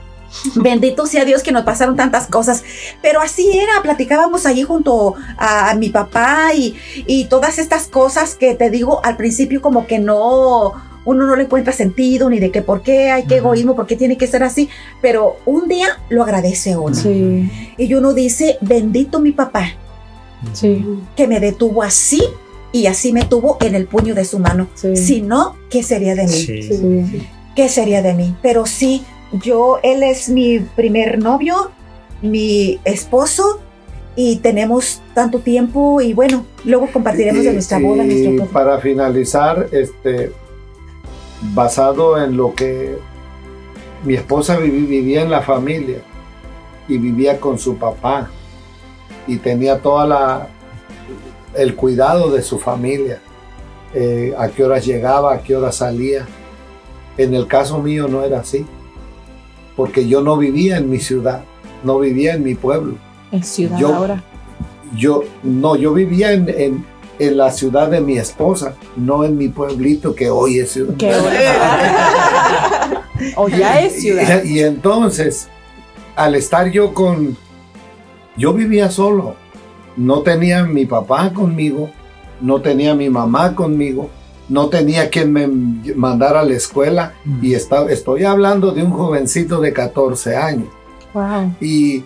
[0.56, 2.62] bendito sea Dios que nos pasaron tantas cosas.
[3.02, 6.76] Pero así era, platicábamos allí junto a, a mi papá y,
[7.06, 10.72] y todas estas cosas que te digo al principio como que no,
[11.04, 13.96] uno no le encuentra sentido ni de que por qué hay que egoísmo, por qué
[13.96, 14.68] tiene que ser así.
[15.00, 16.94] Pero un día lo agradece uno.
[16.94, 19.72] Sí, Y uno dice, bendito mi papá
[20.52, 20.84] sí,
[21.16, 22.22] que me detuvo así
[22.72, 24.68] y así me tuvo en el puño de su mano.
[24.74, 24.96] sí.
[24.96, 27.20] Si no, ¿qué sería de mí?
[27.54, 28.34] ¿Qué sería de mí?
[28.42, 29.02] Pero sí,
[29.40, 31.70] yo, él es mi primer novio,
[32.22, 33.60] mi esposo
[34.14, 39.68] y tenemos tanto tiempo y bueno, luego compartiremos de nuestra boda, y nuestro para finalizar,
[39.72, 40.32] este,
[41.54, 42.96] basado en lo que
[44.04, 45.98] mi esposa vivía en la familia
[46.88, 48.30] y vivía con su papá
[49.26, 50.48] y tenía toda la
[51.54, 53.18] el cuidado de su familia,
[53.94, 56.26] eh, a qué horas llegaba, a qué horas salía.
[57.16, 58.66] En el caso mío no era así,
[59.76, 61.42] porque yo no vivía en mi ciudad,
[61.84, 62.94] no vivía en mi pueblo.
[63.32, 64.22] En ciudad Yo- ahora.
[64.96, 66.84] Yo, no, yo vivía en, en-
[67.18, 70.94] en la ciudad de mi esposa, no en mi pueblito que hoy es ciudad.
[73.36, 74.44] O ya es ciudad.
[74.44, 75.48] Y, y entonces,
[76.14, 77.36] al estar yo con,
[78.36, 79.34] yo vivía solo,
[79.96, 81.90] no tenía mi papá conmigo,
[82.40, 84.10] no tenía mi mamá conmigo,
[84.48, 85.46] no tenía quien me
[85.94, 90.68] mandara a la escuela y esta- estoy hablando de un jovencito de 14 años
[91.14, 91.52] Wow.
[91.60, 92.04] y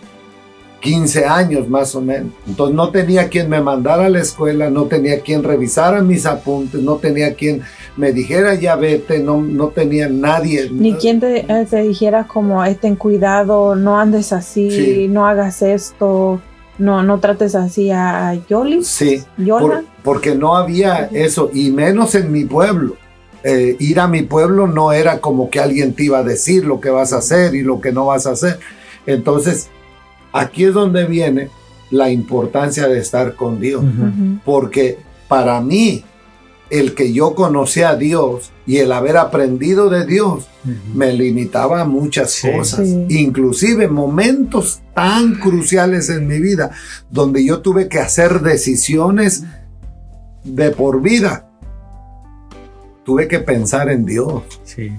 [0.80, 2.32] 15 años más o menos.
[2.48, 6.80] Entonces no tenía quien me mandara a la escuela, no tenía quien revisara mis apuntes,
[6.80, 7.60] no tenía quien
[7.98, 10.70] me dijera ya vete, no, no tenía nadie.
[10.72, 15.08] Ni quien te, eh, te dijera como, ten cuidado, no andes así, Sí.
[15.08, 16.40] no hagas esto,
[16.80, 19.22] no, no trates así a Yoli, Sí,
[19.60, 22.96] por- porque no había eso, y menos en mi pueblo.
[23.44, 26.80] Eh, ir a mi pueblo no era como que alguien te iba a decir lo
[26.80, 28.58] que vas a hacer y lo que no vas a hacer.
[29.06, 29.68] Entonces,
[30.32, 31.48] aquí es donde viene
[31.90, 33.82] la importancia de estar con Dios.
[34.44, 34.98] Porque
[35.28, 36.04] para mí
[36.70, 40.46] el que yo conocí a Dios y el haber aprendido de Dios
[40.94, 42.50] me limitaba a muchas Sí.
[42.52, 43.06] cosas, Sí.
[43.10, 46.70] inclusive momentos tan cruciales en mi vida
[47.10, 49.44] donde yo tuve que hacer decisiones
[50.44, 51.46] de por vida.
[53.04, 54.92] Tuve que pensar en Dios Sí.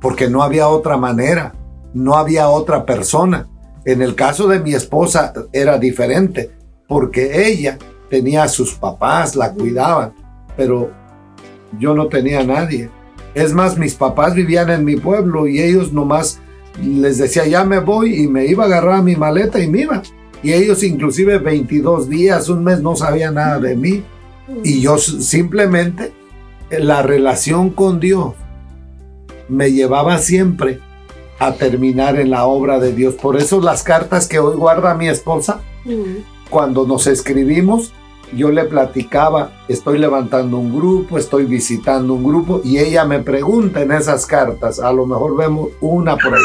[0.00, 1.54] porque no había otra manera,
[1.94, 3.46] no había otra persona.
[3.86, 6.50] En el caso de mi esposa era diferente,
[6.86, 7.78] porque ella
[8.10, 10.12] tenía a sus papás, la cuidaban,
[10.56, 10.90] pero
[11.78, 12.90] yo no tenía a nadie.
[13.34, 16.40] Es más, mis papás vivían en mi pueblo y ellos nomás
[16.82, 20.02] les decía, ya me voy y me iba a agarrar mi maleta y me iba.
[20.42, 24.02] Y ellos inclusive 22 días, un mes no sabían nada de mí.
[24.62, 26.12] Y yo simplemente,
[26.70, 28.34] la relación con Dios
[29.48, 30.80] me llevaba siempre
[31.38, 33.14] a terminar en la obra de Dios.
[33.14, 35.60] Por eso las cartas que hoy guarda mi esposa,
[36.50, 37.92] cuando nos escribimos,
[38.34, 43.82] yo le platicaba, estoy levantando un grupo, estoy visitando un grupo y ella me pregunta
[43.82, 46.42] en esas cartas, a lo mejor vemos una por ahí.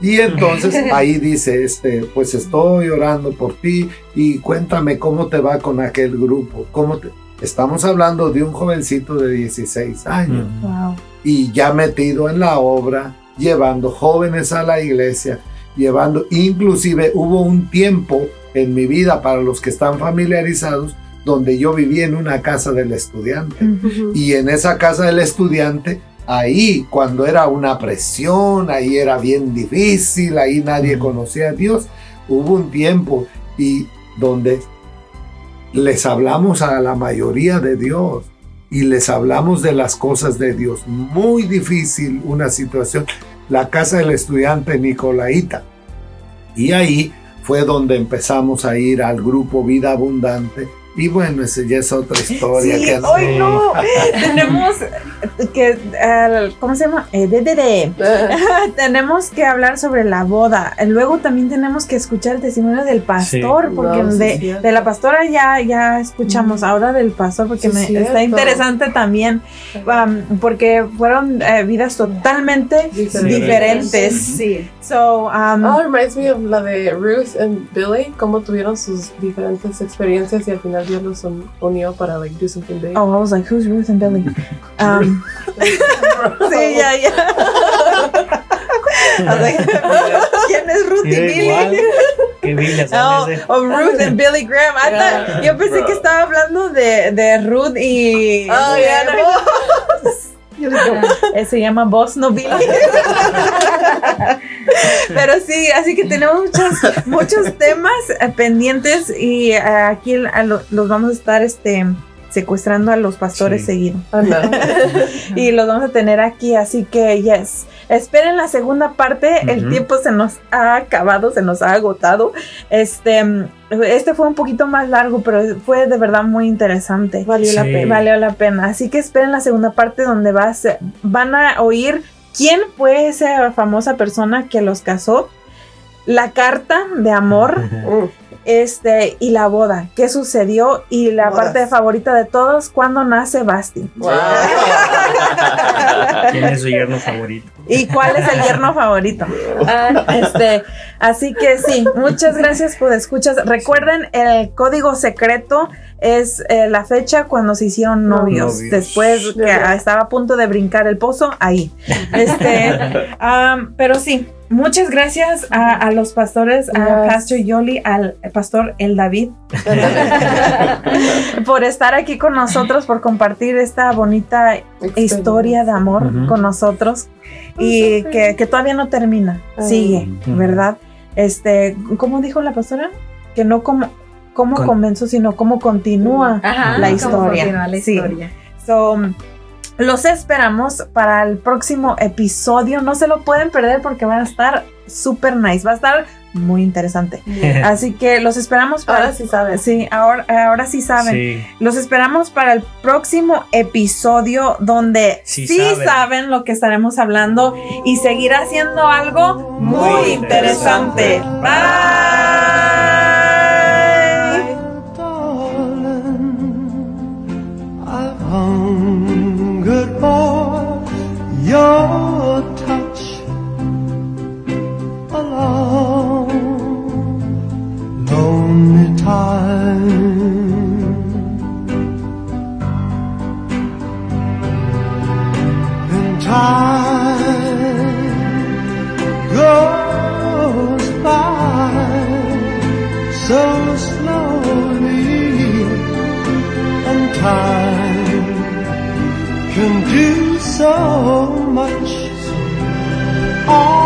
[0.00, 5.58] Y entonces ahí dice, este, pues estoy orando por ti y cuéntame cómo te va
[5.58, 7.10] con aquel grupo, cómo te...
[7.40, 10.46] Estamos hablando de un jovencito de 16 años.
[10.62, 10.96] Wow.
[11.22, 15.40] y ya metido en la obra, llevando jóvenes a la iglesia,
[15.76, 20.96] llevando, inclusive hubo un tiempo en mi vida para los que están familiarizados,
[21.26, 23.56] donde yo vivía en una casa del estudiante.
[24.14, 30.38] Y en esa casa del estudiante, ahí cuando era una presión, ahí era bien difícil,
[30.38, 31.88] ahí nadie conocía a Dios,
[32.28, 33.26] hubo un tiempo
[33.58, 33.88] y
[34.18, 34.60] donde
[35.72, 38.24] les hablamos a la mayoría de Dios
[38.70, 40.86] y les hablamos de las cosas de Dios.
[40.86, 43.04] Muy difícil una situación.
[43.48, 45.64] La casa del estudiante Nicolaita.
[46.54, 47.12] Y ahí
[47.42, 50.68] fue donde empezamos a ir al grupo Vida Abundante.
[50.96, 52.78] Y bueno, esa ya es otra historia.
[52.78, 52.98] Sí, que
[53.38, 53.72] no-.
[54.20, 54.76] Tenemos
[55.52, 55.78] que,
[56.58, 57.08] ¿cómo se llama?
[57.12, 57.94] Eh, DDD.
[58.76, 60.74] tenemos que hablar sobre la boda.
[60.86, 63.72] Luego también tenemos que escuchar el testimonio del pastor, Sí.
[63.74, 67.90] porque Wow, de, de la pastora ya, ya escuchamos, ahora del pastor, porque me, es
[67.90, 69.42] está interesante también,
[69.86, 73.22] um, porque fueron eh, vidas totalmente Diferentes.
[73.40, 74.14] diferentes.
[74.20, 74.70] Sí.
[74.80, 79.80] So, um, Oh, reminds me of la de Ruth and Billy, cómo tuvieron sus diferentes
[79.80, 82.96] experiencias y al final Dios los un- unió para like do something big.
[82.96, 84.24] Oh, I was like, who's Ruth and Billy?
[84.78, 85.22] Um,
[86.50, 87.10] sí, ya, ya.
[89.18, 89.58] I was like,
[90.48, 91.10] ¿Quién es Ruth y.
[91.10, 91.80] Billy?
[92.92, 94.74] Oh, oh, Ruth and Billy Graham.
[94.76, 98.48] I thought- yo pensé que estaba hablando de, de Ruth y.
[98.50, 100.12] Oh, yeah, no.
[101.34, 102.48] Eh, se llama Boss No Billy.
[105.08, 111.10] Pero sí, así que tenemos muchos, muchos temas eh, pendientes y eh, aquí los vamos
[111.10, 111.86] a estar este
[112.30, 113.66] secuestrando a los pastores Sí.
[113.66, 114.50] seguido Anda.
[115.36, 117.64] y los vamos a tener aquí, así que yes.
[117.88, 122.32] Esperen la segunda parte, el tiempo se nos ha acabado, se nos ha agotado.
[122.68, 123.24] Este,
[123.70, 127.24] este fue un poquito más largo, pero fue de verdad muy interesante.
[127.24, 127.94] Valió la pena.
[127.94, 128.66] Valió la pena.
[128.66, 132.02] Así que esperen la segunda parte donde va a ser- van a oír
[132.36, 135.28] quién fue esa famosa persona que los casó,
[136.04, 137.62] la carta de amor,
[138.44, 141.46] este, y la boda, qué sucedió y la Bodas.
[141.46, 143.90] parte favorita de todos, cuando nace Basti.
[146.30, 147.50] ¿Quién es su yerno favorito?
[147.68, 149.26] ¿Y cuál es el yerno favorito?
[149.66, 150.62] Ah, este,
[151.00, 153.36] así que sí, muchas gracias por escuchas.
[153.44, 155.68] Recuerden, el código secreto
[156.00, 158.56] es eh, la fecha cuando se hicieron novios.
[158.56, 158.70] Novios.
[158.70, 161.70] Después que estaba a punto de brincar el pozo, ahí.
[162.12, 162.78] Este,
[163.76, 167.12] pero sí, muchas gracias a, a los pastores, a Yes.
[167.14, 169.30] Pastor Yoli, al pastor El David,
[171.46, 174.58] por estar aquí con nosotros, por compartir esta bonita
[174.94, 177.08] historia de amor con nosotros
[177.58, 180.08] y que, que todavía no termina, sigue.
[180.26, 180.78] ¿verdad?
[181.16, 182.90] Este, ¿cómo dijo la pastora?
[183.34, 183.90] Que no como
[184.36, 187.42] cómo Con- comenzó, sino cómo continúa Ajá, la cómo historia.
[187.44, 187.94] continúa la Sí.
[187.94, 188.30] historia.
[188.64, 188.96] So,
[189.78, 192.80] los esperamos para el próximo episodio.
[192.82, 195.66] No se lo pueden perder porque van a estar super nice.
[195.66, 197.22] Va a estar muy interesante.
[197.64, 199.00] Así que los esperamos para.
[199.00, 199.58] Ahora sí saben.
[199.58, 201.12] Sí, ahora, ahora sí saben.
[201.14, 201.46] Sí.
[201.60, 205.84] Los esperamos para el próximo episodio donde sí, Sí saben.
[205.86, 206.30] saben.
[206.30, 207.54] lo que estaremos hablando
[207.84, 211.16] y seguirá siendo algo muy, Muy interesante.
[211.16, 211.40] interesante.
[211.42, 213.15] Bye.
[220.00, 220.82] For
[221.42, 223.02] your touch
[225.10, 226.36] alone
[228.06, 230.26] lonely time.
[235.90, 236.85] And time
[249.96, 251.28] do so
[251.58, 251.90] much.
[253.48, 253.85] All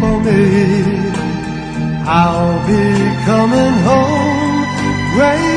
[0.00, 0.42] For me.
[2.06, 2.84] I'll be
[3.26, 4.58] coming home,
[5.18, 5.47] me.